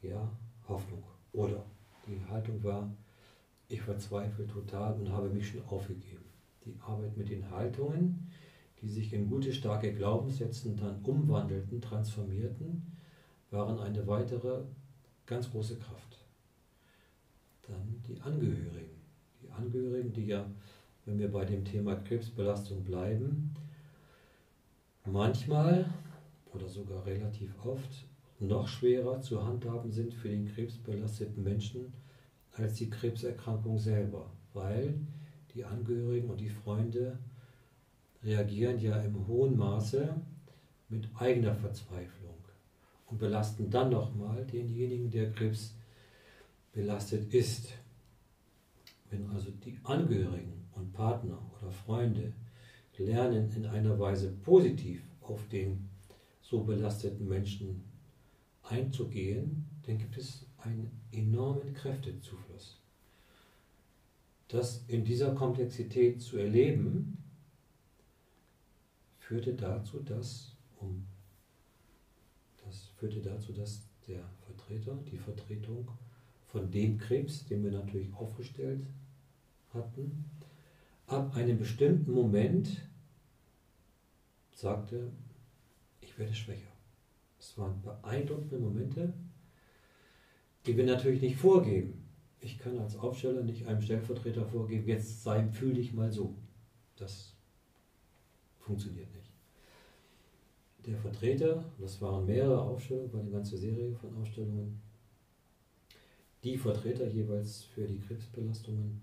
ja 0.02 0.30
Hoffnung. 0.68 1.02
Oder 1.32 1.64
die 2.06 2.20
Haltung 2.28 2.62
war, 2.62 2.90
ich 3.68 3.80
verzweifle 3.80 4.46
total 4.46 4.94
und 4.94 5.10
habe 5.10 5.28
mich 5.28 5.48
schon 5.48 5.64
aufgegeben. 5.66 6.24
Die 6.64 6.76
Arbeit 6.80 7.16
mit 7.16 7.30
den 7.30 7.50
Haltungen, 7.50 8.30
die 8.80 8.88
sich 8.88 9.12
in 9.12 9.28
gute, 9.28 9.52
starke 9.52 9.92
Glaubenssätze 9.92 10.74
dann 10.74 11.02
umwandelten, 11.02 11.80
transformierten, 11.80 12.96
waren 13.50 13.78
eine 13.78 14.06
weitere 14.06 14.64
ganz 15.24 15.50
große 15.50 15.78
Kraft. 15.78 16.18
Dann 17.62 18.02
die 18.06 18.20
Angehörigen. 18.20 18.95
Angehörigen, 19.56 20.12
die 20.12 20.26
ja, 20.26 20.46
wenn 21.04 21.18
wir 21.18 21.30
bei 21.30 21.44
dem 21.44 21.64
Thema 21.64 21.96
Krebsbelastung 21.96 22.84
bleiben, 22.84 23.54
manchmal 25.04 25.86
oder 26.52 26.68
sogar 26.68 27.04
relativ 27.06 27.52
oft 27.64 28.06
noch 28.40 28.68
schwerer 28.68 29.20
zu 29.20 29.44
handhaben 29.44 29.90
sind 29.90 30.12
für 30.12 30.28
den 30.28 30.46
krebsbelasteten 30.46 31.42
Menschen 31.42 31.92
als 32.52 32.74
die 32.74 32.90
Krebserkrankung 32.90 33.78
selber, 33.78 34.30
weil 34.52 34.94
die 35.54 35.64
Angehörigen 35.64 36.30
und 36.30 36.40
die 36.40 36.50
Freunde 36.50 37.18
reagieren 38.22 38.78
ja 38.80 38.96
im 39.00 39.26
hohen 39.26 39.56
Maße 39.56 40.14
mit 40.88 41.08
eigener 41.14 41.54
Verzweiflung 41.54 42.34
und 43.06 43.18
belasten 43.18 43.70
dann 43.70 43.90
nochmal 43.90 44.44
denjenigen, 44.44 45.10
der 45.10 45.32
Krebs 45.32 45.74
belastet 46.72 47.32
ist. 47.32 47.72
Wenn 49.10 49.28
also 49.30 49.50
die 49.50 49.78
Angehörigen 49.84 50.64
und 50.74 50.92
Partner 50.92 51.38
oder 51.56 51.70
Freunde 51.70 52.32
lernen 52.98 53.50
in 53.54 53.66
einer 53.66 53.98
Weise 53.98 54.32
positiv 54.32 55.02
auf 55.20 55.46
den 55.48 55.88
so 56.40 56.62
belasteten 56.64 57.28
Menschen 57.28 57.84
einzugehen, 58.62 59.66
dann 59.84 59.98
gibt 59.98 60.16
es 60.16 60.46
einen 60.58 60.90
enormen 61.12 61.74
Kräftezufluss. 61.74 62.80
Das 64.48 64.84
in 64.86 65.04
dieser 65.04 65.34
Komplexität 65.34 66.22
zu 66.22 66.38
erleben, 66.38 67.18
führte 69.18 69.54
dazu, 69.54 70.00
dass, 70.00 70.52
um, 70.78 71.04
das 72.64 72.90
führte 72.96 73.20
dazu, 73.20 73.52
dass 73.52 73.82
der 74.06 74.22
Vertreter, 74.46 74.96
die 75.10 75.18
Vertretung 75.18 75.88
von 76.56 76.70
dem 76.70 76.96
Krebs, 76.96 77.44
den 77.44 77.62
wir 77.62 77.70
natürlich 77.70 78.10
aufgestellt 78.14 78.86
hatten, 79.74 80.24
ab 81.06 81.36
einem 81.36 81.58
bestimmten 81.58 82.12
Moment 82.12 82.88
sagte, 84.52 85.12
ich 86.00 86.18
werde 86.18 86.32
schwächer. 86.32 86.72
Es 87.38 87.58
waren 87.58 87.82
beeindruckende 87.82 88.58
Momente, 88.58 89.12
die 90.64 90.78
wir 90.78 90.86
natürlich 90.86 91.20
nicht 91.20 91.36
vorgeben. 91.36 92.08
Ich 92.40 92.58
kann 92.58 92.78
als 92.78 92.96
Aufsteller 92.96 93.42
nicht 93.42 93.66
einem 93.66 93.82
Stellvertreter 93.82 94.46
vorgeben, 94.46 94.88
jetzt 94.88 95.22
sei, 95.22 95.46
fühl 95.48 95.74
dich 95.74 95.92
mal 95.92 96.10
so. 96.10 96.34
Das 96.96 97.34
funktioniert 98.60 99.14
nicht. 99.14 99.30
Der 100.86 100.96
Vertreter, 100.96 101.66
das 101.78 102.00
waren 102.00 102.24
mehrere 102.24 102.62
Aufstellungen, 102.62 103.12
war 103.12 103.20
eine 103.20 103.30
ganze 103.30 103.58
Serie 103.58 103.94
von 103.94 104.16
Ausstellungen, 104.16 104.85
die 106.46 106.56
Vertreter 106.56 107.08
jeweils 107.08 107.64
für 107.64 107.86
die 107.86 107.98
Krebsbelastungen 107.98 109.00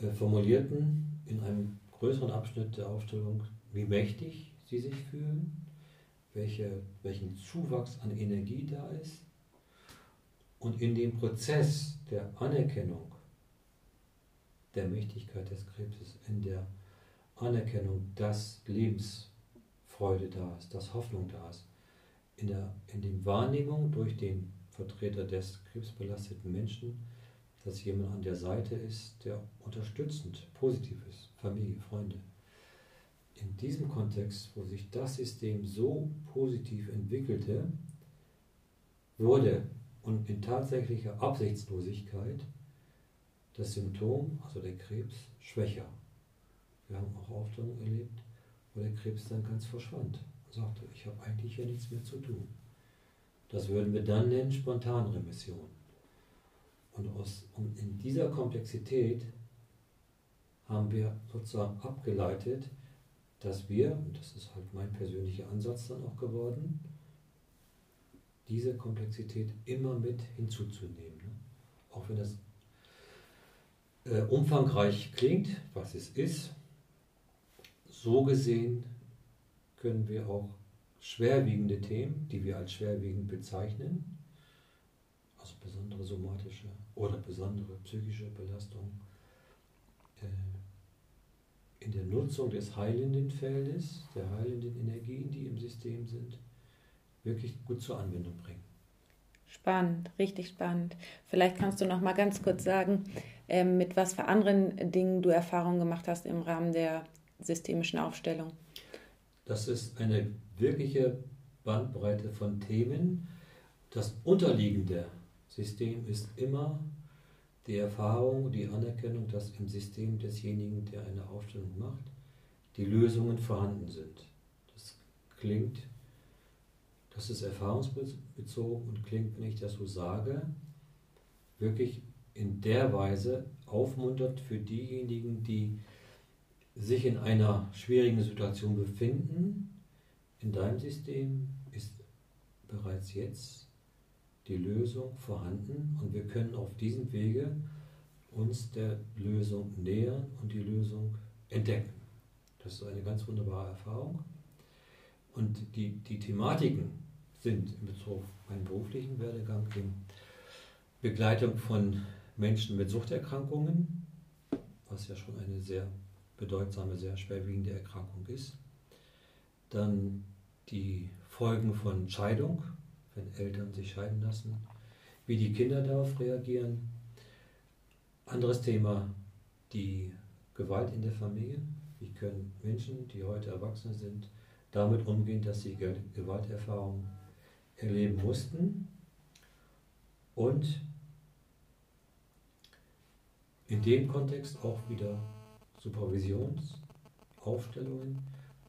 äh, 0.00 0.12
formulierten 0.12 1.20
in 1.26 1.40
einem 1.40 1.80
größeren 1.90 2.30
Abschnitt 2.30 2.76
der 2.76 2.88
Aufstellung, 2.88 3.42
wie 3.72 3.84
mächtig 3.84 4.52
sie 4.64 4.78
sich 4.78 4.94
fühlen, 4.94 5.66
welche, 6.32 6.82
welchen 7.02 7.36
Zuwachs 7.36 7.98
an 8.00 8.16
Energie 8.16 8.64
da 8.64 8.88
ist, 8.90 9.22
und 10.60 10.80
in 10.80 10.94
dem 10.94 11.18
Prozess 11.18 11.98
der 12.10 12.30
Anerkennung 12.40 13.12
der 14.76 14.88
Mächtigkeit 14.88 15.50
des 15.50 15.66
Krebses, 15.66 16.16
in 16.28 16.40
der 16.40 16.66
Anerkennung, 17.34 18.12
dass 18.14 18.62
Lebensfreude 18.66 20.28
da 20.30 20.56
ist, 20.58 20.72
dass 20.72 20.94
Hoffnung 20.94 21.28
da 21.28 21.50
ist, 21.50 21.66
in 22.36 22.46
der 22.46 22.72
in 22.92 23.02
dem 23.02 23.24
Wahrnehmung 23.24 23.90
durch 23.90 24.16
den 24.16 24.52
Vertreter 24.74 25.24
des 25.24 25.62
krebsbelasteten 25.64 26.50
Menschen, 26.50 26.98
dass 27.64 27.84
jemand 27.84 28.12
an 28.12 28.22
der 28.22 28.34
Seite 28.34 28.74
ist, 28.74 29.24
der 29.24 29.42
unterstützend, 29.60 30.48
positiv 30.54 31.04
ist, 31.08 31.30
Familie, 31.40 31.80
Freunde. 31.88 32.18
In 33.36 33.56
diesem 33.56 33.88
Kontext, 33.88 34.50
wo 34.54 34.64
sich 34.64 34.90
das 34.90 35.16
System 35.16 35.64
so 35.64 36.10
positiv 36.32 36.88
entwickelte, 36.88 37.72
wurde 39.16 39.66
und 40.02 40.28
in 40.28 40.42
tatsächlicher 40.42 41.20
Absichtslosigkeit 41.20 42.44
das 43.54 43.74
Symptom, 43.74 44.38
also 44.44 44.60
der 44.60 44.76
Krebs, 44.76 45.14
schwächer. 45.38 45.86
Wir 46.88 46.96
haben 46.98 47.16
auch 47.16 47.30
Aufstellungen 47.30 47.80
erlebt, 47.80 48.20
wo 48.74 48.80
der 48.80 48.94
Krebs 48.94 49.28
dann 49.28 49.44
ganz 49.44 49.66
verschwand 49.66 50.18
und 50.46 50.52
sagte, 50.52 50.84
ich 50.92 51.06
habe 51.06 51.20
eigentlich 51.22 51.54
hier 51.54 51.66
nichts 51.66 51.90
mehr 51.90 52.02
zu 52.02 52.18
tun. 52.18 52.48
Das 53.48 53.68
würden 53.68 53.92
wir 53.92 54.02
dann 54.02 54.28
nennen 54.28 54.52
Spontanremission. 54.52 55.68
Und, 56.92 57.08
aus, 57.08 57.46
und 57.54 57.78
in 57.78 57.98
dieser 57.98 58.28
Komplexität 58.30 59.24
haben 60.68 60.90
wir 60.90 61.16
sozusagen 61.32 61.78
abgeleitet, 61.80 62.70
dass 63.40 63.68
wir, 63.68 63.92
und 63.92 64.16
das 64.16 64.34
ist 64.36 64.54
halt 64.54 64.72
mein 64.72 64.92
persönlicher 64.92 65.48
Ansatz 65.50 65.88
dann 65.88 66.02
auch 66.04 66.16
geworden, 66.16 66.80
diese 68.48 68.76
Komplexität 68.76 69.52
immer 69.64 69.98
mit 69.98 70.20
hinzuzunehmen. 70.36 71.16
Ne? 71.18 71.32
Auch 71.90 72.08
wenn 72.08 72.16
das 72.16 72.38
äh, 74.04 74.22
umfangreich 74.22 75.12
klingt, 75.12 75.48
was 75.72 75.94
es 75.94 76.10
ist, 76.10 76.54
so 77.86 78.22
gesehen 78.24 78.84
können 79.76 80.08
wir 80.08 80.28
auch 80.28 80.50
schwerwiegende 81.04 81.78
Themen, 81.82 82.26
die 82.32 82.42
wir 82.42 82.56
als 82.56 82.72
schwerwiegend 82.72 83.28
bezeichnen, 83.28 84.16
also 85.36 85.54
besondere 85.62 86.02
somatische 86.02 86.68
oder 86.94 87.18
besondere 87.18 87.76
psychische 87.84 88.30
Belastung, 88.30 88.90
äh, 90.22 91.84
in 91.84 91.92
der 91.92 92.04
Nutzung 92.04 92.48
des 92.48 92.74
heilenden 92.74 93.30
Feldes, 93.30 94.08
der 94.14 94.30
heilenden 94.30 94.74
Energien, 94.80 95.30
die 95.30 95.44
im 95.44 95.58
System 95.58 96.06
sind, 96.06 96.38
wirklich 97.22 97.62
gut 97.66 97.82
zur 97.82 97.98
Anwendung 97.98 98.38
bringen. 98.38 98.64
Spannend, 99.46 100.10
richtig 100.18 100.48
spannend. 100.48 100.96
Vielleicht 101.26 101.58
kannst 101.58 101.82
du 101.82 101.84
noch 101.84 102.00
mal 102.00 102.14
ganz 102.14 102.42
kurz 102.42 102.64
sagen, 102.64 103.04
ähm, 103.48 103.76
mit 103.76 103.94
was 103.94 104.14
für 104.14 104.24
anderen 104.24 104.90
Dingen 104.90 105.20
du 105.20 105.28
Erfahrungen 105.28 105.80
gemacht 105.80 106.08
hast 106.08 106.24
im 106.24 106.40
Rahmen 106.40 106.72
der 106.72 107.04
systemischen 107.40 107.98
Aufstellung. 107.98 108.52
Das 109.44 109.68
ist 109.68 110.00
eine 110.00 110.30
wirkliche 110.58 111.18
Bandbreite 111.62 112.30
von 112.30 112.60
Themen. 112.60 113.28
Das 113.90 114.16
unterliegende 114.24 115.06
System 115.48 116.06
ist 116.06 116.28
immer 116.36 116.80
die 117.66 117.78
Erfahrung, 117.78 118.52
die 118.52 118.66
Anerkennung, 118.66 119.28
dass 119.28 119.50
im 119.58 119.68
System 119.68 120.18
desjenigen, 120.18 120.84
der 120.84 121.04
eine 121.04 121.26
Aufstellung 121.28 121.78
macht, 121.78 122.10
die 122.76 122.84
Lösungen 122.84 123.38
vorhanden 123.38 123.88
sind. 123.88 124.26
Das 124.74 124.98
klingt 125.38 125.78
das 127.14 127.30
ist 127.30 127.42
erfahrungsbezogen 127.42 128.88
und 128.88 129.04
klingt, 129.04 129.36
wenn 129.38 129.48
ich 129.48 129.60
das 129.60 129.74
so 129.74 129.86
sage, 129.86 130.42
wirklich 131.58 132.02
in 132.34 132.60
der 132.60 132.92
Weise 132.92 133.46
aufmunternd 133.66 134.40
für 134.40 134.58
diejenigen, 134.58 135.42
die 135.44 135.78
sich 136.74 137.06
in 137.06 137.16
einer 137.18 137.70
schwierigen 137.72 138.20
Situation 138.20 138.74
befinden, 138.74 139.73
in 140.44 140.52
deinem 140.52 140.78
System 140.78 141.48
ist 141.72 141.94
bereits 142.68 143.14
jetzt 143.14 143.66
die 144.46 144.58
Lösung 144.58 145.16
vorhanden 145.16 145.98
und 146.02 146.12
wir 146.12 146.26
können 146.26 146.54
auf 146.54 146.76
diesem 146.76 147.10
Wege 147.12 147.56
uns 148.30 148.70
der 148.70 149.00
Lösung 149.16 149.72
nähern 149.82 150.26
und 150.42 150.52
die 150.52 150.62
Lösung 150.62 151.16
entdecken. 151.48 151.94
Das 152.58 152.74
ist 152.74 152.82
eine 152.82 153.02
ganz 153.02 153.26
wunderbare 153.26 153.70
Erfahrung. 153.70 154.22
Und 155.34 155.74
die, 155.74 155.96
die 156.00 156.18
Thematiken 156.18 156.90
sind 157.40 157.74
in 157.80 157.86
Bezug 157.86 158.22
auf 158.22 158.50
meinen 158.50 158.64
beruflichen 158.64 159.18
Werdegang 159.18 159.66
die 159.74 159.90
Begleitung 161.00 161.56
von 161.56 162.02
Menschen 162.36 162.76
mit 162.76 162.90
Suchterkrankungen, 162.90 164.06
was 164.90 165.08
ja 165.08 165.16
schon 165.16 165.38
eine 165.38 165.60
sehr 165.60 165.88
bedeutsame, 166.36 166.96
sehr 166.96 167.16
schwerwiegende 167.16 167.72
Erkrankung 167.72 168.26
ist. 168.26 168.58
Dann 169.70 170.24
die 170.70 171.10
Folgen 171.28 171.74
von 171.74 172.08
Scheidung, 172.08 172.62
wenn 173.14 173.34
Eltern 173.34 173.72
sich 173.72 173.92
scheiden 173.92 174.22
lassen, 174.22 174.56
wie 175.26 175.36
die 175.36 175.52
Kinder 175.52 175.82
darauf 175.82 176.18
reagieren. 176.18 176.88
Anderes 178.26 178.62
Thema, 178.62 179.08
die 179.72 180.12
Gewalt 180.54 180.92
in 180.94 181.02
der 181.02 181.12
Familie. 181.12 181.60
Wie 181.98 182.12
können 182.12 182.52
Menschen, 182.62 183.08
die 183.08 183.24
heute 183.24 183.50
erwachsen 183.50 183.92
sind, 183.94 184.30
damit 184.70 185.06
umgehen, 185.06 185.42
dass 185.42 185.60
sie 185.62 185.76
Gewalterfahrungen 186.14 187.06
erleben 187.76 188.22
mussten? 188.22 188.88
Und 190.34 190.80
in 193.68 193.82
dem 193.82 194.08
Kontext 194.08 194.64
auch 194.64 194.80
wieder 194.88 195.18
Supervisionsaufstellungen, 195.80 198.18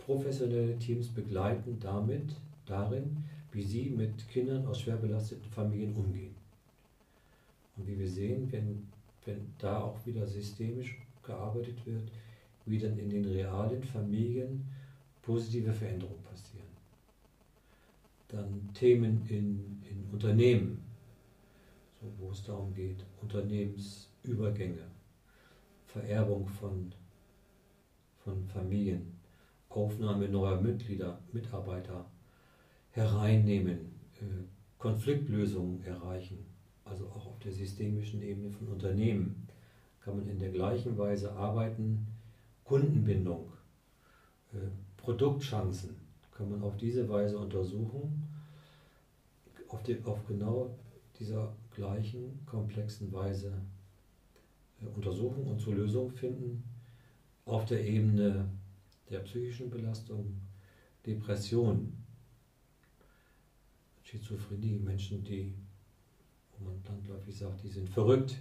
professionelle 0.06 0.78
Teams 0.78 1.08
begleiten 1.08 1.80
damit, 1.80 2.36
darin, 2.66 3.18
wie 3.52 3.64
sie 3.64 3.90
mit 3.90 4.28
Kindern 4.30 4.66
aus 4.68 4.82
schwer 4.82 4.98
belasteten 4.98 5.50
Familien 5.50 5.96
umgehen. 5.96 6.36
Und 7.76 7.88
wie 7.88 7.98
wir 7.98 8.10
sehen, 8.10 8.52
wenn, 8.52 8.88
wenn 9.26 9.54
da 9.58 9.80
auch 9.82 10.06
wieder 10.06 10.28
systemisch 10.28 10.98
gearbeitet 11.24 11.86
wird, 11.86 12.12
wie 12.66 12.80
dann 12.80 12.98
in 12.98 13.10
den 13.10 13.26
realen 13.26 13.84
Familien 13.84 14.66
positive 15.22 15.74
Veränderungen 15.74 16.24
passieren. 16.24 16.68
Dann 18.28 18.70
Themen 18.74 19.26
in, 19.30 19.82
in 19.90 20.08
Unternehmen, 20.12 20.84
so, 22.00 22.08
wo 22.20 22.32
es 22.32 22.44
darum 22.44 22.74
geht, 22.74 23.04
Unternehmensübergänge, 23.22 24.86
Vererbung 25.88 26.48
von, 26.48 26.92
von 28.24 28.46
Familien, 28.48 29.16
Aufnahme 29.76 30.30
neuer 30.30 30.62
Mitglieder, 30.62 31.20
Mitarbeiter 31.34 32.06
hereinnehmen, 32.92 33.78
äh, 34.16 34.44
Konfliktlösungen 34.78 35.84
erreichen, 35.84 36.46
also 36.86 37.06
auch 37.08 37.26
auf 37.28 37.40
der 37.40 37.52
systemischen 37.52 38.22
Ebene 38.22 38.52
von 38.52 38.70
Unternehmen 38.70 39.48
kann 40.00 40.18
man 40.18 40.30
in 40.30 40.40
der 40.40 40.52
gleichen 40.52 40.98
Weise 40.98 41.32
arbeiten, 41.34 42.08
Kundenbindung, 42.64 43.52
äh, 44.54 44.58
Produktchancen 44.98 45.96
kann 46.32 46.50
man 46.50 46.62
auf 46.62 46.78
diese 46.78 47.08
Weise 47.10 47.38
untersuchen, 47.38 48.24
auf, 49.68 49.84
die, 49.84 50.02
auf 50.04 50.26
genau 50.28 50.78
dieser 51.20 51.54
gleichen 51.72 52.40
komplexen 52.46 53.12
Weise 53.12 53.52
äh, 54.82 54.86
untersuchen 54.96 55.44
und 55.48 55.60
zur 55.60 55.76
Lösung 55.76 56.12
finden, 56.12 56.64
auf 57.46 57.66
der 57.66 57.86
Ebene 57.86 58.50
der 59.10 59.20
psychischen 59.20 59.70
Belastung, 59.70 60.42
Depression, 61.06 61.94
Schizophrenie, 64.04 64.80
Menschen, 64.80 65.24
die, 65.24 65.54
wo 66.58 66.66
man 66.66 66.84
landläufig 66.84 67.36
sagt, 67.36 67.64
die 67.64 67.70
sind 67.70 67.90
verrückt. 67.90 68.38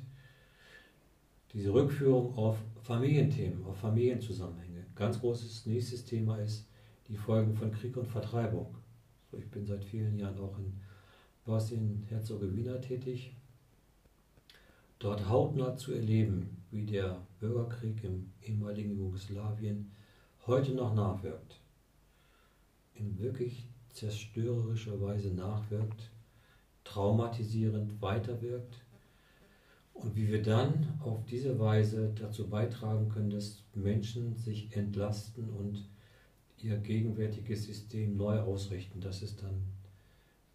Diese 1.53 1.73
Rückführung 1.73 2.35
auf 2.37 2.59
Familienthemen, 2.83 3.65
auf 3.65 3.77
Familienzusammenhänge. 3.79 4.85
Ganz 4.95 5.21
großes 5.21 5.67
nächstes 5.67 6.05
Thema 6.05 6.39
ist 6.39 6.67
die 7.09 7.17
Folgen 7.17 7.55
von 7.55 7.71
Krieg 7.73 7.97
und 7.97 8.07
Vertreibung. 8.07 8.75
Ich 9.33 9.51
bin 9.51 9.67
seit 9.67 9.85
vielen 9.85 10.19
Jahren 10.19 10.39
auch 10.39 10.59
in 10.59 10.73
Bosnien-Herzegowina 11.45 12.79
tätig. 12.79 13.35
Dort 14.99 15.29
hautnah 15.29 15.77
zu 15.77 15.93
erleben, 15.93 16.63
wie 16.71 16.85
der 16.85 17.21
Bürgerkrieg 17.41 18.03
im 18.05 18.31
ehemaligen 18.43 18.97
Jugoslawien 18.97 19.91
heute 20.47 20.73
noch 20.73 20.95
nachwirkt. 20.95 21.61
In 22.95 23.19
wirklich 23.19 23.67
zerstörerischer 23.93 25.01
Weise 25.01 25.29
nachwirkt, 25.29 26.11
traumatisierend 26.85 28.01
weiterwirkt 28.03 28.85
und 29.95 30.15
wie 30.17 30.29
wir 30.29 30.43
dann 30.43 30.99
auf 31.01 31.25
diese 31.25 31.59
Weise 31.59 32.13
dazu 32.21 32.49
beitragen 32.49 33.09
können, 33.09 33.31
dass 33.31 33.63
Menschen 33.75 34.37
sich 34.37 34.77
entlasten 34.77 35.49
und 35.51 35.89
ihr 36.59 36.77
gegenwärtiges 36.79 37.65
System 37.65 38.17
neu 38.17 38.41
ausrichten. 38.41 39.01
Das 39.01 39.23
ist 39.23 39.43
dann 39.43 39.63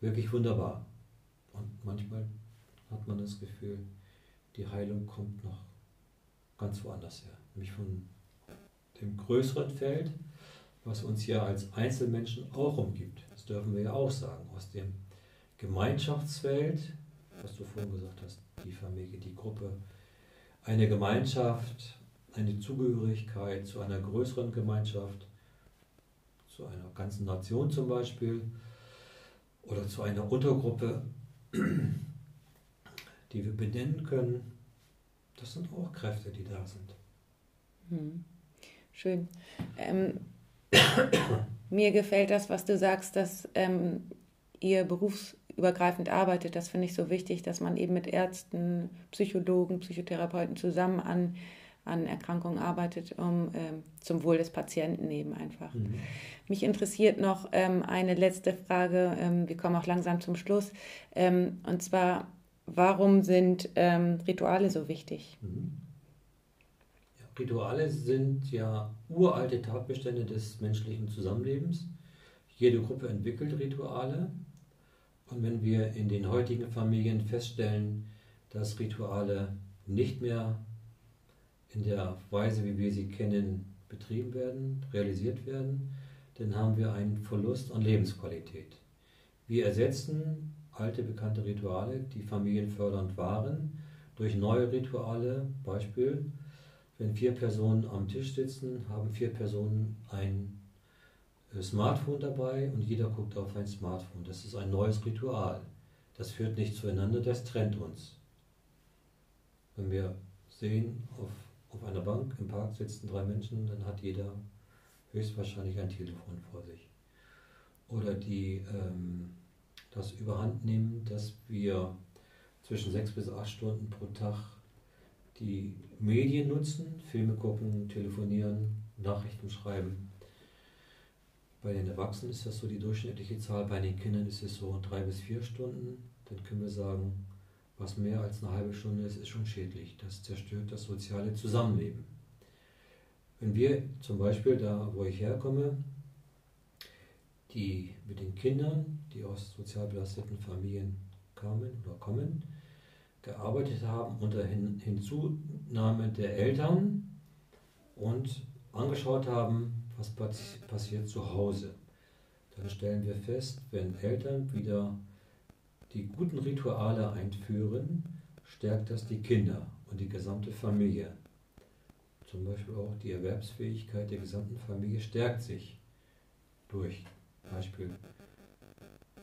wirklich 0.02 0.32
wunderbar. 0.32 0.86
Und 1.54 1.84
manchmal 1.84 2.26
hat 2.90 3.08
man 3.08 3.18
das 3.18 3.40
Gefühl, 3.40 3.80
die 4.56 4.68
Heilung 4.68 5.06
kommt 5.06 5.44
noch 5.44 5.64
ganz 6.58 6.84
woanders 6.84 7.24
her, 7.24 7.38
nämlich 7.56 7.72
von 7.72 8.08
dem 9.02 9.18
größeren 9.18 9.70
Feld, 9.70 10.12
was 10.84 11.04
uns 11.04 11.26
ja 11.28 11.44
als 11.44 11.72
Einzelmenschen 11.74 12.52
auch 12.52 12.78
umgibt. 12.78 13.22
Das 13.30 13.46
dürfen 13.46 13.74
wir 13.76 13.84
ja 13.84 13.94
auch 13.94 14.12
sagen. 14.12 14.50
Aus 14.56 14.70
dem 14.72 14.94
Gemeinschaftsfeld, 15.58 16.94
was 17.42 17.58
du 17.58 17.66
vorhin 17.66 17.92
gesagt 17.92 18.22
hast, 18.24 18.40
die 18.64 18.72
Familie, 18.72 19.18
die 19.18 19.36
Gruppe, 19.36 19.72
eine 20.64 20.88
Gemeinschaft, 20.88 21.98
eine 22.34 22.60
Zugehörigkeit 22.60 23.66
zu 23.66 23.82
einer 23.82 24.00
größeren 24.00 24.52
Gemeinschaft, 24.52 25.28
zu 26.48 26.66
einer 26.66 26.90
ganzen 26.94 27.26
Nation 27.26 27.70
zum 27.70 27.88
Beispiel 27.88 28.42
oder 29.64 29.88
zu 29.88 30.04
einer 30.04 30.30
Untergruppe, 30.30 31.02
die 33.32 33.46
wir 33.46 33.56
benennen 33.56 34.04
können. 34.04 34.52
Das 35.38 35.54
sind 35.54 35.72
auch 35.72 35.92
Kräfte, 35.94 36.32
die 36.32 36.44
da 36.44 36.66
sind. 36.66 36.96
Hm. 37.90 38.24
Schön. 39.00 39.30
Ähm, 39.78 40.16
mir 41.70 41.92
gefällt 41.92 42.32
das, 42.32 42.50
was 42.50 42.66
du 42.66 42.78
sagst, 42.78 43.16
dass 43.16 43.48
ähm, 43.56 44.12
ihr 44.60 44.84
berufsübergreifend 44.84 46.10
arbeitet. 46.10 46.58
Das 46.58 46.68
finde 46.68 46.88
ich 46.88 46.94
so 46.94 47.10
wichtig, 47.10 47.42
dass 47.42 47.62
man 47.62 47.78
eben 47.78 47.94
mit 47.94 48.08
Ärzten, 48.08 48.90
Psychologen, 49.12 49.80
Psychotherapeuten 49.80 50.58
zusammen 50.58 51.00
an, 51.00 51.38
an 51.86 52.08
Erkrankungen 52.08 52.60
arbeitet, 52.60 53.18
um 53.18 53.52
ähm, 53.54 53.84
zum 54.02 54.22
Wohl 54.24 54.38
des 54.38 54.50
Patienten 54.50 55.10
eben 55.12 55.34
einfach. 55.34 55.74
Mhm. 55.74 55.94
Mich 56.50 56.64
interessiert 56.64 57.22
noch 57.22 57.48
ähm, 57.54 57.84
eine 57.84 58.16
letzte 58.16 58.52
Frage. 58.52 59.16
Ähm, 59.18 59.48
wir 59.48 59.56
kommen 59.56 59.78
auch 59.78 59.86
langsam 59.86 60.20
zum 60.20 60.36
Schluss. 60.36 60.74
Ähm, 61.16 61.62
und 61.66 61.82
zwar, 61.82 62.28
warum 62.66 63.24
sind 63.24 63.70
Rituale 63.78 64.70
so 64.70 64.90
wichtig? 64.90 65.38
Mhm. 65.42 65.89
Rituale 67.40 67.90
sind 67.90 68.52
ja 68.52 68.94
uralte 69.08 69.62
Tatbestände 69.62 70.26
des 70.26 70.60
menschlichen 70.60 71.08
Zusammenlebens. 71.08 71.88
Jede 72.58 72.82
Gruppe 72.82 73.08
entwickelt 73.08 73.58
Rituale. 73.58 74.32
Und 75.28 75.44
wenn 75.44 75.64
wir 75.64 75.94
in 75.94 76.10
den 76.10 76.30
heutigen 76.30 76.70
Familien 76.70 77.22
feststellen, 77.22 78.06
dass 78.50 78.80
Rituale 78.80 79.56
nicht 79.86 80.22
mehr 80.22 80.60
in 81.74 81.84
der 81.84 82.18
Weise, 82.30 82.66
wie 82.66 82.78
wir 82.78 82.92
sie 82.92 83.08
kennen, 83.08 83.76
betrieben 83.88 84.34
werden, 84.34 84.86
realisiert 84.92 85.46
werden, 85.46 85.90
dann 86.36 86.56
haben 86.56 86.78
wir 86.78 86.94
einen 86.94 87.18
Verlust 87.18 87.72
an 87.72 87.82
Lebensqualität. 87.82 88.78
Wir 89.48 89.66
ersetzen 89.66 90.56
alte 90.72 91.04
bekannte 91.04 91.44
Rituale, 91.44 92.00
die 92.14 92.22
familienfördernd 92.22 93.18
waren, 93.18 93.78
durch 94.16 94.36
neue 94.36 94.72
Rituale, 94.72 95.48
Beispiel 95.64 96.32
wenn 97.00 97.16
vier 97.16 97.34
Personen 97.34 97.86
am 97.86 98.08
Tisch 98.08 98.36
sitzen, 98.36 98.86
haben 98.90 99.10
vier 99.10 99.34
Personen 99.34 99.96
ein 100.12 100.60
äh, 101.56 101.62
Smartphone 101.62 102.20
dabei 102.20 102.70
und 102.72 102.82
jeder 102.82 103.10
guckt 103.10 103.36
auf 103.38 103.56
ein 103.56 103.66
Smartphone. 103.66 104.24
Das 104.26 104.46
ist 104.46 104.54
ein 104.56 104.70
neues 104.70 105.04
Ritual. 105.06 105.62
Das 106.18 106.32
führt 106.32 106.58
nicht 106.58 106.76
zueinander, 106.76 107.22
das 107.22 107.46
trennt 107.46 107.78
uns. 107.78 108.18
Wenn 109.78 109.90
wir 109.90 110.14
sehen, 110.50 111.08
auf, 111.18 111.32
auf 111.70 111.84
einer 111.86 112.02
Bank 112.02 112.36
im 112.38 112.50
Park 112.50 112.76
sitzen 112.76 113.08
drei 113.08 113.24
Menschen, 113.24 113.66
dann 113.66 113.86
hat 113.86 114.02
jeder 114.02 114.34
höchstwahrscheinlich 115.14 115.80
ein 115.80 115.88
Telefon 115.88 116.38
vor 116.52 116.62
sich. 116.64 116.90
Oder 117.88 118.14
die 118.14 118.62
ähm, 118.74 119.30
das 119.92 120.12
überhand 120.12 120.66
nehmen, 120.66 121.06
dass 121.06 121.38
wir 121.48 121.96
zwischen 122.64 122.92
sechs 122.92 123.14
bis 123.14 123.30
acht 123.30 123.50
Stunden 123.50 123.90
pro 123.90 124.06
Tag 124.08 124.36
die 125.40 125.76
Medien 126.00 126.50
nutzen, 126.50 127.02
Filme 127.12 127.34
gucken, 127.34 127.88
telefonieren, 127.90 128.84
Nachrichten 128.98 129.50
schreiben. 129.50 130.10
Bei 131.62 131.74
den 131.74 131.88
Erwachsenen 131.88 132.32
ist 132.32 132.46
das 132.46 132.58
so 132.58 132.68
die 132.68 132.80
durchschnittliche 132.80 133.38
Zahl, 133.38 133.66
bei 133.66 133.80
den 133.82 133.98
Kindern 133.98 134.28
ist 134.28 134.44
es 134.44 134.56
so 134.56 134.80
drei 134.82 135.02
bis 135.02 135.20
vier 135.20 135.42
Stunden. 135.42 136.04
Dann 136.26 136.42
können 136.44 136.62
wir 136.62 136.70
sagen, 136.70 137.26
was 137.78 137.98
mehr 137.98 138.22
als 138.22 138.44
eine 138.44 138.54
halbe 138.54 138.74
Stunde 138.74 139.04
ist, 139.04 139.18
ist 139.18 139.28
schon 139.30 139.46
schädlich. 139.46 139.98
Das 139.98 140.24
zerstört 140.24 140.72
das 140.72 140.84
soziale 140.84 141.34
Zusammenleben. 141.34 142.06
Wenn 143.40 143.56
wir 143.56 143.84
zum 144.02 144.18
Beispiel 144.18 144.58
da, 144.58 144.92
wo 144.94 145.06
ich 145.06 145.20
herkomme, 145.20 145.78
die 147.54 147.96
mit 148.08 148.20
den 148.20 148.36
Kindern, 148.36 149.00
die 149.14 149.24
aus 149.24 149.54
sozial 149.56 149.88
belasteten 149.88 150.38
Familien 150.38 150.98
kamen 151.36 151.72
oder 151.86 151.96
kommen, 151.96 152.44
gearbeitet 153.22 153.84
haben 153.86 154.18
unter 154.20 154.46
Hinzunahme 154.46 156.10
der 156.10 156.38
Eltern 156.38 157.20
und 157.96 158.46
angeschaut 158.72 159.28
haben, 159.28 159.84
was 159.98 160.10
passiert 160.68 161.10
zu 161.10 161.34
Hause. 161.34 161.76
Dann 162.56 162.70
stellen 162.70 163.06
wir 163.06 163.16
fest, 163.16 163.62
wenn 163.72 163.96
Eltern 164.00 164.52
wieder 164.54 164.98
die 165.94 166.08
guten 166.08 166.40
Rituale 166.40 167.12
einführen, 167.12 168.04
stärkt 168.44 168.90
das 168.90 169.06
die 169.06 169.22
Kinder 169.22 169.66
und 169.90 170.00
die 170.00 170.10
gesamte 170.10 170.52
Familie. 170.52 171.12
Zum 172.28 172.46
Beispiel 172.46 172.76
auch 172.76 172.96
die 173.02 173.12
Erwerbsfähigkeit 173.12 174.10
der 174.12 174.20
gesamten 174.20 174.58
Familie 174.58 175.00
stärkt 175.00 175.42
sich 175.42 175.80
durch 176.68 177.04
Beispiel 177.52 177.90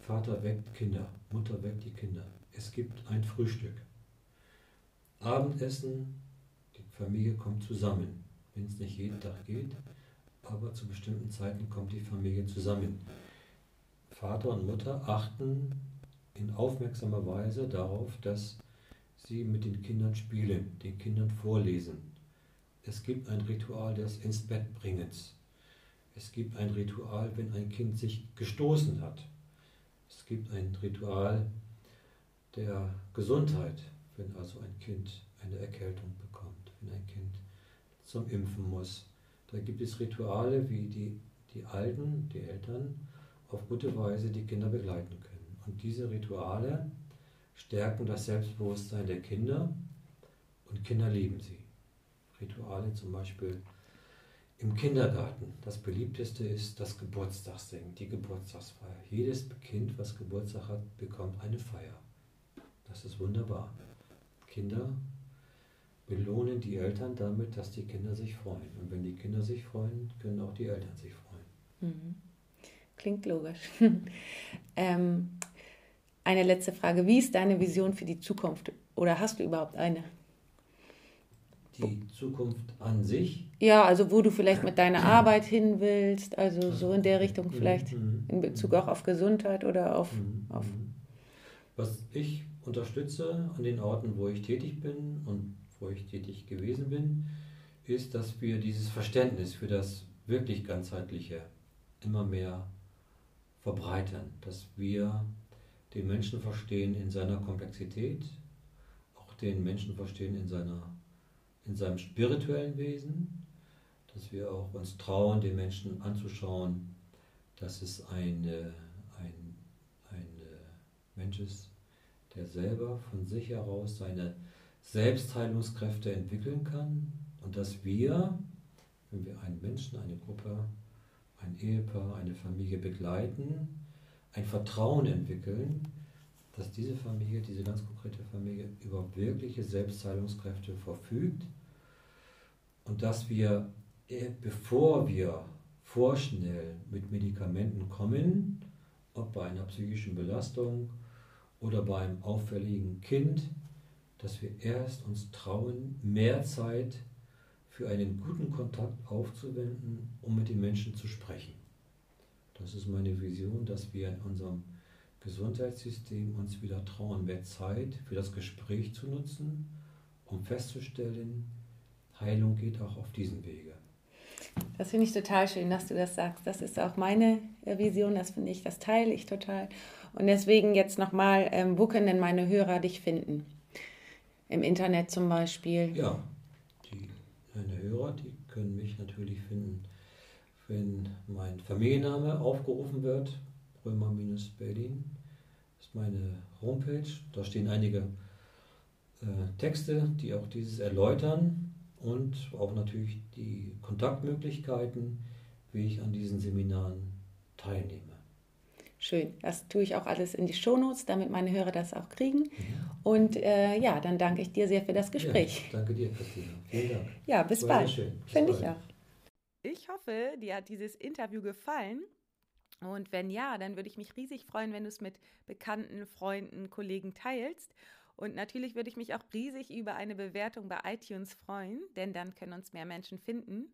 Vater 0.00 0.42
weckt 0.42 0.74
Kinder, 0.74 1.08
Mutter 1.32 1.60
weckt 1.62 1.84
die 1.84 1.90
Kinder. 1.90 2.24
Es 2.56 2.72
gibt 2.72 3.06
ein 3.10 3.22
Frühstück. 3.22 3.74
Abendessen, 5.20 6.14
die 6.74 6.82
Familie 6.96 7.34
kommt 7.34 7.62
zusammen. 7.62 8.24
Wenn 8.54 8.64
es 8.64 8.78
nicht 8.78 8.96
jeden 8.96 9.20
Tag 9.20 9.44
geht, 9.46 9.76
aber 10.42 10.72
zu 10.72 10.86
bestimmten 10.86 11.28
Zeiten 11.28 11.68
kommt 11.68 11.92
die 11.92 12.00
Familie 12.00 12.46
zusammen. 12.46 12.98
Vater 14.08 14.48
und 14.48 14.64
Mutter 14.64 15.06
achten 15.06 15.74
in 16.32 16.50
aufmerksamer 16.54 17.26
Weise 17.26 17.68
darauf, 17.68 18.18
dass 18.22 18.56
sie 19.16 19.44
mit 19.44 19.64
den 19.66 19.82
Kindern 19.82 20.14
spielen, 20.14 20.78
den 20.78 20.96
Kindern 20.96 21.30
vorlesen. 21.30 21.98
Es 22.84 23.02
gibt 23.02 23.28
ein 23.28 23.42
Ritual 23.42 23.92
des 23.92 24.18
ins 24.18 24.46
Bett 24.46 24.72
bringens. 24.74 25.34
Es 26.14 26.32
gibt 26.32 26.56
ein 26.56 26.70
Ritual, 26.70 27.36
wenn 27.36 27.52
ein 27.52 27.68
Kind 27.68 27.98
sich 27.98 28.26
gestoßen 28.34 29.02
hat. 29.02 29.28
Es 30.08 30.24
gibt 30.24 30.50
ein 30.52 30.74
Ritual 30.80 31.50
der 32.56 32.94
Gesundheit, 33.12 33.82
wenn 34.16 34.34
also 34.36 34.58
ein 34.60 34.78
Kind 34.80 35.22
eine 35.42 35.58
Erkältung 35.58 36.12
bekommt, 36.18 36.72
wenn 36.80 36.92
ein 36.92 37.06
Kind 37.06 37.38
zum 38.04 38.28
Impfen 38.30 38.64
muss. 38.70 39.06
Da 39.50 39.58
gibt 39.58 39.80
es 39.80 40.00
Rituale, 40.00 40.68
wie 40.68 40.88
die, 40.88 41.20
die 41.54 41.64
Alten, 41.64 42.28
die 42.32 42.40
Eltern, 42.40 42.94
auf 43.48 43.68
gute 43.68 43.96
Weise 43.96 44.30
die 44.30 44.44
Kinder 44.44 44.68
begleiten 44.68 45.20
können. 45.20 45.56
Und 45.66 45.82
diese 45.82 46.10
Rituale 46.10 46.90
stärken 47.54 48.06
das 48.06 48.26
Selbstbewusstsein 48.26 49.06
der 49.06 49.20
Kinder 49.20 49.72
und 50.70 50.84
Kinder 50.84 51.08
lieben 51.08 51.40
sie. 51.40 51.58
Rituale 52.40 52.92
zum 52.94 53.12
Beispiel 53.12 53.62
im 54.58 54.74
Kindergarten. 54.74 55.52
Das 55.62 55.78
beliebteste 55.78 56.46
ist 56.46 56.78
das 56.80 56.98
Geburtstagssingen, 56.98 57.94
die 57.94 58.08
Geburtstagsfeier. 58.08 59.02
Jedes 59.10 59.48
Kind, 59.60 59.96
was 59.98 60.16
Geburtstag 60.16 60.68
hat, 60.68 60.96
bekommt 60.96 61.40
eine 61.40 61.58
Feier. 61.58 61.98
Das 62.88 63.04
ist 63.04 63.18
wunderbar. 63.20 63.72
Kinder 64.46 64.88
belohnen 66.06 66.60
die 66.60 66.76
Eltern 66.76 67.14
damit, 67.16 67.56
dass 67.56 67.70
die 67.70 67.82
Kinder 67.82 68.14
sich 68.14 68.34
freuen. 68.36 68.70
Und 68.80 68.90
wenn 68.90 69.02
die 69.02 69.14
Kinder 69.14 69.42
sich 69.42 69.64
freuen, 69.64 70.10
können 70.20 70.40
auch 70.40 70.54
die 70.54 70.66
Eltern 70.66 70.96
sich 70.96 71.12
freuen. 71.12 71.92
Mhm. 71.92 72.14
Klingt 72.96 73.26
logisch. 73.26 73.58
ähm, 74.76 75.30
eine 76.24 76.42
letzte 76.42 76.72
Frage. 76.72 77.06
Wie 77.06 77.18
ist 77.18 77.34
deine 77.34 77.60
Vision 77.60 77.92
für 77.92 78.04
die 78.04 78.18
Zukunft? 78.18 78.72
Oder 78.94 79.18
hast 79.18 79.38
du 79.38 79.44
überhaupt 79.44 79.76
eine? 79.76 80.02
Die 81.78 82.06
Zukunft 82.08 82.72
an 82.78 83.04
sich? 83.04 83.46
Ja, 83.60 83.84
also 83.84 84.10
wo 84.10 84.22
du 84.22 84.30
vielleicht 84.30 84.64
mit 84.64 84.78
deiner 84.78 85.04
Arbeit 85.04 85.44
hin 85.44 85.80
willst, 85.80 86.38
also 86.38 86.72
so 86.72 86.92
in 86.92 87.02
der 87.02 87.20
Richtung 87.20 87.50
vielleicht 87.50 87.92
mhm. 87.92 88.24
in 88.28 88.40
Bezug 88.40 88.74
auch 88.74 88.88
auf 88.88 89.02
Gesundheit 89.02 89.64
oder 89.64 89.98
auf, 89.98 90.12
mhm. 90.14 90.46
auf 90.48 90.66
Was 91.76 92.02
ich 92.12 92.44
unterstütze 92.66 93.50
an 93.56 93.62
den 93.62 93.80
Orten, 93.80 94.16
wo 94.16 94.28
ich 94.28 94.42
tätig 94.42 94.80
bin 94.80 95.22
und 95.24 95.56
wo 95.80 95.90
ich 95.90 96.06
tätig 96.06 96.46
gewesen 96.46 96.90
bin, 96.90 97.26
ist, 97.84 98.14
dass 98.14 98.40
wir 98.40 98.58
dieses 98.58 98.88
Verständnis 98.88 99.54
für 99.54 99.66
das 99.66 100.06
wirklich 100.26 100.64
ganzheitliche 100.64 101.42
immer 102.00 102.24
mehr 102.24 102.66
verbreitern, 103.62 104.32
dass 104.40 104.66
wir 104.76 105.24
den 105.94 106.06
Menschen 106.06 106.40
verstehen 106.40 106.94
in 106.94 107.10
seiner 107.10 107.38
Komplexität, 107.38 108.24
auch 109.14 109.34
den 109.34 109.62
Menschen 109.62 109.94
verstehen 109.94 110.36
in, 110.36 110.48
seiner, 110.48 110.94
in 111.64 111.76
seinem 111.76 111.98
spirituellen 111.98 112.76
Wesen, 112.76 113.46
dass 114.12 114.32
wir 114.32 114.50
auch 114.50 114.72
uns 114.74 114.96
trauen, 114.96 115.40
den 115.40 115.56
Menschen 115.56 116.00
anzuschauen, 116.02 116.94
dass 117.56 117.82
es 117.82 118.06
eine, 118.08 118.74
ein, 119.18 119.54
ein 120.10 120.26
Mensch 121.14 121.40
ist, 121.40 121.70
der 122.36 122.46
selber 122.46 122.98
von 122.98 123.26
sich 123.26 123.50
heraus 123.50 123.98
seine 123.98 124.34
Selbstheilungskräfte 124.82 126.12
entwickeln 126.12 126.62
kann 126.64 127.12
und 127.42 127.56
dass 127.56 127.84
wir, 127.84 128.38
wenn 129.10 129.24
wir 129.24 129.40
einen 129.40 129.60
Menschen, 129.60 129.98
eine 129.98 130.16
Gruppe, 130.16 130.64
ein 131.38 131.56
Ehepaar, 131.58 132.16
eine 132.16 132.34
Familie 132.34 132.78
begleiten, 132.78 133.68
ein 134.32 134.44
Vertrauen 134.44 135.06
entwickeln, 135.06 135.86
dass 136.56 136.70
diese 136.70 136.96
Familie, 136.96 137.40
diese 137.40 137.62
ganz 137.62 137.84
konkrete 137.84 138.22
Familie 138.30 138.68
über 138.80 139.04
wirkliche 139.14 139.62
Selbstheilungskräfte 139.62 140.74
verfügt 140.74 141.46
und 142.84 143.02
dass 143.02 143.28
wir, 143.28 143.68
äh, 144.08 144.30
bevor 144.40 145.06
wir 145.08 145.44
vorschnell 145.82 146.76
mit 146.90 147.10
Medikamenten 147.10 147.88
kommen, 147.88 148.62
ob 149.14 149.32
bei 149.32 149.48
einer 149.48 149.64
psychischen 149.64 150.14
Belastung 150.14 150.90
oder 151.60 151.82
beim 151.82 152.22
auffälligen 152.22 153.00
Kind, 153.00 153.42
dass 154.18 154.40
wir 154.42 154.50
erst 154.60 155.04
uns 155.06 155.30
trauen, 155.30 155.98
mehr 156.02 156.42
Zeit 156.42 156.96
für 157.68 157.88
einen 157.88 158.20
guten 158.20 158.50
Kontakt 158.50 159.06
aufzuwenden, 159.06 160.08
um 160.22 160.36
mit 160.36 160.48
den 160.48 160.60
Menschen 160.60 160.94
zu 160.94 161.06
sprechen. 161.06 161.54
Das 162.54 162.74
ist 162.74 162.88
meine 162.88 163.20
Vision, 163.20 163.66
dass 163.66 163.92
wir 163.92 164.08
in 164.08 164.20
unserem 164.22 164.64
Gesundheitssystem 165.20 166.36
uns 166.36 166.62
wieder 166.62 166.84
trauen, 166.84 167.26
mehr 167.26 167.42
Zeit 167.42 167.94
für 168.06 168.14
das 168.14 168.32
Gespräch 168.32 168.94
zu 168.94 169.06
nutzen, 169.06 169.66
um 170.24 170.42
festzustellen, 170.42 171.44
Heilung 172.18 172.56
geht 172.56 172.80
auch 172.80 172.96
auf 172.96 173.12
diesem 173.12 173.44
Wege. 173.44 173.75
Das 174.78 174.90
finde 174.90 175.06
ich 175.06 175.12
total 175.12 175.48
schön, 175.48 175.70
dass 175.70 175.88
du 175.88 175.94
das 175.94 176.14
sagst. 176.14 176.46
Das 176.46 176.60
ist 176.60 176.78
auch 176.78 176.96
meine 176.96 177.38
Vision, 177.64 178.14
das 178.14 178.30
finde 178.30 178.50
ich, 178.50 178.62
das 178.62 178.78
teile 178.78 179.12
ich 179.12 179.26
total. 179.26 179.68
Und 180.14 180.26
deswegen 180.26 180.74
jetzt 180.74 180.98
nochmal, 180.98 181.48
ähm, 181.52 181.78
wo 181.78 181.86
können 181.86 182.06
denn 182.06 182.20
meine 182.20 182.46
Hörer 182.46 182.80
dich 182.80 183.00
finden? 183.00 183.46
Im 184.48 184.62
Internet 184.62 185.10
zum 185.10 185.28
Beispiel? 185.28 185.96
Ja, 185.96 186.22
die, 186.84 187.08
meine 187.54 187.82
Hörer, 187.82 188.12
die 188.12 188.32
können 188.48 188.76
mich 188.76 188.98
natürlich 188.98 189.40
finden, 189.40 189.82
wenn 190.68 191.08
mein 191.26 191.60
Familienname 191.60 192.40
aufgerufen 192.40 193.02
wird, 193.02 193.38
Römer-Berlin, 193.84 195.04
ist 195.80 195.94
meine 195.94 196.38
Homepage. 196.60 197.08
Da 197.32 197.44
stehen 197.44 197.68
einige 197.68 197.98
äh, 199.20 199.26
Texte, 199.58 200.08
die 200.20 200.34
auch 200.34 200.46
dieses 200.46 200.78
erläutern 200.78 201.65
und 202.00 202.50
auch 202.58 202.74
natürlich 202.74 203.20
die 203.36 203.76
Kontaktmöglichkeiten, 203.82 205.24
wie 205.72 205.86
ich 205.86 206.02
an 206.02 206.12
diesen 206.12 206.40
Seminaren 206.40 207.12
teilnehme. 207.56 208.16
Schön. 208.98 209.34
Das 209.40 209.68
tue 209.68 209.82
ich 209.82 209.94
auch 209.94 210.06
alles 210.06 210.34
in 210.34 210.46
die 210.46 210.54
Shownotes, 210.54 211.04
damit 211.04 211.30
meine 211.30 211.50
Hörer 211.50 211.70
das 211.70 211.92
auch 211.92 212.08
kriegen. 212.08 212.38
Mhm. 212.38 212.50
Und 213.02 213.36
äh, 213.36 213.76
ja, 213.78 214.00
dann 214.00 214.18
danke 214.18 214.42
ich 214.42 214.52
dir 214.52 214.68
sehr 214.68 214.82
für 214.82 214.92
das 214.92 215.10
Gespräch. 215.10 215.64
Ja, 215.70 215.78
danke 215.78 215.94
dir, 215.94 216.10
Christina. 216.10 216.48
Vielen 216.68 216.88
Dank. 216.90 217.06
Ja, 217.26 217.42
bis 217.42 217.66
bald. 217.66 217.90
Finde 218.26 218.52
ich 218.52 218.66
auch. 218.66 218.80
Ich 219.62 219.88
hoffe, 219.88 220.34
dir 220.40 220.56
hat 220.56 220.68
dieses 220.68 220.94
Interview 220.94 221.42
gefallen. 221.42 222.02
Und 222.80 223.12
wenn 223.12 223.30
ja, 223.30 223.58
dann 223.58 223.76
würde 223.76 223.88
ich 223.88 223.96
mich 223.96 224.16
riesig 224.16 224.44
freuen, 224.44 224.72
wenn 224.72 224.84
du 224.84 224.88
es 224.88 225.00
mit 225.00 225.18
Bekannten, 225.46 226.06
Freunden, 226.06 226.68
Kollegen 226.70 227.14
teilst. 227.14 227.74
Und 228.16 228.34
natürlich 228.34 228.74
würde 228.74 228.88
ich 228.88 228.96
mich 228.96 229.14
auch 229.14 229.22
riesig 229.32 229.70
über 229.70 229.94
eine 229.94 230.14
Bewertung 230.14 230.68
bei 230.68 230.80
iTunes 230.84 231.34
freuen, 231.34 231.82
denn 231.96 232.12
dann 232.12 232.34
können 232.34 232.54
uns 232.54 232.72
mehr 232.72 232.86
Menschen 232.86 233.18
finden. 233.18 233.72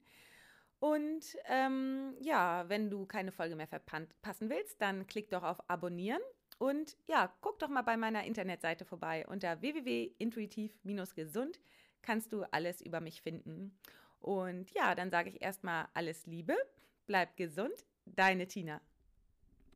Und 0.80 1.36
ähm, 1.46 2.14
ja, 2.20 2.68
wenn 2.68 2.90
du 2.90 3.06
keine 3.06 3.30
Folge 3.30 3.54
mehr 3.54 3.68
verpassen 3.68 4.50
willst, 4.50 4.80
dann 4.80 5.06
klick 5.06 5.30
doch 5.30 5.44
auf 5.44 5.70
Abonnieren. 5.70 6.20
Und 6.58 6.96
ja, 7.06 7.32
guck 7.40 7.60
doch 7.60 7.68
mal 7.68 7.82
bei 7.82 7.96
meiner 7.96 8.24
Internetseite 8.24 8.84
vorbei. 8.84 9.24
Unter 9.28 9.60
www.intuitiv-gesund 9.60 11.60
kannst 12.02 12.32
du 12.32 12.42
alles 12.52 12.80
über 12.80 13.00
mich 13.00 13.22
finden. 13.22 13.78
Und 14.18 14.72
ja, 14.72 14.96
dann 14.96 15.10
sage 15.10 15.28
ich 15.28 15.40
erstmal 15.40 15.86
alles 15.94 16.26
Liebe, 16.26 16.56
bleib 17.06 17.36
gesund, 17.36 17.86
deine 18.04 18.48
Tina. 18.48 18.80